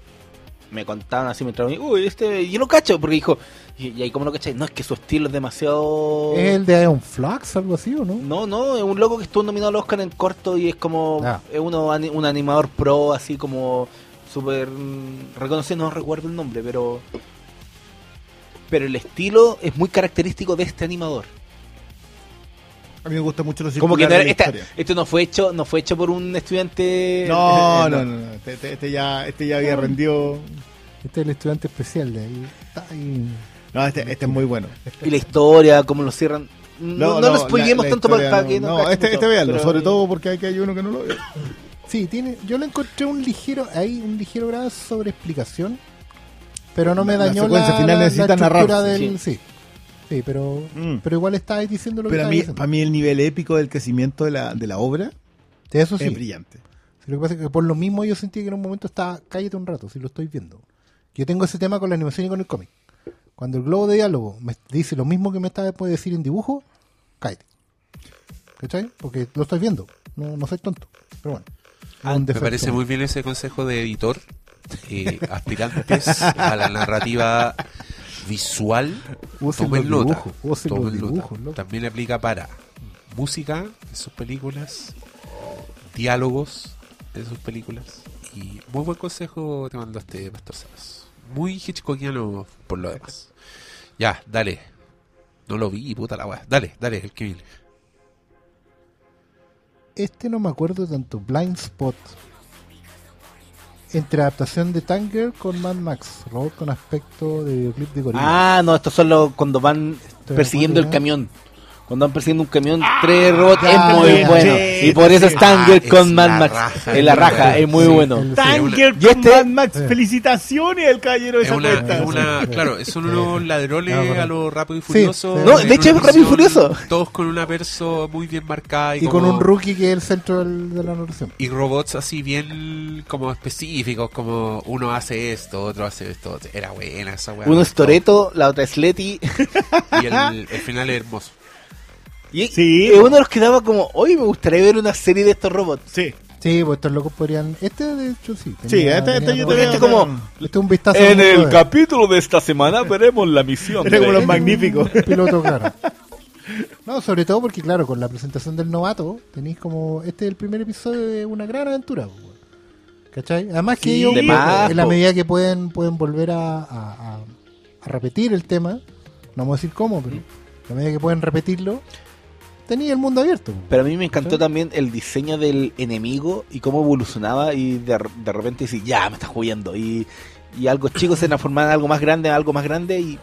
[0.71, 3.37] me contaban así mientras uy, este, yo lo cacho, porque dijo,
[3.77, 6.33] y, y ahí como lo cachai, no, es que su estilo es demasiado...
[6.35, 8.15] ¿Es el de Ion Flux, algo así o no?
[8.15, 11.21] No, no, es un loco que estuvo nominado al Oscar en corto y es como
[11.23, 11.39] Ah.
[11.53, 13.87] es uno un animador pro, así como
[14.39, 16.99] súper mm, reconocido, no recuerdo el nombre, pero
[18.69, 21.25] pero el estilo es muy característico de este animador.
[23.03, 25.53] A mí me gusta mucho los Como que no era- esta- esto no fue hecho
[25.53, 28.17] no fue hecho por un estudiante No, eh, no, no.
[28.17, 28.33] no.
[28.33, 30.37] Este, este- este ya, este ya había rendido.
[31.05, 32.47] Este es el estudiante especial de ahí.
[32.67, 33.27] Está ahí.
[33.73, 34.67] No, este, este es muy bueno.
[35.03, 36.49] Y la historia, cómo lo cierran.
[36.79, 38.67] No, no, lo spoilemos la- la tanto para, para que no.
[38.83, 41.03] No, este, este véanlo, pero- sobre todo porque hay que hay uno que no lo
[41.03, 41.15] ve.
[41.87, 45.79] Sí, tiene, yo le encontré un ligero, ahí un ligero grado sobre explicación,
[46.75, 49.39] pero no me La- dañó la, final la- la necesita estructura narrarse, del, sí.
[50.09, 50.97] sí, pero, Mm.
[51.03, 52.55] pero igual está ahí diciendo lo Pero que a mí, diciendo.
[52.55, 55.11] para mí el nivel épico del crecimiento de la, de la obra
[55.71, 56.05] Sí, eso sí.
[56.05, 56.57] es brillante.
[57.05, 58.87] Sí, Lo que pasa es que por lo mismo yo sentí que en un momento
[58.87, 60.59] estaba, cállate un rato, si lo estoy viendo.
[61.15, 62.69] Yo tengo ese tema con la animación y con el cómic.
[63.35, 66.21] Cuando el globo de diálogo me dice lo mismo que me está puede decir en
[66.23, 66.63] dibujo,
[67.19, 67.45] cállate.
[68.59, 68.89] ¿Cachai?
[68.97, 69.87] Porque lo estoy viendo.
[70.15, 70.87] No, no soy tonto.
[71.21, 71.45] Pero bueno.
[72.03, 74.19] Ah, Me parece muy bien ese consejo de editor.
[74.89, 77.55] eh, aspirantes a la narrativa
[78.27, 78.93] visual.
[79.39, 80.23] Usen Tomen los nota.
[80.43, 81.27] usen tomen los nota.
[81.37, 81.55] dibujos.
[81.55, 82.49] También aplica para
[83.15, 84.93] música en sus películas,
[85.95, 86.75] diálogos
[87.13, 88.01] en sus películas.
[88.35, 91.07] Y muy buen consejo te mandaste, Pastor Salas.
[91.33, 93.29] Muy hitchcockiano por lo demás.
[93.97, 94.59] Ya, dale.
[95.47, 96.43] No lo vi, puta la weá.
[96.47, 97.41] Dale, dale, el que viene.
[99.97, 101.19] Este no me acuerdo tanto.
[101.19, 101.95] Blind Spot.
[103.93, 106.23] Entre adaptación de Tanger con Mad Max.
[106.31, 108.21] Robot con aspecto de videoclip de gorila.
[108.57, 111.29] Ah, no, estos son los cuando van Estoy persiguiendo el camión.
[111.87, 114.53] Cuando van persiguiendo un camión, tres robots, ya, es muy bueno.
[114.83, 115.33] y por eso sí.
[115.33, 116.53] es Tanger Ah, con es Mad Max.
[116.53, 118.23] raja, es la raja, es muy sí, bueno.
[118.35, 121.97] Tanger Y este- con Mad Max, felicitaciones al caballero de Es una, cuesta.
[121.99, 124.21] es una- claro, son unos ladrones No, bueno.
[124.21, 125.37] a lo rápido y furioso.
[125.37, 125.43] sí.
[125.45, 126.75] No, de hecho es Rápido y Furioso.
[126.89, 130.01] Todos con una perso muy bien marcada y, Y con un rookie que es el
[130.01, 131.31] centro del- de la narración.
[131.37, 136.37] y robots así bien como específicos, como uno hace esto, otro hace esto.
[136.53, 137.47] Era buena esa weá.
[137.47, 139.19] Uno es Toreto, la otra es Letty.
[140.01, 140.13] Y el,
[140.51, 141.31] el final es hermoso.
[142.43, 142.87] Y Sí.
[142.87, 145.51] es uno de los que daba como, hoy me gustaría ver una serie de estos
[145.51, 145.83] robots.
[145.91, 147.57] Sí, Sí, pues estos locos podrían.
[147.61, 148.55] Este, de hecho, sí.
[148.67, 150.03] sí, este, este tenía yo te Este como-
[150.39, 150.99] Este es un vistazo.
[150.99, 153.85] mundo de- capítulo de esta semana veremos la misión.
[153.87, 154.87] Era como los magníficos.
[155.05, 155.73] Piloto, claro.
[156.85, 160.03] No, sobre todo porque, claro, con la presentación del novato, tenéis como.
[160.03, 162.07] Este es el primer episodio de una gran aventura.
[163.13, 163.49] ¿Cachai?
[163.49, 167.19] Además que Sí, ellos, de más, en la medida que pueden pueden volver a- a
[167.85, 168.81] repetir el tema, no
[169.37, 170.23] vamos a decir cómo, pero en
[170.69, 171.81] la medida que pueden repetirlo,
[172.67, 173.53] tenía el mundo abierto.
[173.69, 174.37] Pero a mí me encantó ¿Sí?
[174.39, 179.15] también el diseño del enemigo y cómo evolucionaba y de, de repente decir, ya, me
[179.15, 179.75] está jugando.
[179.75, 180.05] Y,
[180.59, 183.19] y algo chico se transformaba en algo más grande, en algo más grande y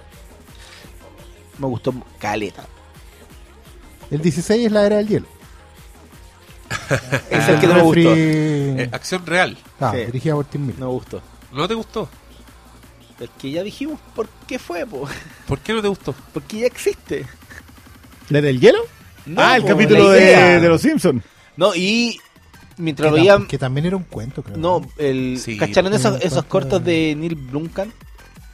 [1.59, 2.64] me gustó caleta.
[4.11, 5.26] El 16 es la era del hielo.
[7.30, 8.14] Es el que no me gustó.
[8.16, 9.57] Eh, acción real.
[9.80, 10.05] Ah, Sí.
[10.07, 10.80] dirigida por Tim Miller.
[10.80, 11.22] No me gustó.
[11.53, 12.09] ¿No te gustó?
[13.20, 15.07] El que ya dijimos por qué fue, po.
[15.47, 16.14] ¿Por qué no te gustó?
[16.32, 17.26] porque ya existe.
[18.28, 18.80] ¿La del hielo?
[19.26, 21.22] No, ah, el capítulo de, de los Simpsons.
[21.56, 22.18] No, y
[22.76, 23.46] mientras Que, lo veían...
[23.46, 24.56] que también era un cuento, creo.
[24.56, 25.56] No, el, Sí.
[25.56, 27.92] ¿cacharon esos, esos cortos de- Neil Blomkamp?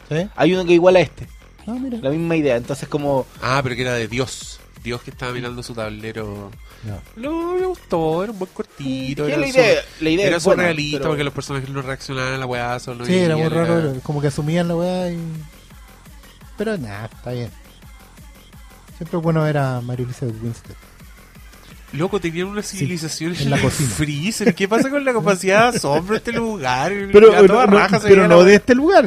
[0.08, 0.28] ¿Sí?
[0.36, 1.26] Hay uno que igual a este,
[1.66, 1.98] Ah, mira.
[2.02, 2.56] la misma idea.
[2.56, 3.26] Entonces como...
[3.42, 4.60] Ah, pero que era de Dios.
[4.82, 6.50] Dios que estaba mirando su tablero.
[7.16, 9.26] No, me gustó, era un buen cortito.
[9.28, 12.32] Era la idea- sur- la idea era buena, surrealista pero- porque los personajes no reaccionaban
[12.34, 12.78] a la weá.
[12.80, 15.18] Solo Sí, era muy raro, era como que asumían la weá y...
[16.56, 17.50] Pero nada, está bien.
[19.00, 20.74] Siempre bueno ver a Mario Elizabeth Winstead.
[21.94, 23.88] Loco, tenían una civilización en la cocina.
[23.88, 24.54] Freezer.
[24.54, 26.92] ¿Qué pasa con la capacidad de asombro de este lugar?
[27.10, 29.06] Pero, toda no, raja pero de este lugar.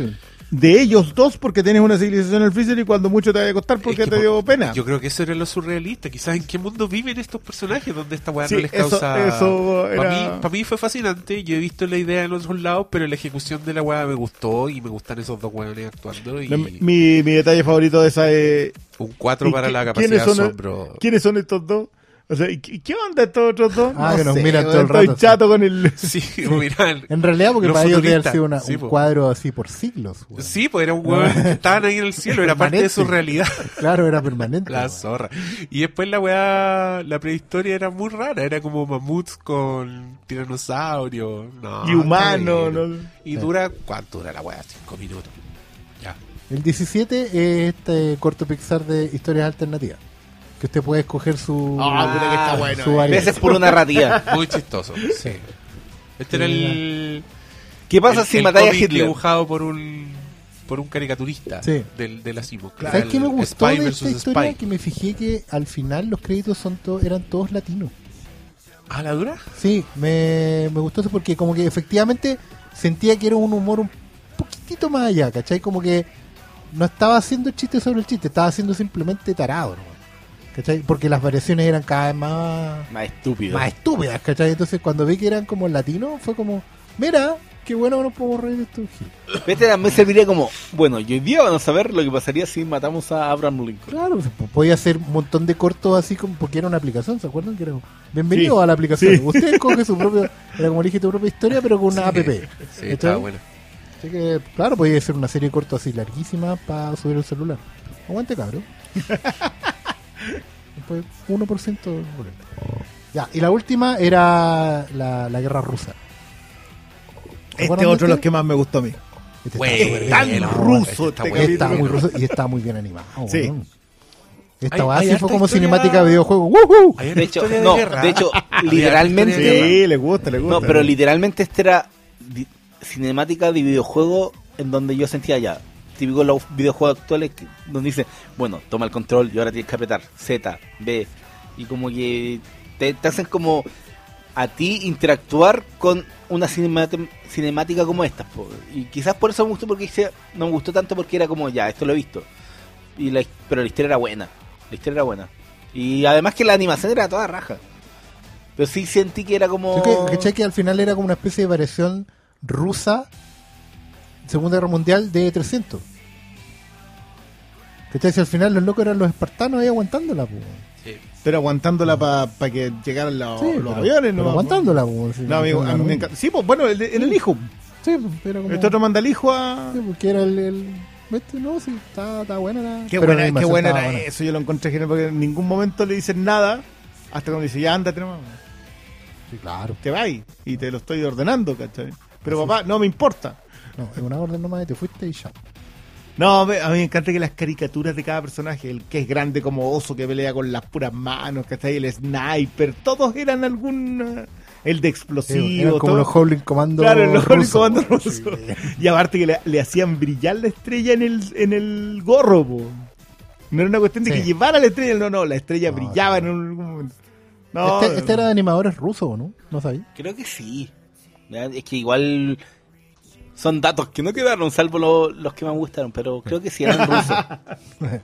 [0.55, 3.49] De ellos dos, porque tienes una civilización en el freezer y cuando mucho te vaya
[3.49, 4.71] a costar porque Es que te dio pena.
[4.73, 6.11] Yo creo que eso era lo surrealista.
[6.11, 9.27] Quizás en qué mundo viven estos personajes donde esta weá Sí, no les eso- causa.
[9.27, 11.43] eso Para era- mí, pa' mí fue fascinante.
[11.43, 14.13] Yo he visto la idea en otros lados, pero la ejecución de la weá me
[14.13, 16.39] gustó y me gustan esos dos weones actuando.
[16.39, 18.73] Y mi, mi detalle favorito de esa es...
[18.99, 20.95] un 4 ¿y para la quiénes capacidad de asombro.
[20.99, 21.87] ¿Quiénes son estos dos?
[22.33, 23.93] O sea, ¿y ¿qué, onda estos otros dos?
[23.95, 25.91] Ah, que nos miran todo el estoy rato, chato con el...
[25.97, 27.03] Sí, miran.
[27.09, 28.89] En realidad, porque para ellos debe haber sido una- sí, un po.
[28.89, 30.25] cuadro así por siglos.
[30.29, 30.43] weón.
[30.43, 33.05] Sí, pues era un weón que estaban ahí en el cielo, era parte de su
[33.05, 33.47] realidad.
[33.77, 34.71] Claro, era permanente.
[34.71, 35.29] La zorra.
[35.69, 41.51] Y después la weá, la prehistoria era muy rara, era como mamuts con tiranosaurio.
[41.61, 42.71] No, Y humano.
[42.71, 42.95] ¿no?
[43.25, 44.61] Y dura, ¿cuánto dura la weá?
[44.63, 45.29] Cinco minutos.
[46.01, 46.15] Ya.
[46.49, 47.21] El 17
[47.67, 49.99] es este corto Pixar de historias alternativas.
[50.63, 51.77] Que usted puede escoger su.
[51.77, 53.17] Ah, puta que está bueno, su eh.
[53.17, 54.23] Ese es puro narrativa.
[54.33, 54.93] Muy chistoso.
[54.95, 55.31] sí.
[56.17, 57.21] Este era el.
[57.89, 59.01] ¿Qué pasa el- si el matáis a cómic Hitler?
[59.01, 60.07] dibujado por un
[60.65, 61.83] por un caricaturista Sí.
[61.97, 62.71] del, de la CIMO.
[62.81, 64.51] ¿Sabes qué me gustó Spy de versus esta historia?
[64.51, 64.55] Spy.
[64.55, 67.89] Que me fijé que al final los créditos son to- eran todos latinos.
[68.87, 69.35] ¿Ah, la dura?
[69.57, 72.37] Sí, me, me gustó eso porque como que efectivamente
[72.73, 73.89] sentía que era un humor un
[74.37, 75.59] poquitito más allá, ¿cachai?
[75.59, 76.05] Como que
[76.71, 79.92] no estaba haciendo chiste sobre el chiste, estaba haciendo simplemente tarado, ¿no?
[80.55, 80.79] ¿Cachai?
[80.79, 84.51] Porque las variaciones eran cada vez más, Más estúpidas, ¿cachai?
[84.51, 86.61] Entonces cuando vi que eran como latinos fue como,
[86.97, 87.35] mira,
[87.65, 88.81] qué bueno que nos podemos reír de esto.
[89.47, 92.65] Este también serviría como, bueno, y hoy día van a saber lo que pasaría si
[92.65, 93.89] matamos a Abraham Lincoln.
[93.89, 97.19] Claro, pues, po- podía hacer un montón de cortos así como porque era una aplicación,
[97.19, 97.55] ¿se acuerdan?
[97.55, 99.15] Que era como, bienvenido Sí, a la aplicación.
[99.15, 99.21] sí.
[99.23, 100.29] Usted escoge su propio,
[100.59, 102.17] era como elige tu propia historia, pero con una app.
[102.17, 103.37] Sí, estaba bueno.
[103.99, 107.57] Así que, claro, podía ser una serie corta así larguísima para subir el celular.
[108.09, 108.63] Aguante, cabrón.
[110.87, 112.45] Después, 1% de boleto.
[113.13, 115.93] Ya, y la última era la, la guerra rusa.
[117.57, 118.91] ¿Se Este otro de los que más me gustó a mí.
[119.45, 121.53] Este Bueno, está tan ruso está este bueno.
[121.53, 123.05] Está muy ruso y está muy bien animado.
[123.27, 123.41] Sí.
[123.41, 123.65] weón.
[124.61, 124.77] Esta
[125.19, 126.49] fue como historia- cinemática de videojuego.
[127.15, 128.01] De hecho, no, guerra.
[128.01, 128.31] de hecho,
[128.63, 129.61] literalmente-.
[129.61, 130.53] Sí, le gusta, le gusta.
[130.53, 131.89] No, pero literalmente este era
[132.81, 135.59] cinemática de videojuego en donde yo sentía ya,
[136.03, 138.05] típico los videojuegos actuales, que- donde dice,
[138.37, 141.07] bueno, toma el control y ahora tienes que apretar Z, B,
[141.57, 142.39] y como que
[142.77, 143.63] te, hacen como
[144.35, 148.25] a ti interactuar con una cinemática como esta.
[148.73, 149.89] Y quizás por eso me gustó, porque
[150.35, 152.23] no me gustó tanto porque era como, ya, esto lo he visto.
[152.97, 153.11] Y
[153.47, 154.27] pero la historia era buena,
[154.69, 155.29] la historia era buena.
[155.73, 157.57] Y además que la animación era toda raja.
[158.55, 159.81] Pero sí sentí que era como...
[159.81, 160.33] Que, ¿cachai?
[160.33, 162.05] que al final era como una especie de variación
[162.43, 163.09] rusa
[164.27, 165.81] Segunda Guerra Mundial de 300.
[167.93, 168.11] ¿Cachai?
[168.11, 170.25] Si al final los locos eran los espartanos ahí aguantándola.
[170.83, 170.97] Sí.
[171.23, 174.29] Pero aguantándola para que llegaran los, Sí, los pero- aviones, pero ¿no?
[174.31, 176.15] aguantándola, pues, si No, amigo, a mí me encanta.
[176.15, 177.37] Sí, pues bueno, el, de- en el hijo.
[177.83, 178.53] Sí, pues, pero como...
[178.53, 179.71] Este otro manda al hijo a.
[179.73, 180.39] Sí, porque era el...
[180.39, 180.65] el...
[181.09, 181.39] ¿Viste?
[181.39, 182.87] No, sí, está, está buena la...
[182.87, 185.93] Qué buena, qué buena era eso, yo lo encontré genial porque en ningún momento le
[185.95, 186.61] dicen nada
[187.11, 188.19] hasta cuando dice, ya ándate nomás,
[189.29, 189.75] Sí, claro.
[189.83, 190.07] te vas
[190.45, 191.89] y te lo estoy ordenando, ¿cachai?
[192.23, 193.35] Pero papá, no me importa.
[193.77, 195.31] No, es una orden nomás y te fuiste y ya.
[196.15, 199.41] No, a mí me encanta que las caricaturas de cada personaje, el que es grande
[199.41, 201.77] como oso que pelea con las puras manos, ¿cachai?
[201.77, 203.99] El sniper, todos eran algún...
[204.19, 204.25] eh,
[204.63, 207.51] El de Sí, explosivo, eran como todo- los Goblin Comando Claro, los Goblin rusos.
[207.53, 208.21] Comando rusos.
[208.79, 212.61] Y aparte que le, le hacían brillar la estrella en el, en el gorro, po.
[213.49, 214.19] No era una cuestión de Sí.
[214.19, 216.25] que llevara la estrella, no, no, la estrella No, brillaba sí.
[216.25, 216.95] en algún momento.
[217.53, 219.31] No, Este, este era de animadores rusos, ¿no?
[219.49, 219.87] No sabía.
[219.95, 220.69] Creo que sí.
[221.31, 222.37] Es que igual
[223.35, 226.63] son datos que no quedaron, salvo lo- los que me gustaron, pero creo que sí
[226.63, 227.15] eran rusos.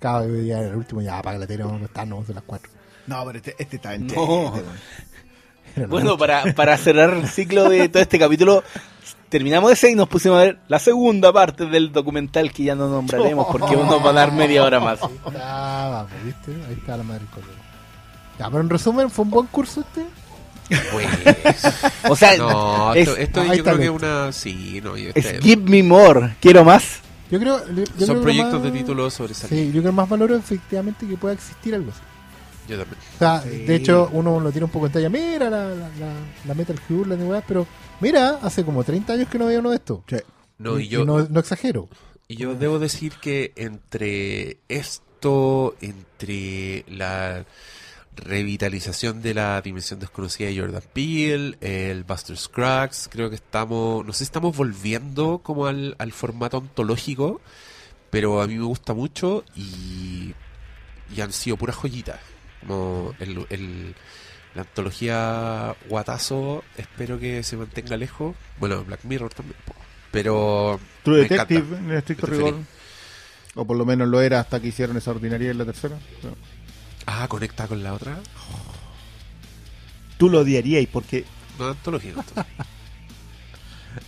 [0.00, 2.42] Cada vez ya era el último, ya apaga la tele, vamos a acostarnos a las
[2.44, 2.70] 4.
[3.06, 4.52] no, pero este, este está en No.
[5.88, 8.62] Bueno, para, para cerrar el ciclo de todo este capítulo,
[9.30, 12.88] terminamos ese y nos pusimos a ver la segunda parte del documental que ya no
[12.88, 14.98] nombraremos porque nos va a dar media hora más.
[15.40, 16.52] Ah, vamos, ¿viste?
[16.68, 17.24] Ahí está la madre.
[18.38, 20.04] Ya, pero en resumen, ¿fue un buen curso este?
[20.68, 21.06] Pues,
[22.08, 24.32] O sea, no, es, esto, esto yo creo que es una.
[24.32, 27.00] Sí, no, yo- es Give Me More, quiero más.
[27.30, 27.60] Yo creo,
[27.98, 29.74] yo son proyectos más- de títulos Sí, sobresalientes.
[29.74, 32.00] yo creo que más valoro efectivamente que pueda existir algo así.
[32.68, 32.98] Yo también.
[33.16, 33.48] O sea, Sí.
[33.64, 35.08] de hecho, uno lo tira un poco en talla.
[35.08, 36.12] Mira la, la, la,
[36.46, 37.66] la Metal Gear, la weá, pero
[38.00, 40.00] mira, hace como 30 años que no veía uno de estos.
[40.58, 41.88] No, y Y- yo, no exagero.
[42.28, 47.44] Y yo debo decir que entre esto, entre la
[48.16, 54.12] revitalización de la dimensión desconocida de Jordan Peele, el Buster Scruggs, creo que estamos, no
[54.12, 57.40] sé, estamos volviendo como al, al formato ontológico,
[58.10, 60.34] pero a mí me gusta mucho y,
[61.14, 62.20] y han sido puras joyitas.
[62.60, 63.94] Como el, el-
[64.54, 68.36] la antología Guatazo, espero que se mantenga lejos.
[68.60, 69.56] Bueno, Black Mirror también.
[70.10, 71.78] Pero True Detective, encanta.
[71.78, 72.52] en el estricto rigor.
[72.52, 72.66] feliz.
[73.54, 75.96] O por lo menos lo era hasta que hicieron esa ordinaria en la tercera.
[76.22, 76.34] No.
[77.06, 78.18] Ah, conecta con la otra.
[80.18, 81.24] Tú lo odiarías porque...
[81.58, 82.12] No, antología.
[82.16, 82.46] antología.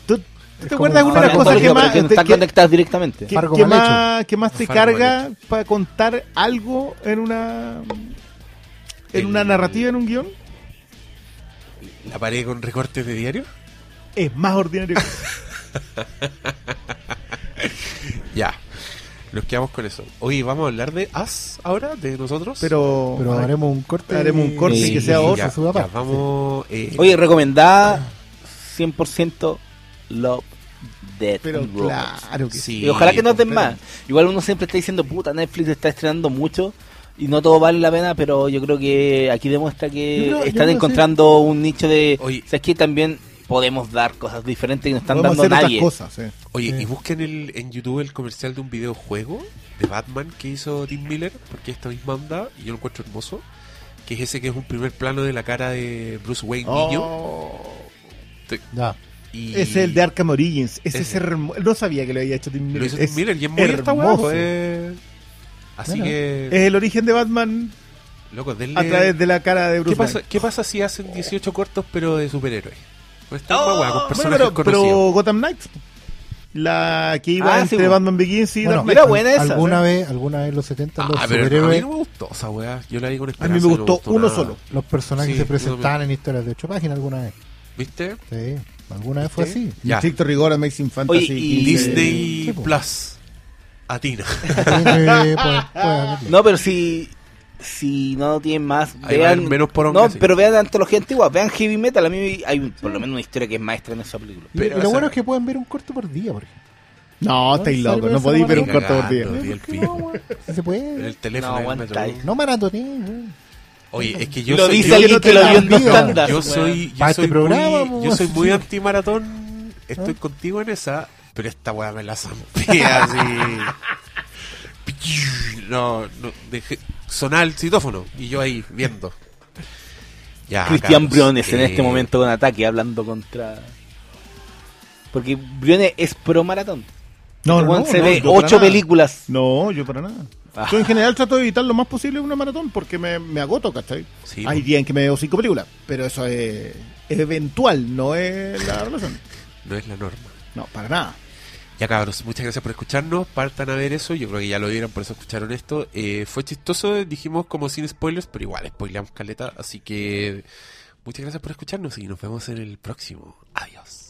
[0.06, 0.24] ¿Tú, ¿tú
[0.68, 1.92] te acuerdas de una de las Fargo cosas que más...
[1.92, 3.26] te- están que- conectadas directamente.
[3.26, 7.82] que, que más, que más te Fargo carga para contar algo en una...
[9.12, 10.26] En El- una narrativa, en un guion?
[12.10, 13.44] la pared con recortes de diario.
[14.14, 15.02] Es más ordinario que...
[18.34, 18.52] Ya.
[19.34, 20.04] Nos quedamos con eso.
[20.20, 22.56] Oye, vamos a hablar de As ahora, de nosotros.
[22.60, 23.16] Pero...
[23.18, 24.16] Pero ay, haremos un corte.
[24.16, 26.66] haremos un corte y que sea otro, ya, se suba ya, aparte, vamos.
[26.70, 28.00] eh, Oye, recomendada
[28.78, 29.58] 100%
[30.10, 30.44] Love,
[31.18, 32.60] Death Pero claro que sí.
[32.60, 33.76] sí, Y ojalá que nos den más.
[34.08, 36.72] Igual uno siempre está diciendo, puta, Netflix está estrenando mucho
[37.16, 40.68] y no todo vale la pena, pero yo creo que aquí demuestra que creo- están
[40.68, 42.18] encontrando un nicho de...
[42.20, 42.42] Oye.
[42.44, 45.80] O sea, es que también podemos dar cosas diferentes que no están Podemos dando nadie.
[45.80, 46.22] cosas, sí.
[46.52, 49.42] Oye, y busquen el, en YouTube el comercial de un videojuego
[49.80, 53.04] de Batman que hizo Tim Miller, porque es esta misma onda, y yo lo encuentro
[53.04, 53.40] hermoso.
[54.06, 57.00] Que es ese que es un primer plano de la cara de Bruce Wayne niño.
[57.02, 57.72] Oh,
[58.74, 58.94] Ya.
[59.32, 60.80] Y Ese es el de Arkham Origins.
[60.84, 61.16] Ese es Ese.
[61.16, 61.58] hermoso.
[61.60, 62.80] No sabía que lo había hecho Tim Miller.
[62.82, 64.20] Lo hizo Es Tim Miller y es muy hermoso.
[64.20, 64.94] pues, eh.
[65.76, 67.72] Así que, Es el origen de Batman
[68.32, 68.78] loco, denle.
[68.78, 70.28] a través de la cara de Bruce ¿Qué pasa, Wayne.
[70.28, 72.76] ¿Qué pasa si hacen 18 cortos pero de superhéroes?
[73.34, 75.12] Pues esta Oh, con personajes pero, pero conocidos.
[75.14, 75.68] Gotham Knights.
[76.52, 77.90] La que iba Ah, sí, entre bueno.
[77.90, 79.08] Batman Begins y Bueno, Dark mira, Knight.
[79.08, 79.82] buena esa, alguna ¿sí?
[79.84, 82.48] vez, alguna vez en los 70 los Ah, pero a mí no me gustó esa
[82.50, 82.80] weá.
[82.88, 83.54] Yo la vi con A esperanza.
[83.54, 84.34] mí me no gustó uno nada.
[84.36, 84.56] solo.
[84.70, 87.34] los personajes Sí, se presentaban en historias de 8 páginas alguna vez.
[87.76, 88.16] ¿Viste?
[88.30, 88.54] Sí,
[88.94, 89.72] alguna vez fue así.
[89.82, 90.00] Ya.
[90.00, 91.18] Rigor Amazing Fantasy.
[91.24, 91.70] Oye, y 15.
[91.70, 92.62] Disney Sí, po.
[92.62, 93.16] Plus.
[93.88, 94.24] Atina.
[94.44, 95.36] Sí, puede
[95.74, 96.18] haberlo.
[96.30, 97.08] No, pero si
[97.60, 100.18] si no tienen más, Ahí vean menos poronga, No, sí.
[100.20, 103.48] pero vean antología antigua, vean Heavy Metal, a mí hay por lo menos una historia
[103.48, 104.46] que es maestra en esa película.
[104.52, 106.62] Y- pero lo bueno es que pueden ver un corto por día, por ejemplo.
[107.20, 108.10] No, estáis locos.
[108.12, 109.24] No podéis ver un corto por día.
[109.24, 110.12] ¿Por no,
[110.46, 111.06] se En puede.
[111.06, 111.74] el teléfono.
[111.74, 111.86] No.
[112.24, 112.84] No maratoné.
[113.92, 115.58] Oye, es que yo lo soy, dice yo, alguien no que te lo la vio
[115.60, 116.28] en dos tandas.
[116.28, 119.72] yo soy, yo Para soy este programa, muy, yo soy muy anti-maratón.
[119.88, 120.20] Estoy ¿Ah?
[120.20, 123.18] contigo en esa, pero esta weá me la zampea así.
[125.68, 129.12] No, no, dejé, sonar el citófono y yo ahí viendo.
[130.48, 133.62] Ya, Cristian Carlos, Briones en este momento con ataque hablando contra
[135.12, 136.84] porque Briones es pro maratón.
[137.44, 139.24] No, Este no, se no, ve ocho películas.
[139.28, 140.26] No, yo para nada.
[140.56, 140.68] Ah.
[140.70, 143.72] Yo en general trato de evitar lo más posible una maratón porque me, me agoto,
[143.72, 144.04] ¿cachai?
[144.24, 146.74] Sí, Hay días en que me veo cinco películas, pero eso es,
[147.08, 149.18] es eventual, no es la relación.
[149.64, 150.18] No es la norma.
[150.54, 151.14] No, para nada.
[151.84, 153.26] Ya cabros, muchas gracias por escucharnos.
[153.26, 154.14] Partan a ver eso.
[154.14, 155.86] Yo creo que ya lo vieron, por eso escucharon esto.
[155.92, 159.52] Eh, fue chistoso, dijimos como sin spoilers, pero igual spoileamos caleta.
[159.58, 160.44] Así que
[161.04, 163.36] muchas gracias por escucharnos y nos vemos en el próximo.
[163.52, 164.03] Adiós.